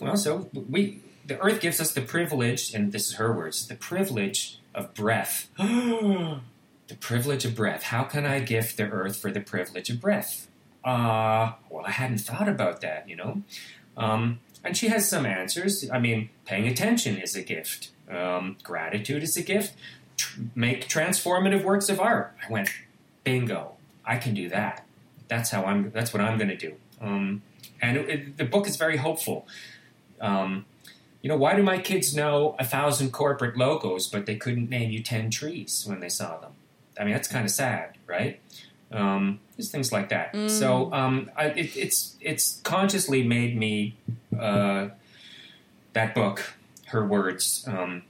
Well, 0.00 0.16
so 0.16 0.48
we 0.52 1.02
the 1.26 1.38
earth 1.40 1.60
gives 1.60 1.80
us 1.80 1.92
the 1.92 2.00
privilege, 2.00 2.72
and 2.74 2.90
this 2.90 3.08
is 3.08 3.14
her 3.14 3.32
words, 3.32 3.66
the 3.68 3.74
privilege 3.74 4.58
of 4.74 4.94
breath. 4.94 5.48
the 5.58 6.40
privilege 6.98 7.44
of 7.44 7.54
breath. 7.54 7.84
How 7.84 8.04
can 8.04 8.24
I 8.24 8.40
gift 8.40 8.76
the 8.76 8.84
earth 8.84 9.16
for 9.16 9.30
the 9.30 9.40
privilege 9.40 9.90
of 9.90 10.00
breath? 10.00 10.48
Uh, 10.84 11.52
well, 11.68 11.84
I 11.84 11.90
hadn't 11.90 12.18
thought 12.18 12.48
about 12.48 12.80
that, 12.80 13.08
you 13.08 13.16
know. 13.16 13.42
Um, 13.96 14.40
and 14.64 14.76
she 14.76 14.88
has 14.88 15.08
some 15.08 15.26
answers. 15.26 15.88
I 15.90 15.98
mean, 15.98 16.30
paying 16.46 16.66
attention 16.66 17.18
is 17.18 17.36
a 17.36 17.42
gift. 17.42 17.90
Um, 18.10 18.56
gratitude 18.62 19.22
is 19.22 19.36
a 19.36 19.42
gift. 19.42 19.74
Tr- 20.16 20.40
make 20.54 20.88
transformative 20.88 21.62
works 21.62 21.90
of 21.90 22.00
art. 22.00 22.34
I 22.46 22.50
went, 22.50 22.70
bingo. 23.22 23.72
I 24.04 24.16
can 24.16 24.32
do 24.32 24.48
that. 24.48 24.86
That's 25.28 25.50
how 25.50 25.64
I'm. 25.64 25.90
That's 25.90 26.14
what 26.14 26.22
I'm 26.22 26.38
going 26.38 26.48
to 26.48 26.56
do. 26.56 26.74
Um, 27.00 27.42
and 27.82 27.98
it, 27.98 28.08
it, 28.08 28.36
the 28.38 28.44
book 28.44 28.66
is 28.66 28.76
very 28.76 28.96
hopeful. 28.96 29.46
Um, 30.20 30.66
you 31.22 31.28
know, 31.28 31.36
why 31.36 31.54
do 31.56 31.62
my 31.62 31.78
kids 31.78 32.14
know 32.14 32.54
a 32.58 32.64
thousand 32.64 33.12
corporate 33.12 33.56
logos, 33.56 34.06
but 34.06 34.26
they 34.26 34.36
couldn't 34.36 34.70
name 34.70 34.90
you 34.90 35.02
10 35.02 35.30
trees 35.30 35.84
when 35.86 36.00
they 36.00 36.08
saw 36.08 36.38
them? 36.38 36.52
I 36.98 37.04
mean, 37.04 37.12
that's 37.12 37.28
kind 37.28 37.44
of 37.44 37.50
sad, 37.50 37.96
right? 38.06 38.40
Um, 38.90 39.40
just 39.56 39.72
things 39.72 39.92
like 39.92 40.08
that. 40.08 40.32
Mm. 40.32 40.50
So 40.50 40.92
um, 40.92 41.30
I, 41.36 41.46
it, 41.46 41.76
it's 41.76 42.16
it's 42.20 42.60
consciously 42.62 43.22
made 43.22 43.56
me 43.56 43.96
uh, 44.38 44.88
that 45.92 46.14
book, 46.14 46.54
her 46.86 47.04
words. 47.04 47.64
Um, 47.66 48.02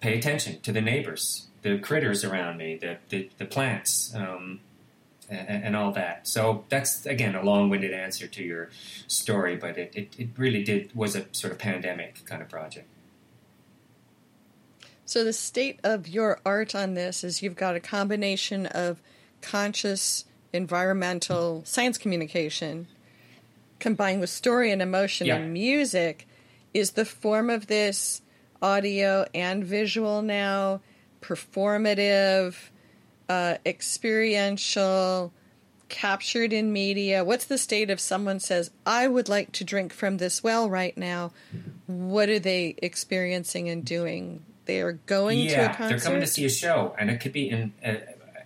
pay 0.00 0.18
attention 0.18 0.60
to 0.60 0.72
the 0.72 0.80
neighbors, 0.80 1.46
the 1.62 1.78
critters 1.78 2.24
around 2.24 2.56
me, 2.56 2.76
the 2.76 2.96
the, 3.10 3.28
the 3.38 3.44
plants. 3.44 4.14
Um, 4.14 4.60
and, 5.28 5.64
and, 5.64 5.76
all 5.76 5.92
that. 5.92 6.26
So 6.28 6.64
that's 6.68 7.06
again 7.06 7.34
a 7.34 7.42
long-winded 7.42 7.92
answer 7.92 8.26
to 8.26 8.42
your 8.42 8.70
story, 9.06 9.56
but 9.56 9.78
it, 9.78 9.92
it, 9.94 10.14
it 10.18 10.28
really 10.36 10.62
did 10.62 10.94
was 10.94 11.16
a 11.16 11.26
sort 11.32 11.52
of 11.52 11.58
pandemic 11.58 12.24
kind 12.26 12.42
of 12.42 12.48
project. 12.48 12.88
So 15.06 15.24
the 15.24 15.32
state 15.32 15.80
of 15.84 16.08
your 16.08 16.40
art 16.46 16.74
on 16.74 16.94
this 16.94 17.24
is 17.24 17.42
you've 17.42 17.56
got 17.56 17.76
a 17.76 17.80
combination 17.80 18.66
of 18.66 19.00
conscious 19.42 20.24
environmental 20.52 21.62
science 21.66 21.98
communication 21.98 22.86
combined 23.78 24.20
with 24.20 24.30
story 24.30 24.70
and 24.70 24.80
emotion 24.80 25.26
yeah. 25.26 25.36
and 25.36 25.52
music. 25.52 26.26
Is 26.72 26.92
the 26.92 27.04
form 27.04 27.50
of 27.50 27.66
this 27.66 28.22
audio 28.62 29.26
and 29.34 29.64
visual 29.64 30.22
now 30.22 30.80
performative? 31.20 32.54
Uh, 33.28 33.56
experiential, 33.64 35.32
captured 35.88 36.52
in 36.52 36.72
media? 36.72 37.24
What's 37.24 37.44
the 37.44 37.58
state 37.58 37.90
of 37.90 38.00
someone 38.00 38.40
says, 38.40 38.70
I 38.84 39.06
would 39.06 39.28
like 39.28 39.52
to 39.52 39.64
drink 39.64 39.92
from 39.92 40.18
this 40.18 40.42
well 40.42 40.68
right 40.68 40.96
now? 40.96 41.32
What 41.86 42.28
are 42.28 42.38
they 42.38 42.74
experiencing 42.78 43.68
and 43.68 43.84
doing? 43.84 44.44
They 44.66 44.80
are 44.80 44.92
going 44.92 45.40
yeah, 45.40 45.68
to 45.68 45.72
a 45.72 45.74
concert? 45.74 45.88
They're 45.88 46.04
coming 46.04 46.20
to 46.20 46.26
see 46.26 46.44
a 46.44 46.50
show, 46.50 46.94
and 46.98 47.10
it 47.10 47.20
could 47.20 47.32
be 47.32 47.50
in 47.50 47.72
uh, 47.84 47.96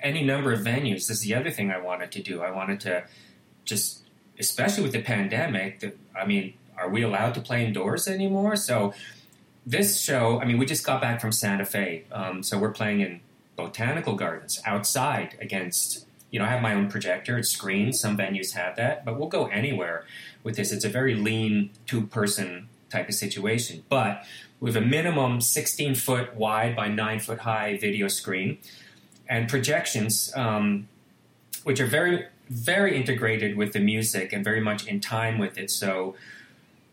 any 0.03 0.25
number 0.25 0.53
of 0.53 0.61
venues. 0.61 1.07
This 1.07 1.11
is 1.11 1.21
the 1.21 1.35
other 1.35 1.51
thing 1.51 1.71
I 1.71 1.79
wanted 1.79 2.11
to 2.13 2.23
do. 2.23 2.43
I 2.43 2.51
wanted 2.51 2.81
to 2.81 3.05
just, 3.65 4.03
especially 4.39 4.83
with 4.83 4.93
the 4.93 5.03
pandemic, 5.03 5.81
the, 5.81 5.93
I 6.19 6.27
mean, 6.27 6.55
are 6.77 6.89
we 6.89 7.03
allowed 7.03 7.35
to 7.35 7.41
play 7.41 7.65
indoors 7.65 8.09
anymore? 8.09 8.57
So 8.57 8.95
this 9.67 10.01
show, 10.01 10.41
I 10.41 10.45
mean, 10.45 10.59
we 10.59 10.67
just 10.67 10.85
got 10.85 11.01
back 11.01 11.21
from 11.21 11.33
Santa 11.33 11.65
Fe, 11.65 12.05
um, 12.11 12.43
so 12.43 12.59
we're 12.59 12.73
playing 12.73 13.01
in 13.01 13.21
botanical 13.59 14.15
gardens 14.15 14.63
outside 14.65 15.37
against 15.41 16.07
you 16.31 16.39
know 16.39 16.47
i 16.47 16.49
have 16.49 16.63
my 16.63 16.73
own 16.73 16.89
projector 16.89 17.37
it 17.39 17.45
screens 17.45 18.01
some 18.01 18.17
venues 18.17 18.53
have 18.53 18.75
that 18.77 19.05
but 19.05 19.19
we'll 19.19 19.29
go 19.29 19.47
anywhere 19.49 20.07
with 20.43 20.57
this. 20.57 20.73
It's 20.73 20.85
a 20.85 20.89
very 20.89 21.15
lean 21.15 21.71
two 21.87 22.07
person 22.07 22.69
type 22.91 23.09
of 23.09 23.15
situation. 23.15 23.85
But 23.89 24.25
we 24.61 24.73
have 24.73 24.83
a 24.83 24.87
minimum 24.87 25.41
16 25.41 25.95
foot 25.95 26.35
wide 26.35 26.75
by 26.75 26.89
9 26.89 27.21
foot 27.21 27.41
high 27.41 27.77
video 27.77 28.09
screen 28.09 28.59
and 29.29 29.49
projections 29.49 30.33
um, 30.35 30.89
which 31.65 31.81
are 31.81 31.87
very 31.87 32.27
very 32.49 32.97
integrated 32.97 33.59
with 33.59 33.75
the 33.75 33.79
music 33.79 34.33
and 34.33 34.43
very 34.43 34.61
much 34.61 34.87
in 34.87 35.01
time 35.01 35.39
with 35.39 35.59
it. 35.59 35.71
So 35.71 36.17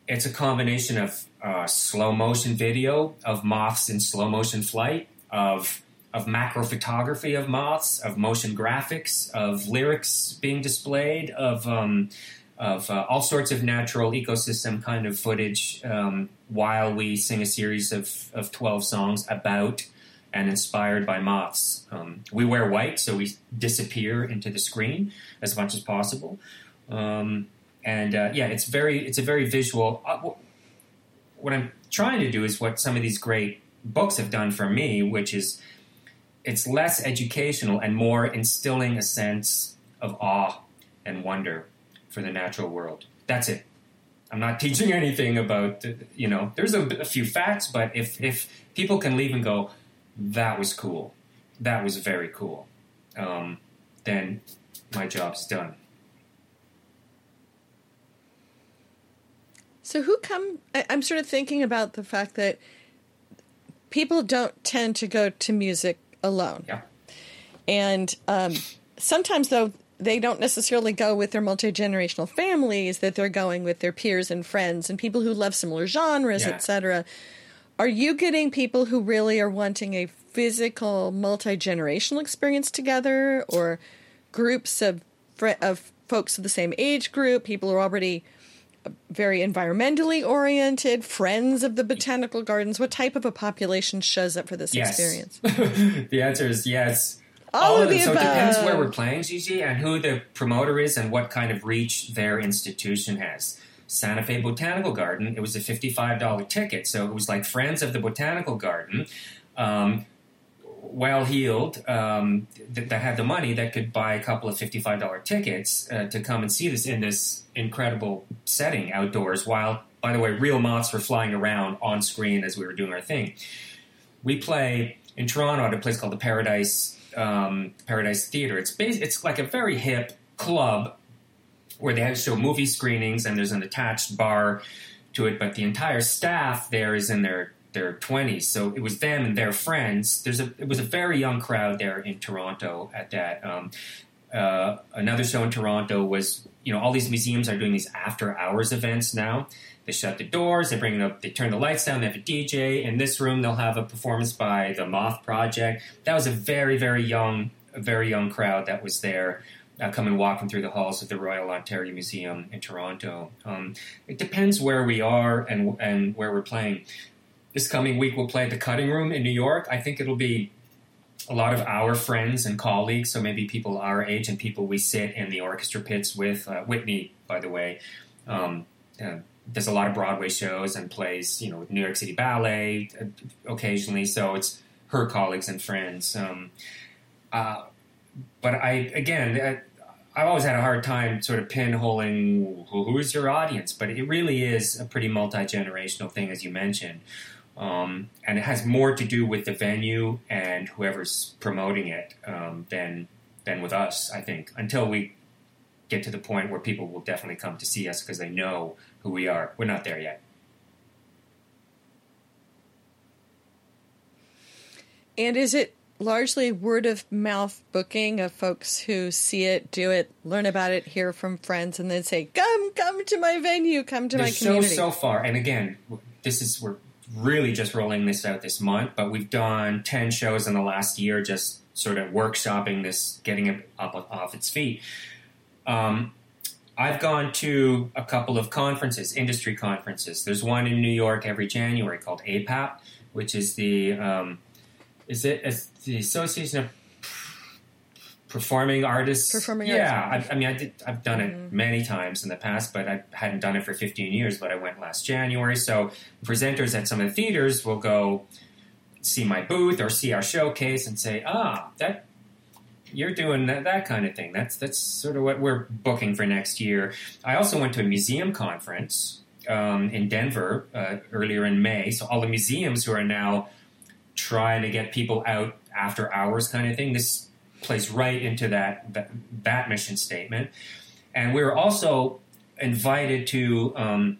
it's 0.05 0.25
a 0.25 0.29
combination 0.29 0.97
of 0.97 1.23
uh, 1.41 1.65
slow 1.65 2.11
motion 2.11 2.55
video 2.55 3.15
of 3.23 3.45
moths 3.45 3.89
in 3.89 4.01
slow 4.01 4.27
motion 4.27 4.61
flight, 4.63 5.07
of 5.31 5.81
of 6.15 6.27
macro 6.27 6.63
photography 6.63 7.35
of 7.35 7.49
moths, 7.49 7.99
of 7.99 8.17
motion 8.17 8.55
graphics, 8.55 9.29
of 9.31 9.67
lyrics 9.67 10.31
being 10.41 10.61
displayed, 10.61 11.29
of 11.31 11.67
um, 11.67 12.09
of 12.57 12.89
uh, 12.89 13.05
all 13.09 13.21
sorts 13.21 13.51
of 13.51 13.63
natural 13.63 14.11
ecosystem 14.11 14.81
kind 14.81 15.05
of 15.05 15.19
footage 15.19 15.81
um, 15.83 16.29
while 16.47 16.93
we 16.93 17.17
sing 17.17 17.41
a 17.41 17.45
series 17.45 17.91
of, 17.91 18.31
of 18.33 18.49
12 18.49 18.85
songs 18.85 19.25
about 19.29 19.85
and 20.31 20.47
inspired 20.47 21.05
by 21.05 21.19
moths. 21.19 21.85
Um, 21.91 22.23
we 22.31 22.45
wear 22.45 22.69
white, 22.69 22.97
so 22.97 23.17
we 23.17 23.35
disappear 23.57 24.23
into 24.23 24.49
the 24.49 24.59
screen 24.59 25.11
as 25.41 25.57
much 25.57 25.73
as 25.73 25.81
possible. 25.81 26.39
Um, 26.89 27.47
and 27.83 28.15
uh, 28.15 28.29
yeah, 28.33 28.47
it's 28.47 28.65
very 28.65 29.05
it's 29.05 29.17
a 29.17 29.21
very 29.21 29.49
visual. 29.49 30.01
Uh, 30.05 30.29
what 31.35 31.51
I'm 31.51 31.73
trying 31.91 32.21
to 32.21 32.31
do 32.31 32.45
is 32.45 32.61
what 32.61 32.79
some 32.79 32.95
of 32.95 33.01
these 33.01 33.17
great 33.17 33.61
books 33.83 34.15
have 34.15 34.29
done 34.29 34.51
for 34.51 34.69
me, 34.69 35.03
which 35.03 35.33
is 35.33 35.61
it's 36.45 36.67
less 36.67 37.03
educational 37.03 37.79
and 37.79 37.95
more 37.95 38.25
instilling 38.25 38.97
a 38.97 39.01
sense 39.01 39.75
of 40.01 40.15
awe 40.21 40.61
and 41.05 41.23
wonder 41.23 41.65
for 42.09 42.21
the 42.21 42.31
natural 42.31 42.69
world. 42.69 43.05
That's 43.27 43.49
it. 43.49 43.65
I'm 44.31 44.39
not 44.39 44.59
teaching 44.65 44.93
anything 44.93 45.37
about 45.37 45.83
you 46.15 46.27
know. 46.27 46.51
There's 46.55 46.73
a, 46.73 46.85
a 46.99 47.05
few 47.05 47.25
facts, 47.25 47.67
but 47.67 47.95
if 47.95 48.21
if 48.21 48.47
people 48.75 48.99
can 48.99 49.17
leave 49.17 49.33
and 49.33 49.43
go, 49.43 49.71
that 50.17 50.57
was 50.57 50.73
cool, 50.73 51.13
that 51.59 51.83
was 51.83 51.97
very 51.97 52.29
cool, 52.29 52.67
um, 53.17 53.57
then 54.03 54.41
my 54.93 55.07
job's 55.07 55.45
done. 55.47 55.75
So 59.83 60.01
who 60.01 60.17
come? 60.17 60.59
I'm 60.89 61.01
sort 61.01 61.19
of 61.19 61.27
thinking 61.27 61.61
about 61.61 61.93
the 61.93 62.03
fact 62.03 62.35
that 62.35 62.57
people 63.91 64.23
don't 64.23 64.63
tend 64.63 64.95
to 64.97 65.07
go 65.07 65.29
to 65.29 65.53
music 65.53 65.99
alone. 66.25 66.65
Yeah. 66.67 66.81
And 67.67 68.13
um, 68.27 68.53
sometimes, 68.97 69.49
though, 69.49 69.71
they 69.97 70.19
don't 70.19 70.39
necessarily 70.39 70.91
go 70.91 71.15
with 71.15 71.31
their 71.31 71.41
multi 71.41 71.71
generational 71.71 72.27
families. 72.27 72.99
That 72.99 73.15
they're 73.15 73.29
going 73.29 73.63
with 73.63 73.79
their 73.79 73.91
peers 73.93 74.29
and 74.29 74.45
friends 74.45 74.89
and 74.89 74.99
people 74.99 75.21
who 75.21 75.33
love 75.33 75.55
similar 75.55 75.87
genres, 75.87 76.43
Yeah. 76.45 76.53
etc. 76.53 77.05
Are 77.79 77.87
you 77.87 78.13
getting 78.13 78.51
people 78.51 78.85
who 78.85 78.99
really 79.01 79.39
are 79.39 79.49
wanting 79.49 79.93
a 79.93 80.05
physical 80.05 81.11
multi 81.11 81.55
generational 81.57 82.19
experience 82.21 82.69
together, 82.71 83.45
or 83.47 83.79
groups 84.31 84.81
of 84.81 85.01
fr- 85.35 85.59
of 85.61 85.91
folks 86.07 86.37
of 86.37 86.43
the 86.43 86.49
same 86.49 86.73
age 86.77 87.11
group, 87.11 87.43
people 87.43 87.69
who 87.69 87.75
are 87.75 87.81
already 87.81 88.23
very 89.09 89.39
environmentally 89.39 90.27
oriented, 90.27 91.03
friends 91.05 91.63
of 91.63 91.75
the 91.75 91.83
botanical 91.83 92.41
gardens? 92.43 92.79
What 92.79 92.91
type 92.91 93.15
of 93.15 93.25
a 93.25 93.31
population 93.31 94.01
shows 94.01 94.35
up 94.37 94.47
for 94.47 94.55
this 94.57 94.73
Yes. 94.73 94.89
experience? 94.99 95.39
the 96.09 96.21
answer 96.21 96.47
is 96.47 96.65
yes. 96.67 97.19
All 97.53 97.81
of 97.81 97.87
them. 97.89 97.97
the 97.97 98.03
so 98.03 98.11
it 98.11 98.15
depends 98.15 98.57
where 98.59 98.77
we're 98.77 98.89
playing, 98.89 99.23
Gigi, 99.23 99.63
and 99.63 99.77
who 99.77 99.97
the 99.99 100.21
promoter 100.33 100.77
is 100.79 100.97
and 100.97 101.09
what 101.11 101.29
kind 101.29 101.51
of 101.51 101.63
reach 101.63 102.09
their 102.13 102.39
institution 102.39 103.17
has. 103.17 103.59
Santa 103.87 104.23
Fe 104.23 104.41
Botanical 104.41 104.91
Garden, 104.91 105.27
it 105.37 105.39
was 105.39 105.55
a 105.55 105.59
$55 105.59 106.49
ticket, 106.49 106.85
so 106.87 107.05
it 107.05 107.13
was 107.13 107.29
like 107.29 107.45
friends 107.45 107.81
of 107.81 107.93
the 107.93 107.99
Botanical 107.99 108.55
Garden, 108.55 109.05
um, 109.57 110.05
well 110.93 111.25
heeled, 111.25 111.83
um, 111.87 112.47
th- 112.73 112.89
that 112.89 113.01
had 113.01 113.17
the 113.17 113.23
money 113.23 113.53
that 113.53 113.73
could 113.73 113.91
buy 113.91 114.13
a 114.15 114.23
couple 114.23 114.49
of 114.49 114.55
$55 114.55 115.23
tickets 115.23 115.91
uh, 115.91 116.05
to 116.05 116.19
come 116.21 116.41
and 116.41 116.51
see 116.51 116.67
this 116.69 116.85
in 116.85 117.01
this 117.01 117.43
incredible 117.55 118.25
setting 118.45 118.91
outdoors, 118.91 119.45
while, 119.45 119.83
by 120.01 120.13
the 120.13 120.19
way, 120.19 120.31
real 120.31 120.59
moths 120.59 120.93
were 120.93 120.99
flying 120.99 121.33
around 121.33 121.77
on 121.81 122.01
screen 122.01 122.43
as 122.43 122.57
we 122.57 122.65
were 122.65 122.73
doing 122.73 122.93
our 122.93 123.01
thing 123.01 123.33
we 124.25 124.37
play 124.37 124.97
in 125.15 125.27
Toronto 125.27 125.63
at 125.63 125.73
a 125.73 125.77
place 125.77 125.97
called 125.97 126.11
the 126.11 126.17
Paradise 126.17 126.99
um, 127.15 127.73
Paradise 127.85 128.27
Theater. 128.27 128.57
It's 128.57 128.71
bas- 128.71 128.97
it's 128.97 129.23
like 129.23 129.39
a 129.39 129.43
very 129.43 129.77
hip 129.77 130.11
club 130.35 130.97
where 131.79 131.93
they 131.93 132.01
have 132.01 132.17
show 132.17 132.35
movie 132.35 132.65
screenings 132.65 133.25
and 133.25 133.37
there's 133.37 133.53
an 133.53 133.63
attached 133.63 134.17
bar 134.17 134.61
to 135.13 135.27
it, 135.27 135.39
but 135.39 135.55
the 135.55 135.63
entire 135.63 136.01
staff 136.01 136.69
there 136.69 136.93
is 136.93 137.09
in 137.09 137.21
their 137.21 137.53
their 137.75 137.93
twenties. 137.93 138.47
So 138.47 138.73
it 138.75 138.81
was 138.81 138.97
them 138.97 139.23
and 139.23 139.37
their 139.37 139.51
friends. 139.51 140.23
There's 140.23 140.39
a 140.39 140.51
it 140.57 140.67
was 140.67 140.79
a 140.79 140.83
very 140.83 141.19
young 141.19 141.39
crowd 141.39 141.77
there 141.77 141.99
in 141.99 142.17
Toronto 142.17 142.89
at 142.95 143.11
that. 143.11 143.45
Um, 143.45 143.69
uh, 144.33 144.77
another 144.93 145.23
show 145.23 145.43
in 145.43 145.51
Toronto 145.51 146.03
was 146.03 146.47
you 146.63 146.73
know 146.73 146.79
all 146.79 146.91
these 146.91 147.09
museums 147.09 147.47
are 147.47 147.57
doing 147.57 147.71
these 147.71 147.89
after 147.93 148.35
hours 148.35 148.71
events 148.71 149.13
now. 149.13 149.47
They 149.85 149.91
shut 149.91 150.17
the 150.17 150.23
doors. 150.23 150.71
They 150.71 150.77
bring 150.77 150.99
up. 151.01 151.21
They 151.21 151.29
turn 151.29 151.51
the 151.51 151.59
lights 151.59 151.85
down. 151.85 152.01
They 152.01 152.07
have 152.07 152.15
a 152.15 152.19
DJ 152.19 152.83
in 152.83 152.97
this 152.97 153.19
room. 153.19 153.43
They'll 153.43 153.55
have 153.55 153.77
a 153.77 153.83
performance 153.83 154.33
by 154.33 154.73
the 154.75 154.87
Moth 154.87 155.23
Project. 155.23 155.83
That 156.05 156.15
was 156.15 156.25
a 156.25 156.31
very 156.31 156.77
very 156.77 157.03
young 157.03 157.51
very 157.75 158.09
young 158.09 158.29
crowd 158.29 158.65
that 158.65 158.83
was 158.83 159.01
there. 159.01 159.43
Uh, 159.77 159.91
coming 159.91 160.17
walking 160.17 160.47
through 160.47 160.61
the 160.61 160.69
halls 160.69 161.01
of 161.01 161.09
the 161.09 161.17
Royal 161.17 161.49
Ontario 161.49 161.91
Museum 161.91 162.47
in 162.49 162.61
Toronto. 162.61 163.31
Um, 163.43 163.73
it 164.07 164.17
depends 164.17 164.61
where 164.61 164.85
we 164.85 165.01
are 165.01 165.41
and 165.41 165.75
and 165.81 166.15
where 166.15 166.31
we're 166.31 166.41
playing. 166.41 166.85
This 167.55 167.69
coming 167.69 167.97
week 167.97 168.17
we'll 168.17 168.27
play 168.27 168.43
at 168.43 168.49
the 168.49 168.57
Cutting 168.57 168.91
Room 168.91 169.13
in 169.13 169.23
New 169.23 169.31
York. 169.31 169.69
I 169.71 169.79
think 169.79 170.01
it'll 170.01 170.17
be 170.17 170.51
a 171.29 171.33
lot 171.33 171.53
of 171.53 171.61
our 171.61 171.95
friends 171.95 172.45
and 172.45 172.59
colleagues, 172.59 173.11
so 173.11 173.21
maybe 173.21 173.45
people 173.45 173.77
our 173.77 174.03
age 174.03 174.27
and 174.27 174.37
people 174.37 174.67
we 174.67 174.77
sit 174.77 175.11
in 175.11 175.29
the 175.29 175.39
orchestra 175.39 175.79
pits 175.79 176.17
with. 176.17 176.49
Uh, 176.49 176.63
Whitney, 176.63 177.13
by 177.27 177.39
the 177.39 177.47
way, 177.47 177.79
um, 178.27 178.65
uh, 179.01 179.19
does 179.49 179.67
a 179.67 179.71
lot 179.71 179.87
of 179.87 179.93
Broadway 179.93 180.27
shows 180.27 180.75
and 180.75 180.91
plays, 180.91 181.41
you 181.41 181.49
know, 181.49 181.59
with 181.59 181.71
New 181.71 181.79
York 181.79 181.95
City 181.95 182.11
Ballet 182.11 182.89
uh, 182.99 183.05
occasionally. 183.49 184.03
So 184.03 184.35
it's 184.35 184.61
her 184.87 185.05
colleagues 185.05 185.47
and 185.47 185.61
friends. 185.61 186.13
Um, 186.13 186.51
uh, 187.31 187.63
but 188.41 188.55
I, 188.55 188.91
again, 188.93 189.63
I, 190.13 190.21
I've 190.21 190.27
always 190.27 190.43
had 190.43 190.57
a 190.57 190.61
hard 190.61 190.83
time 190.83 191.21
sort 191.21 191.39
of 191.39 191.47
pinholing 191.47 192.67
who 192.67 192.97
is 192.97 193.13
your 193.13 193.29
audience, 193.29 193.71
but 193.71 193.89
it 193.89 194.03
really 194.03 194.43
is 194.43 194.77
a 194.77 194.83
pretty 194.83 195.07
multi 195.07 195.37
generational 195.37 196.11
thing, 196.11 196.29
as 196.29 196.43
you 196.43 196.49
mentioned. 196.49 196.99
Um, 197.57 198.09
and 198.25 198.37
it 198.37 198.41
has 198.41 198.65
more 198.65 198.95
to 198.95 199.05
do 199.05 199.25
with 199.25 199.45
the 199.45 199.53
venue 199.53 200.19
and 200.29 200.67
whoever's 200.69 201.35
promoting 201.39 201.87
it 201.87 202.13
um, 202.27 202.67
than 202.69 203.07
than 203.45 203.61
with 203.61 203.71
us. 203.71 204.11
I 204.11 204.21
think 204.21 204.51
until 204.57 204.87
we 204.87 205.13
get 205.87 206.03
to 206.03 206.11
the 206.11 206.17
point 206.17 206.49
where 206.49 206.59
people 206.59 206.87
will 206.87 206.99
definitely 206.99 207.35
come 207.35 207.57
to 207.57 207.65
see 207.65 207.87
us 207.87 208.01
because 208.01 208.17
they 208.17 208.29
know 208.29 208.75
who 209.03 209.09
we 209.09 209.27
are. 209.27 209.53
We're 209.57 209.65
not 209.65 209.83
there 209.83 209.99
yet. 209.99 210.21
And 215.17 215.37
is 215.37 215.53
it 215.53 215.73
largely 215.99 216.51
word 216.51 216.85
of 216.85 217.09
mouth 217.11 217.61
booking 217.71 218.19
of 218.19 218.31
folks 218.33 218.79
who 218.79 219.11
see 219.11 219.45
it, 219.45 219.71
do 219.71 219.91
it, 219.91 220.11
learn 220.25 220.45
about 220.45 220.71
it, 220.71 220.87
hear 220.87 221.13
from 221.13 221.37
friends, 221.37 221.79
and 221.79 221.89
then 221.89 222.03
say, 222.03 222.25
"Come, 222.33 222.73
come 222.73 223.05
to 223.05 223.17
my 223.17 223.39
venue, 223.39 223.83
come 223.83 224.09
to 224.09 224.17
my 224.17 224.31
community." 224.31 224.75
so 224.75 224.91
far, 224.91 225.23
and 225.23 225.37
again, 225.37 225.77
this 226.23 226.41
is 226.41 226.61
we're 226.61 226.75
really 227.13 227.53
just 227.53 227.73
rolling 227.73 228.05
this 228.05 228.25
out 228.25 228.41
this 228.41 228.59
month, 228.61 228.91
but 228.95 229.11
we've 229.11 229.29
done 229.29 229.83
ten 229.83 230.11
shows 230.11 230.47
in 230.47 230.53
the 230.53 230.61
last 230.61 230.97
year, 230.99 231.21
just 231.21 231.61
sort 231.77 231.97
of 231.97 232.11
workshopping 232.11 232.83
this, 232.83 233.19
getting 233.23 233.47
it 233.47 233.69
up 233.77 233.95
off 234.09 234.33
its 234.33 234.49
feet. 234.49 234.81
Um, 235.67 236.13
I've 236.77 236.99
gone 236.99 237.31
to 237.33 237.91
a 237.95 238.03
couple 238.03 238.37
of 238.37 238.49
conferences, 238.49 239.13
industry 239.13 239.55
conferences. 239.55 240.25
There's 240.25 240.43
one 240.43 240.67
in 240.67 240.81
New 240.81 240.91
York 240.91 241.25
every 241.25 241.47
January 241.47 241.97
called 241.97 242.21
APAP, 242.27 242.79
which 243.13 243.33
is 243.33 243.55
the 243.55 243.93
um, 243.93 244.39
is 245.07 245.23
it 245.25 245.41
it's 245.43 245.67
the 245.85 245.97
Association 245.97 246.59
of 246.59 246.69
Performing 248.27 248.83
Artists? 248.83 249.31
Performing 249.31 249.67
yeah, 249.67 250.09
Artists. 250.11 250.31
I, 250.31 250.33
I 250.33 250.37
mean, 250.37 250.47
I 250.47 250.53
did, 250.53 250.73
I've 250.85 251.03
done 251.03 251.21
it 251.21 251.51
many 251.51 251.85
times 251.85 252.23
in 252.23 252.29
the 252.29 252.35
past, 252.35 252.73
but 252.73 252.87
I 252.87 253.03
hadn't 253.11 253.39
done 253.39 253.55
it 253.55 253.63
for 253.63 253.73
15 253.73 254.11
years. 254.11 254.37
But 254.37 254.51
I 254.51 254.55
went 254.55 254.79
last 254.79 255.05
January, 255.05 255.55
so 255.55 255.91
presenters 256.23 256.77
at 256.77 256.87
some 256.87 256.99
of 257.01 257.07
the 257.07 257.13
theaters 257.13 257.63
will 257.63 257.77
go 257.77 258.25
see 259.01 259.23
my 259.23 259.41
booth 259.41 259.79
or 259.79 259.89
see 259.89 260.11
our 260.11 260.23
showcase 260.23 260.87
and 260.87 260.99
say, 260.99 261.23
"Ah, 261.25 261.69
that 261.77 262.05
you're 262.91 263.13
doing 263.13 263.45
that, 263.45 263.63
that 263.63 263.85
kind 263.85 264.05
of 264.05 264.15
thing. 264.15 264.33
That's 264.33 264.57
that's 264.57 264.79
sort 264.79 265.15
of 265.15 265.23
what 265.23 265.39
we're 265.39 265.67
booking 265.69 266.15
for 266.15 266.25
next 266.25 266.59
year." 266.59 266.93
I 267.23 267.35
also 267.35 267.59
went 267.59 267.73
to 267.75 267.81
a 267.81 267.83
museum 267.83 268.33
conference 268.33 269.21
um, 269.47 269.89
in 269.89 270.09
Denver 270.09 270.67
uh, 270.73 270.97
earlier 271.11 271.45
in 271.45 271.61
May. 271.61 271.91
So 271.91 272.07
all 272.07 272.21
the 272.21 272.27
museums 272.27 272.85
who 272.85 272.91
are 272.93 273.03
now 273.03 273.49
trying 274.15 274.61
to 274.63 274.69
get 274.69 274.91
people 274.91 275.23
out 275.27 275.57
after 275.75 276.11
hours, 276.13 276.47
kind 276.47 276.69
of 276.69 276.75
thing. 276.75 276.93
This 276.93 277.27
plays 277.65 277.89
right 277.91 278.21
into 278.21 278.47
that 278.49 278.93
that, 278.93 279.11
that 279.43 279.69
mission 279.69 279.97
statement. 279.97 280.51
And 281.13 281.33
we 281.33 281.43
were 281.43 281.55
also 281.55 282.19
invited 282.59 283.27
to 283.27 283.73
um, 283.75 284.17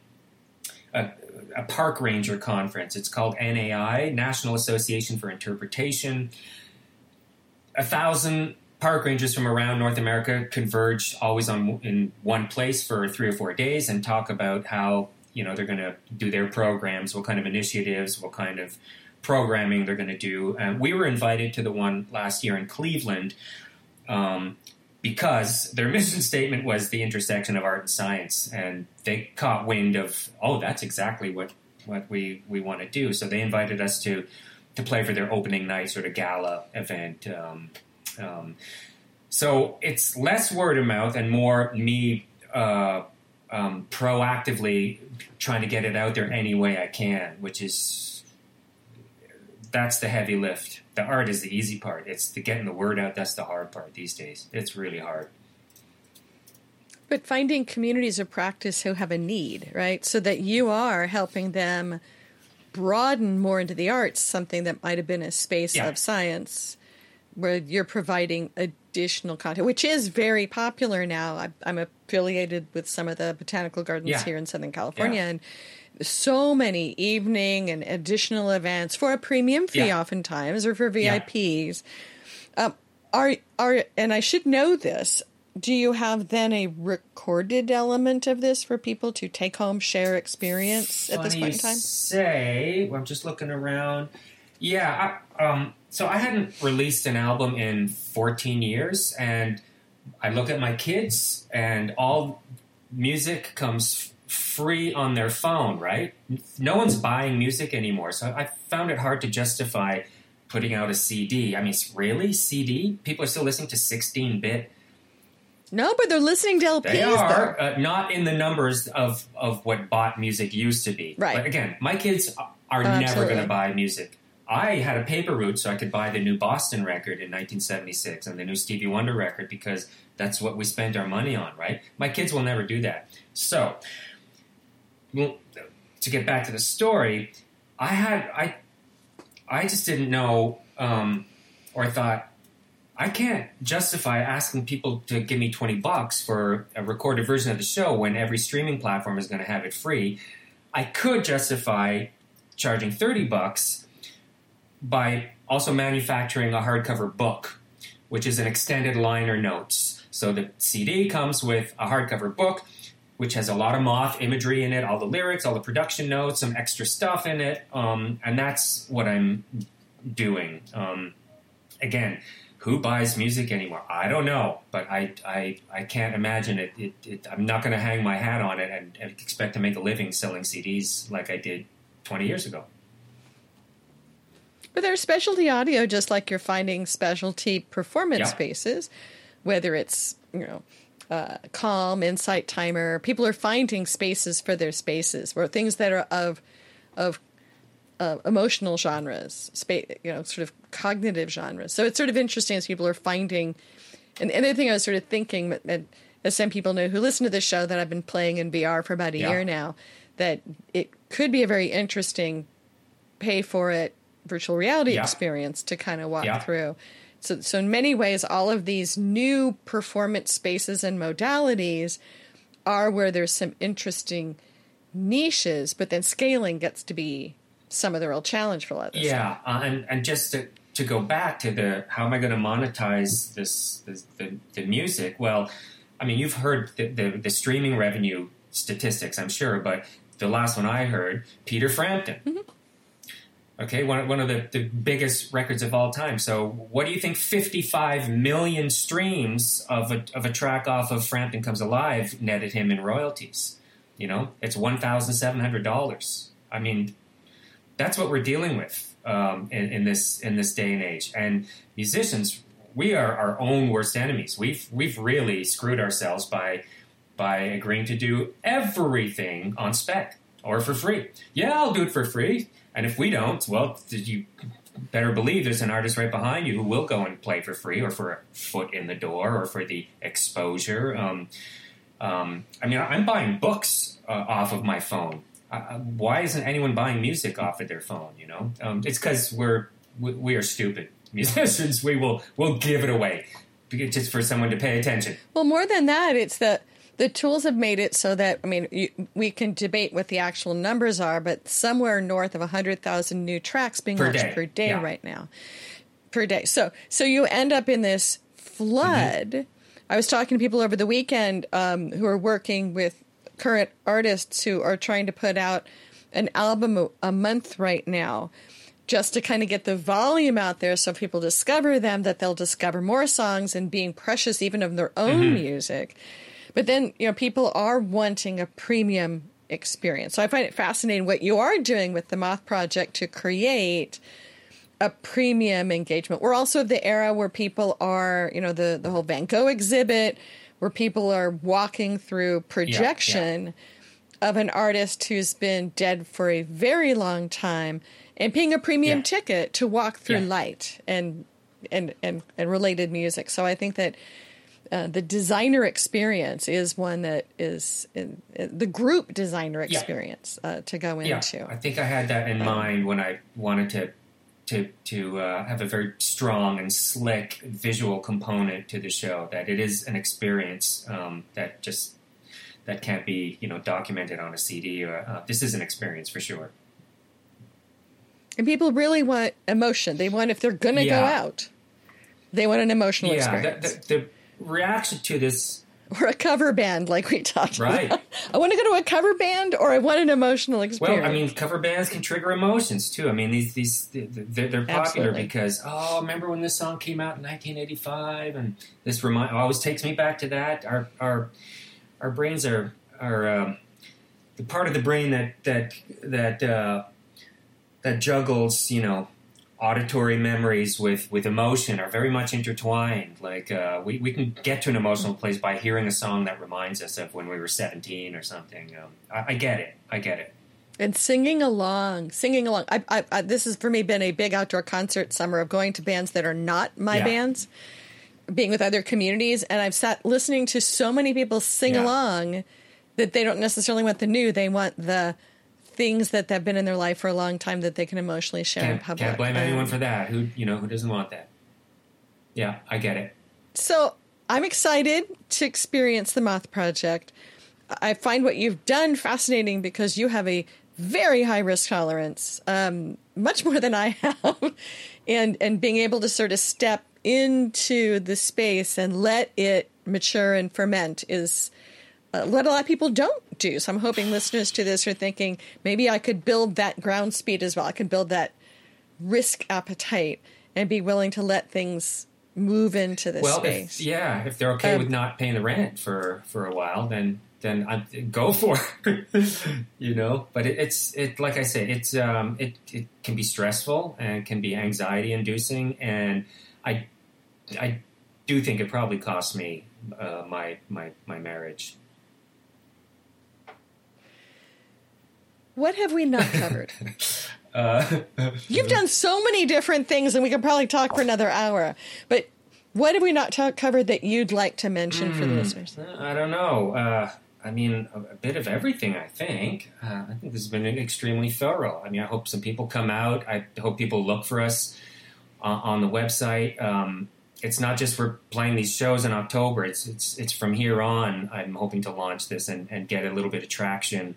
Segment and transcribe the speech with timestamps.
[0.94, 1.12] a,
[1.56, 2.96] a park ranger conference.
[2.96, 6.32] It's called NAI, National Association for Interpretation.
[7.76, 13.08] A thousand park rangers from around North America converge always on in one place for
[13.10, 16.48] three or four days and talk about how you know they're going to do their
[16.48, 18.78] programs, what kind of initiatives, what kind of
[19.26, 20.56] programming they're going to do.
[20.58, 23.34] And we were invited to the one last year in Cleveland
[24.08, 24.58] um,
[25.02, 29.96] because their mission statement was the intersection of art and science, and they caught wind
[29.96, 31.52] of oh, that's exactly what
[31.86, 33.14] what we we want to do.
[33.14, 34.28] So they invited us to
[34.76, 37.28] to play for their opening night sort of gala event.
[37.28, 37.72] Um,
[38.20, 38.56] um,
[39.30, 43.04] so it's less word of mouth and more me uh,
[43.50, 45.00] um, proactively
[45.40, 48.15] trying to get it out there any way I can, which is
[49.76, 50.82] that's the heavy lift.
[50.96, 52.08] The art is the easy part.
[52.08, 53.16] It's the getting the word out.
[53.16, 54.48] That's the hard part these days.
[54.54, 55.30] It's really hard.
[57.08, 60.04] But finding communities of practice who have a need, right?
[60.04, 62.00] So that you are helping them
[62.74, 65.88] broaden more into the arts, something that might have been a space yeah.
[65.88, 66.78] of science,
[67.36, 71.52] where you're providing additional content, which is very popular now.
[71.64, 74.24] I'm affiliated with some of the botanical gardens yeah.
[74.24, 75.28] here in Southern California, yeah.
[75.28, 75.40] and
[76.02, 81.84] so many evening and additional events for a premium fee, oftentimes, or for VIPs.
[82.58, 82.74] Um,
[83.14, 85.24] are are and I should know this
[85.58, 90.16] do you have then a recorded element of this for people to take home, share
[90.16, 91.76] experience at this point in time?
[91.76, 94.10] Say, well, I'm just looking around.
[94.60, 99.62] Yeah, I, um, so I hadn't released an album in 14 years, and
[100.22, 102.44] I look at my kids, and all
[102.92, 106.14] music comes free on their phone, right?
[106.58, 110.04] No one's buying music anymore, so I found it hard to justify
[110.48, 111.56] putting out a CD.
[111.56, 112.98] I mean, really CD?
[113.04, 114.72] People are still listening to 16 bit
[115.72, 116.84] no, but they're listening to LPs.
[116.84, 121.16] They are uh, not in the numbers of of what bought music used to be.
[121.18, 121.36] Right.
[121.36, 124.18] But again, my kids are oh, never going to buy music.
[124.48, 128.28] I had a paper route so I could buy the new Boston record in 1976
[128.28, 131.82] and the new Stevie Wonder record because that's what we spend our money on, right?
[131.98, 133.10] My kids will never do that.
[133.34, 133.78] So,
[135.16, 135.38] well,
[136.02, 137.32] to get back to the story,
[137.80, 138.56] I had I
[139.48, 141.26] I just didn't know um,
[141.74, 142.32] or thought
[142.98, 147.58] I can't justify asking people to give me 20 bucks for a recorded version of
[147.58, 150.20] the show when every streaming platform is going to have it free.
[150.74, 152.08] I could justify
[152.56, 153.88] charging 30 bucks
[154.82, 157.60] by also manufacturing a hardcover book,
[158.08, 160.06] which is an extended liner notes.
[160.12, 162.66] So the CD comes with a hardcover book,
[163.18, 166.10] which has a lot of moth imagery in it, all the lyrics, all the production
[166.10, 169.44] notes, some extra stuff in it, um, and that's what I'm
[170.14, 170.62] doing.
[170.74, 171.14] Um,
[171.82, 172.20] again,
[172.66, 173.84] who buys music anymore?
[173.88, 176.74] I don't know, but I, I, I can't imagine it.
[176.78, 179.60] it, it I'm not going to hang my hat on it and, and, expect to
[179.60, 181.66] make a living selling CDs like I did
[182.06, 182.64] 20 years ago.
[184.74, 188.26] But there's specialty audio, just like you're finding specialty performance yeah.
[188.26, 188.90] spaces,
[189.44, 190.64] whether it's you know.
[191.10, 192.98] Uh, calm, insight timer.
[193.00, 196.42] People are finding spaces for their spaces, or things that are of
[196.98, 197.20] of
[198.00, 201.74] uh, emotional genres, space, you know, sort of cognitive genres.
[201.74, 203.56] So it's sort of interesting as people are finding.
[204.20, 205.58] And the other thing I was sort of thinking,
[206.24, 208.84] as some people know who listen to this show, that I've been playing in VR
[208.84, 209.30] for about a yeah.
[209.30, 209.76] year now,
[210.18, 210.42] that
[210.74, 212.48] it could be a very interesting
[213.20, 213.96] pay for it
[214.26, 215.04] virtual reality yeah.
[215.04, 216.40] experience to kind of walk yeah.
[216.40, 216.76] through.
[217.26, 221.98] So, so in many ways, all of these new performance spaces and modalities
[222.66, 224.36] are where there's some interesting
[224.94, 227.36] niches, but then scaling gets to be
[227.70, 229.04] some of the real challenge for a lot of this.
[229.04, 232.32] Yeah, uh, and and just to to go back to the how am I going
[232.32, 235.16] to monetize this, this the, the music?
[235.20, 235.50] Well,
[236.00, 239.86] I mean, you've heard the, the, the streaming revenue statistics, I'm sure, but
[240.18, 242.20] the last one I heard, Peter Frampton.
[242.26, 242.50] Mm-hmm.
[243.58, 246.20] Okay, one, one of the, the biggest records of all time.
[246.20, 251.06] So, what do you think 55 million streams of a, of a track off of
[251.06, 253.58] Frampton Comes Alive netted him in royalties?
[253.98, 256.28] You know, it's $1,700.
[256.52, 256.96] I mean,
[257.78, 261.14] that's what we're dealing with um, in, in, this in this day and age.
[261.16, 261.48] And
[261.78, 262.44] musicians,
[262.74, 264.38] we are our own worst enemies.
[264.38, 266.66] We've we've really screwed ourselves by
[267.16, 271.10] by agreeing to do everything on spec or for free.
[271.34, 272.50] Yeah, I'll do it for free.
[272.76, 274.26] And if we don't, well, you
[274.92, 277.82] better believe there's an artist right behind you who will go and play for free
[277.82, 280.96] or for a foot in the door or for the exposure.
[280.96, 281.30] Um,
[282.02, 286.74] um, I mean, I'm buying books uh, off of my phone uh, why isn't anyone
[286.74, 288.14] buying music off of their phone?
[288.18, 289.70] You know, um, it's because we're
[290.00, 291.84] we, we, are stupid musicians.
[291.84, 293.26] we will we'll give it away
[293.70, 295.18] just for someone to pay attention.
[295.34, 296.64] Well, more than that, it's that
[296.98, 300.20] the tools have made it so that I mean you, we can debate what the
[300.20, 304.34] actual numbers are, but somewhere north of hundred thousand new tracks being per launched day.
[304.34, 304.82] per day yeah.
[304.82, 305.28] right now,
[306.12, 306.46] per day.
[306.46, 309.32] So so you end up in this flood.
[309.32, 309.50] Mm-hmm.
[309.90, 313.04] I was talking to people over the weekend um, who are working with
[313.38, 315.68] current artists who are trying to put out
[316.14, 318.32] an album a, a month right now
[318.88, 322.20] just to kind of get the volume out there so if people discover them that
[322.20, 325.34] they'll discover more songs and being precious even of their own mm-hmm.
[325.34, 325.96] music
[326.56, 331.06] but then you know people are wanting a premium experience so i find it fascinating
[331.06, 334.00] what you are doing with the moth project to create
[334.82, 339.04] a premium engagement we're also the era where people are you know the the whole
[339.04, 340.18] van gogh exhibit
[340.60, 343.52] where people are walking through projection yeah,
[344.22, 344.30] yeah.
[344.30, 347.82] of an artist who's been dead for a very long time
[348.18, 349.04] and paying a premium yeah.
[349.04, 351.26] ticket to walk through light and,
[351.72, 353.30] and and and related music.
[353.30, 353.96] So I think that
[354.72, 360.62] uh, the designer experience is one that is in, in the group designer experience uh,
[360.66, 361.38] to go into.
[361.38, 363.92] Yeah, I think I had that in um, mind when I wanted to
[364.48, 369.30] to to uh, have a very strong and slick visual component to the show.
[369.32, 371.96] That it is an experience um, that just
[372.66, 374.84] that can't be you know documented on a CD.
[374.84, 376.52] Or uh, this is an experience for sure.
[378.38, 379.98] And people really want emotion.
[379.98, 381.00] They want if they're going to yeah.
[381.00, 381.50] go out,
[382.34, 383.72] they want an emotional yeah, experience.
[383.72, 384.10] The, the, the
[384.40, 385.66] reaction to this
[386.02, 387.86] or a cover band like we talked right.
[387.86, 388.02] about.
[388.34, 391.02] I want to go to a cover band or I want an emotional experience.
[391.02, 393.08] Well, I mean, cover bands can trigger emotions too.
[393.08, 395.24] I mean, these these they're, they're popular Absolutely.
[395.24, 399.84] because oh, remember when this song came out in 1985 and this remind always takes
[399.84, 400.66] me back to that.
[400.66, 401.30] Our our
[402.02, 403.58] our brains are are um,
[404.38, 406.84] the part of the brain that that that uh,
[407.84, 409.08] that juggles, you know,
[409.60, 413.16] auditory memories with, with emotion are very much intertwined.
[413.22, 416.42] Like uh, we, we can get to an emotional place by hearing a song that
[416.42, 418.76] reminds us of when we were 17 or something.
[418.76, 419.76] Um, I, I, get it.
[419.90, 420.34] I get it.
[420.78, 422.66] And singing along, singing along.
[422.70, 425.72] I, I, I, this has for me been a big outdoor concert summer of going
[425.74, 427.06] to bands that are not my yeah.
[427.06, 427.48] bands,
[428.34, 429.44] being with other communities.
[429.44, 431.84] And I've sat listening to so many people sing yeah.
[431.84, 432.44] along
[432.98, 435.16] that they don't necessarily want the new, they want the
[435.76, 438.44] things that have been in their life for a long time that they can emotionally
[438.44, 439.08] share can't, in public.
[439.08, 440.10] Can't blame um, anyone for that.
[440.10, 441.30] Who you know who doesn't want that?
[442.34, 443.16] Yeah, I get it.
[443.54, 443.96] So
[444.30, 447.12] I'm excited to experience the Moth Project.
[447.82, 450.46] I find what you've done fascinating because you have a
[450.78, 453.90] very high risk tolerance, um, much more than I
[454.24, 454.54] have,
[455.08, 460.34] and and being able to sort of step into the space and let it mature
[460.34, 461.52] and ferment is
[462.16, 463.60] uh, what a lot of people don't do.
[463.60, 467.44] So I'm hoping listeners to this are thinking maybe I could build that ground speed
[467.44, 467.66] as well.
[467.66, 468.32] I could build that
[469.00, 470.22] risk appetite
[470.56, 473.80] and be willing to let things move into this well, space.
[473.80, 476.88] If, yeah, if they're okay um, with not paying the rent for for a while,
[476.88, 479.08] then then I go for it.
[479.80, 483.24] you know, but it, it's it like I say, it's um it it can be
[483.24, 486.26] stressful and can be anxiety inducing, and
[486.64, 486.88] I
[487.60, 487.80] I
[488.28, 489.66] do think it probably cost me
[490.00, 491.76] uh, my my my marriage.
[495.56, 496.72] What have we not covered?
[497.54, 498.02] uh,
[498.48, 501.76] You've done so many different things, and we could probably talk for another hour.
[502.08, 502.30] But
[502.74, 505.38] what have we not talk, covered that you'd like to mention mm, for the hmm.
[505.38, 505.78] listeners?
[505.98, 506.76] I don't know.
[506.76, 507.10] Uh,
[507.44, 509.72] I mean, a, a, bit of everything, I think.
[509.82, 511.82] Uh, I think this has been extremely thorough.
[511.86, 513.26] I mean, I hope some people come out.
[513.28, 514.78] I hope people look for us
[515.42, 516.62] uh, on the website.
[516.62, 517.08] Um,
[517.42, 519.64] it's not just for playing these shows in October.
[519.64, 521.30] It's it's it's from here on.
[521.32, 524.16] I'm hoping to launch this and, and get a little bit of traction.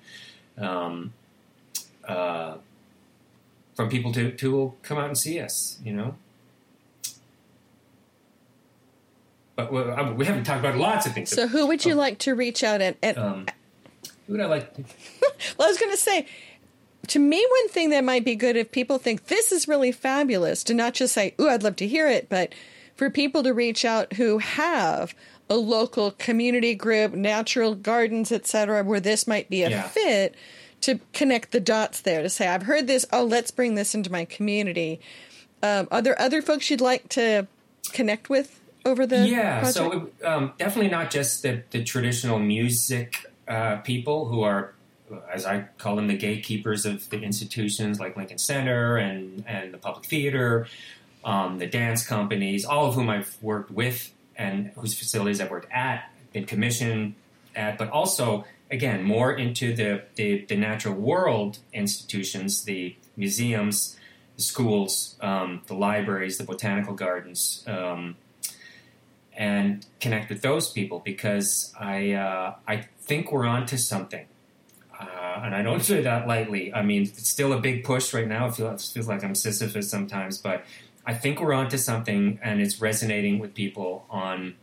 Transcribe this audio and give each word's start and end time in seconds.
Um, 0.56 1.12
uh, 2.08 2.56
from 3.74 3.88
people 3.88 4.12
to 4.12 4.32
to 4.32 4.52
will 4.52 4.76
come 4.82 4.98
out 4.98 5.06
and 5.06 5.18
see 5.18 5.38
us. 5.40 5.78
You 5.84 5.92
know. 5.92 6.14
But 9.56 9.72
we 10.16 10.24
haven't 10.24 10.44
talked 10.44 10.60
about 10.60 10.76
lots 10.76 11.06
of 11.06 11.14
things. 11.14 11.30
So, 11.30 11.48
who 11.48 11.66
would 11.66 11.84
you 11.84 11.94
oh. 11.94 11.96
like 11.96 12.18
to 12.18 12.34
reach 12.34 12.62
out 12.62 12.80
and? 12.80 12.96
and 13.02 13.18
um, 13.18 13.46
who 14.26 14.34
would 14.34 14.40
I 14.40 14.46
like? 14.46 14.72
To... 14.74 14.82
well, 15.58 15.66
I 15.66 15.70
was 15.70 15.78
going 15.78 15.90
to 15.90 15.96
say, 15.96 16.26
to 17.08 17.18
me, 17.18 17.44
one 17.44 17.68
thing 17.70 17.90
that 17.90 18.04
might 18.04 18.24
be 18.24 18.36
good 18.36 18.54
if 18.54 18.70
people 18.70 18.98
think 18.98 19.26
this 19.26 19.50
is 19.50 19.66
really 19.66 19.90
fabulous 19.90 20.62
to 20.64 20.74
not 20.74 20.94
just 20.94 21.12
say, 21.12 21.34
"Ooh, 21.40 21.48
I'd 21.48 21.64
love 21.64 21.74
to 21.76 21.88
hear 21.88 22.08
it," 22.08 22.28
but 22.28 22.54
for 22.94 23.10
people 23.10 23.42
to 23.42 23.52
reach 23.52 23.84
out 23.84 24.12
who 24.12 24.38
have 24.38 25.12
a 25.50 25.56
local 25.56 26.12
community 26.12 26.74
group, 26.74 27.14
natural 27.14 27.74
gardens, 27.74 28.30
etc., 28.30 28.84
where 28.84 29.00
this 29.00 29.26
might 29.26 29.48
be 29.50 29.62
a 29.62 29.70
yeah. 29.70 29.88
fit 29.88 30.34
to 30.82 31.00
connect 31.12 31.52
the 31.52 31.60
dots 31.60 32.00
there 32.02 32.22
to 32.22 32.28
say, 32.28 32.46
I've 32.46 32.62
heard 32.62 32.86
this. 32.86 33.04
Oh, 33.12 33.24
let's 33.24 33.50
bring 33.50 33.74
this 33.74 33.94
into 33.94 34.10
my 34.12 34.24
community. 34.24 35.00
Um, 35.62 35.88
are 35.90 36.02
there 36.02 36.20
other 36.20 36.40
folks 36.40 36.70
you'd 36.70 36.80
like 36.80 37.08
to 37.10 37.46
connect 37.92 38.30
with 38.30 38.60
over 38.84 39.06
the 39.06 39.26
yeah? 39.26 39.60
Project? 39.60 39.76
So 39.76 40.10
um, 40.24 40.52
definitely 40.58 40.90
not 40.90 41.10
just 41.10 41.42
the, 41.42 41.62
the 41.70 41.82
traditional 41.82 42.38
music 42.38 43.16
uh, 43.48 43.76
people 43.78 44.26
who 44.26 44.42
are, 44.42 44.74
as 45.32 45.46
I 45.46 45.66
call 45.78 45.96
them, 45.96 46.06
the 46.06 46.16
gatekeepers 46.16 46.84
of 46.84 47.08
the 47.10 47.20
institutions 47.22 47.98
like 47.98 48.16
Lincoln 48.16 48.38
Center 48.38 48.96
and 48.96 49.42
and 49.46 49.72
the 49.72 49.78
Public 49.78 50.04
Theater, 50.04 50.68
um, 51.24 51.58
the 51.58 51.66
dance 51.66 52.06
companies, 52.06 52.64
all 52.64 52.86
of 52.86 52.94
whom 52.94 53.08
I've 53.08 53.36
worked 53.40 53.70
with 53.70 54.12
and 54.36 54.70
whose 54.76 54.96
facilities 54.96 55.40
I've 55.40 55.50
worked 55.50 55.72
at, 55.72 56.12
been 56.32 56.44
commissioned 56.44 57.14
at, 57.56 57.78
but 57.78 57.88
also 57.90 58.44
again, 58.70 59.02
more 59.02 59.32
into 59.32 59.74
the, 59.74 60.02
the, 60.16 60.44
the 60.46 60.56
natural 60.56 60.94
world 60.94 61.58
institutions, 61.72 62.64
the 62.64 62.96
museums, 63.16 63.96
the 64.36 64.42
schools, 64.42 65.16
um, 65.20 65.62
the 65.66 65.74
libraries, 65.74 66.38
the 66.38 66.44
botanical 66.44 66.94
gardens, 66.94 67.64
um, 67.66 68.16
and 69.36 69.86
connect 70.00 70.28
with 70.28 70.42
those 70.42 70.70
people 70.70 71.00
because 71.04 71.72
I, 71.78 72.12
uh, 72.12 72.54
I 72.66 72.86
think 73.00 73.32
we're 73.32 73.46
onto 73.46 73.76
something. 73.76 74.26
Uh, 74.98 75.40
and 75.44 75.54
I 75.54 75.62
don't 75.62 75.82
say 75.82 76.02
that 76.02 76.26
lightly. 76.26 76.72
I 76.74 76.82
mean, 76.82 77.02
it's 77.02 77.28
still 77.28 77.52
a 77.52 77.60
big 77.60 77.84
push 77.84 78.12
right 78.12 78.28
now. 78.28 78.46
It 78.46 78.54
feels, 78.54 78.90
feels 78.90 79.08
like 79.08 79.24
I'm 79.24 79.34
Sisyphus 79.34 79.88
sometimes, 79.88 80.38
but 80.38 80.64
I 81.06 81.14
think 81.14 81.40
we're 81.40 81.54
onto 81.54 81.78
something 81.78 82.38
and 82.42 82.60
it's 82.60 82.80
resonating 82.82 83.38
with 83.38 83.54
people 83.54 84.04
on, 84.10 84.56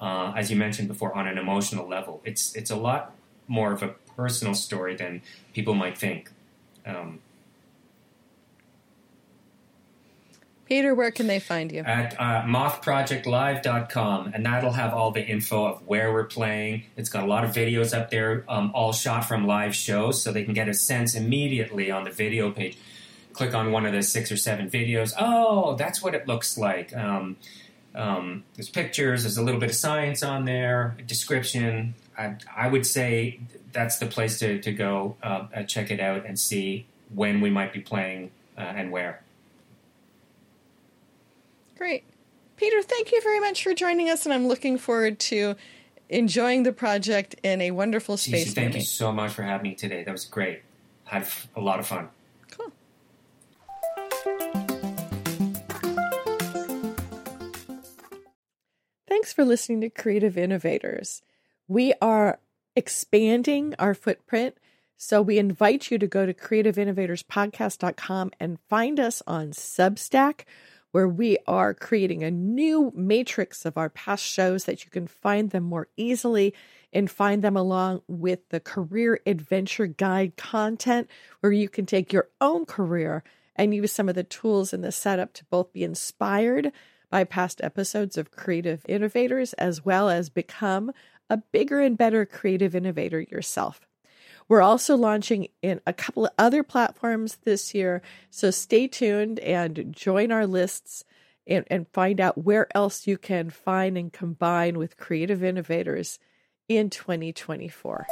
uh, 0.00 0.32
as 0.34 0.50
you 0.50 0.56
mentioned 0.56 0.88
before, 0.88 1.14
on 1.14 1.28
an 1.28 1.38
emotional 1.38 1.86
level. 1.88 2.20
It's, 2.24 2.56
it's 2.56 2.70
a 2.70 2.76
lot 2.76 3.14
more 3.48 3.72
of 3.72 3.82
a 3.82 3.88
personal 4.16 4.54
story 4.54 4.96
than 4.96 5.22
people 5.52 5.74
might 5.74 5.98
think. 5.98 6.30
Um, 6.84 7.20
Peter, 10.66 10.96
where 10.96 11.12
can 11.12 11.28
they 11.28 11.38
find 11.38 11.70
you? 11.70 11.82
At 11.82 12.14
uh, 12.18 12.42
mothprojectlive.com, 12.42 14.32
and 14.34 14.44
that'll 14.44 14.72
have 14.72 14.92
all 14.92 15.12
the 15.12 15.24
info 15.24 15.64
of 15.64 15.86
where 15.86 16.12
we're 16.12 16.24
playing. 16.24 16.82
It's 16.96 17.08
got 17.08 17.22
a 17.22 17.26
lot 17.26 17.44
of 17.44 17.50
videos 17.50 17.96
up 17.96 18.10
there, 18.10 18.44
um, 18.48 18.72
all 18.74 18.92
shot 18.92 19.24
from 19.26 19.46
live 19.46 19.76
shows, 19.76 20.20
so 20.20 20.32
they 20.32 20.42
can 20.42 20.54
get 20.54 20.68
a 20.68 20.74
sense 20.74 21.14
immediately 21.14 21.92
on 21.92 22.02
the 22.02 22.10
video 22.10 22.50
page. 22.50 22.76
Click 23.32 23.54
on 23.54 23.70
one 23.70 23.86
of 23.86 23.92
the 23.92 24.02
six 24.02 24.32
or 24.32 24.36
seven 24.36 24.68
videos. 24.68 25.12
Oh, 25.16 25.76
that's 25.76 26.02
what 26.02 26.14
it 26.14 26.26
looks 26.26 26.58
like. 26.58 26.94
Um, 26.96 27.36
um, 27.94 28.42
there's 28.54 28.68
pictures, 28.68 29.22
there's 29.22 29.36
a 29.36 29.42
little 29.42 29.60
bit 29.60 29.70
of 29.70 29.76
science 29.76 30.24
on 30.24 30.46
there, 30.46 30.96
description. 31.06 31.94
I, 32.16 32.36
I 32.54 32.68
would 32.68 32.86
say 32.86 33.40
that's 33.72 33.98
the 33.98 34.06
place 34.06 34.38
to, 34.38 34.60
to 34.60 34.72
go 34.72 35.16
uh, 35.22 35.62
check 35.64 35.90
it 35.90 36.00
out 36.00 36.24
and 36.26 36.38
see 36.38 36.86
when 37.14 37.40
we 37.40 37.50
might 37.50 37.72
be 37.72 37.80
playing 37.80 38.30
uh, 38.56 38.62
and 38.62 38.90
where. 38.90 39.22
Great. 41.76 42.04
Peter, 42.56 42.82
thank 42.82 43.12
you 43.12 43.20
very 43.22 43.38
much 43.38 43.62
for 43.62 43.74
joining 43.74 44.08
us, 44.08 44.24
and 44.24 44.32
I'm 44.32 44.48
looking 44.48 44.78
forward 44.78 45.18
to 45.20 45.56
enjoying 46.08 46.62
the 46.62 46.72
project 46.72 47.34
in 47.42 47.60
a 47.60 47.70
wonderful 47.70 48.16
space. 48.16 48.54
thank 48.54 48.74
you 48.74 48.80
so 48.80 49.12
much 49.12 49.32
for 49.32 49.42
having 49.42 49.70
me 49.70 49.74
today. 49.74 50.02
That 50.04 50.12
was 50.12 50.24
great. 50.24 50.62
Had 51.04 51.26
a 51.54 51.60
lot 51.60 51.78
of 51.78 51.86
fun. 51.86 52.08
Cool. 52.50 52.72
Thanks 59.06 59.32
for 59.32 59.44
listening 59.44 59.82
to 59.82 59.90
Creative 59.90 60.38
Innovators. 60.38 61.22
We 61.68 61.94
are 62.00 62.38
expanding 62.74 63.74
our 63.78 63.94
footprint, 63.94 64.56
so 64.96 65.20
we 65.20 65.38
invite 65.38 65.90
you 65.90 65.98
to 65.98 66.06
go 66.06 66.24
to 66.26 66.34
creativeinnovatorspodcast.com 66.34 68.30
and 68.38 68.58
find 68.68 69.00
us 69.00 69.22
on 69.26 69.50
Substack 69.50 70.44
where 70.96 71.08
we 71.08 71.36
are 71.46 71.74
creating 71.74 72.22
a 72.22 72.30
new 72.30 72.90
matrix 72.94 73.66
of 73.66 73.76
our 73.76 73.90
past 73.90 74.24
shows 74.24 74.64
that 74.64 74.82
you 74.82 74.90
can 74.90 75.06
find 75.06 75.50
them 75.50 75.62
more 75.62 75.88
easily 75.98 76.54
and 76.90 77.10
find 77.10 77.44
them 77.44 77.54
along 77.54 78.00
with 78.08 78.48
the 78.48 78.60
career 78.60 79.20
adventure 79.26 79.86
guide 79.86 80.34
content 80.36 81.06
where 81.40 81.52
you 81.52 81.68
can 81.68 81.84
take 81.84 82.14
your 82.14 82.28
own 82.40 82.64
career 82.64 83.22
and 83.54 83.74
use 83.74 83.92
some 83.92 84.08
of 84.08 84.14
the 84.14 84.24
tools 84.24 84.72
in 84.72 84.80
the 84.80 84.90
setup 84.90 85.34
to 85.34 85.44
both 85.50 85.70
be 85.70 85.84
inspired 85.84 86.72
by 87.10 87.24
past 87.24 87.60
episodes 87.62 88.16
of 88.16 88.30
creative 88.30 88.82
innovators 88.88 89.52
as 89.54 89.84
well 89.84 90.08
as 90.08 90.30
become 90.30 90.92
a 91.28 91.38
bigger 91.38 91.80
and 91.80 91.98
better 91.98 92.24
creative 92.24 92.74
innovator 92.74 93.20
yourself. 93.20 93.80
We're 94.48 94.62
also 94.62 94.96
launching 94.96 95.48
in 95.60 95.80
a 95.86 95.92
couple 95.92 96.26
of 96.26 96.32
other 96.38 96.62
platforms 96.62 97.38
this 97.44 97.74
year. 97.74 98.02
So 98.30 98.50
stay 98.50 98.86
tuned 98.86 99.40
and 99.40 99.92
join 99.92 100.30
our 100.30 100.46
lists 100.46 101.04
and, 101.46 101.64
and 101.68 101.88
find 101.88 102.20
out 102.20 102.44
where 102.44 102.68
else 102.76 103.06
you 103.06 103.18
can 103.18 103.50
find 103.50 103.98
and 103.98 104.12
combine 104.12 104.78
with 104.78 104.96
creative 104.96 105.42
innovators 105.42 106.18
in 106.68 106.90
2024. 106.90 108.06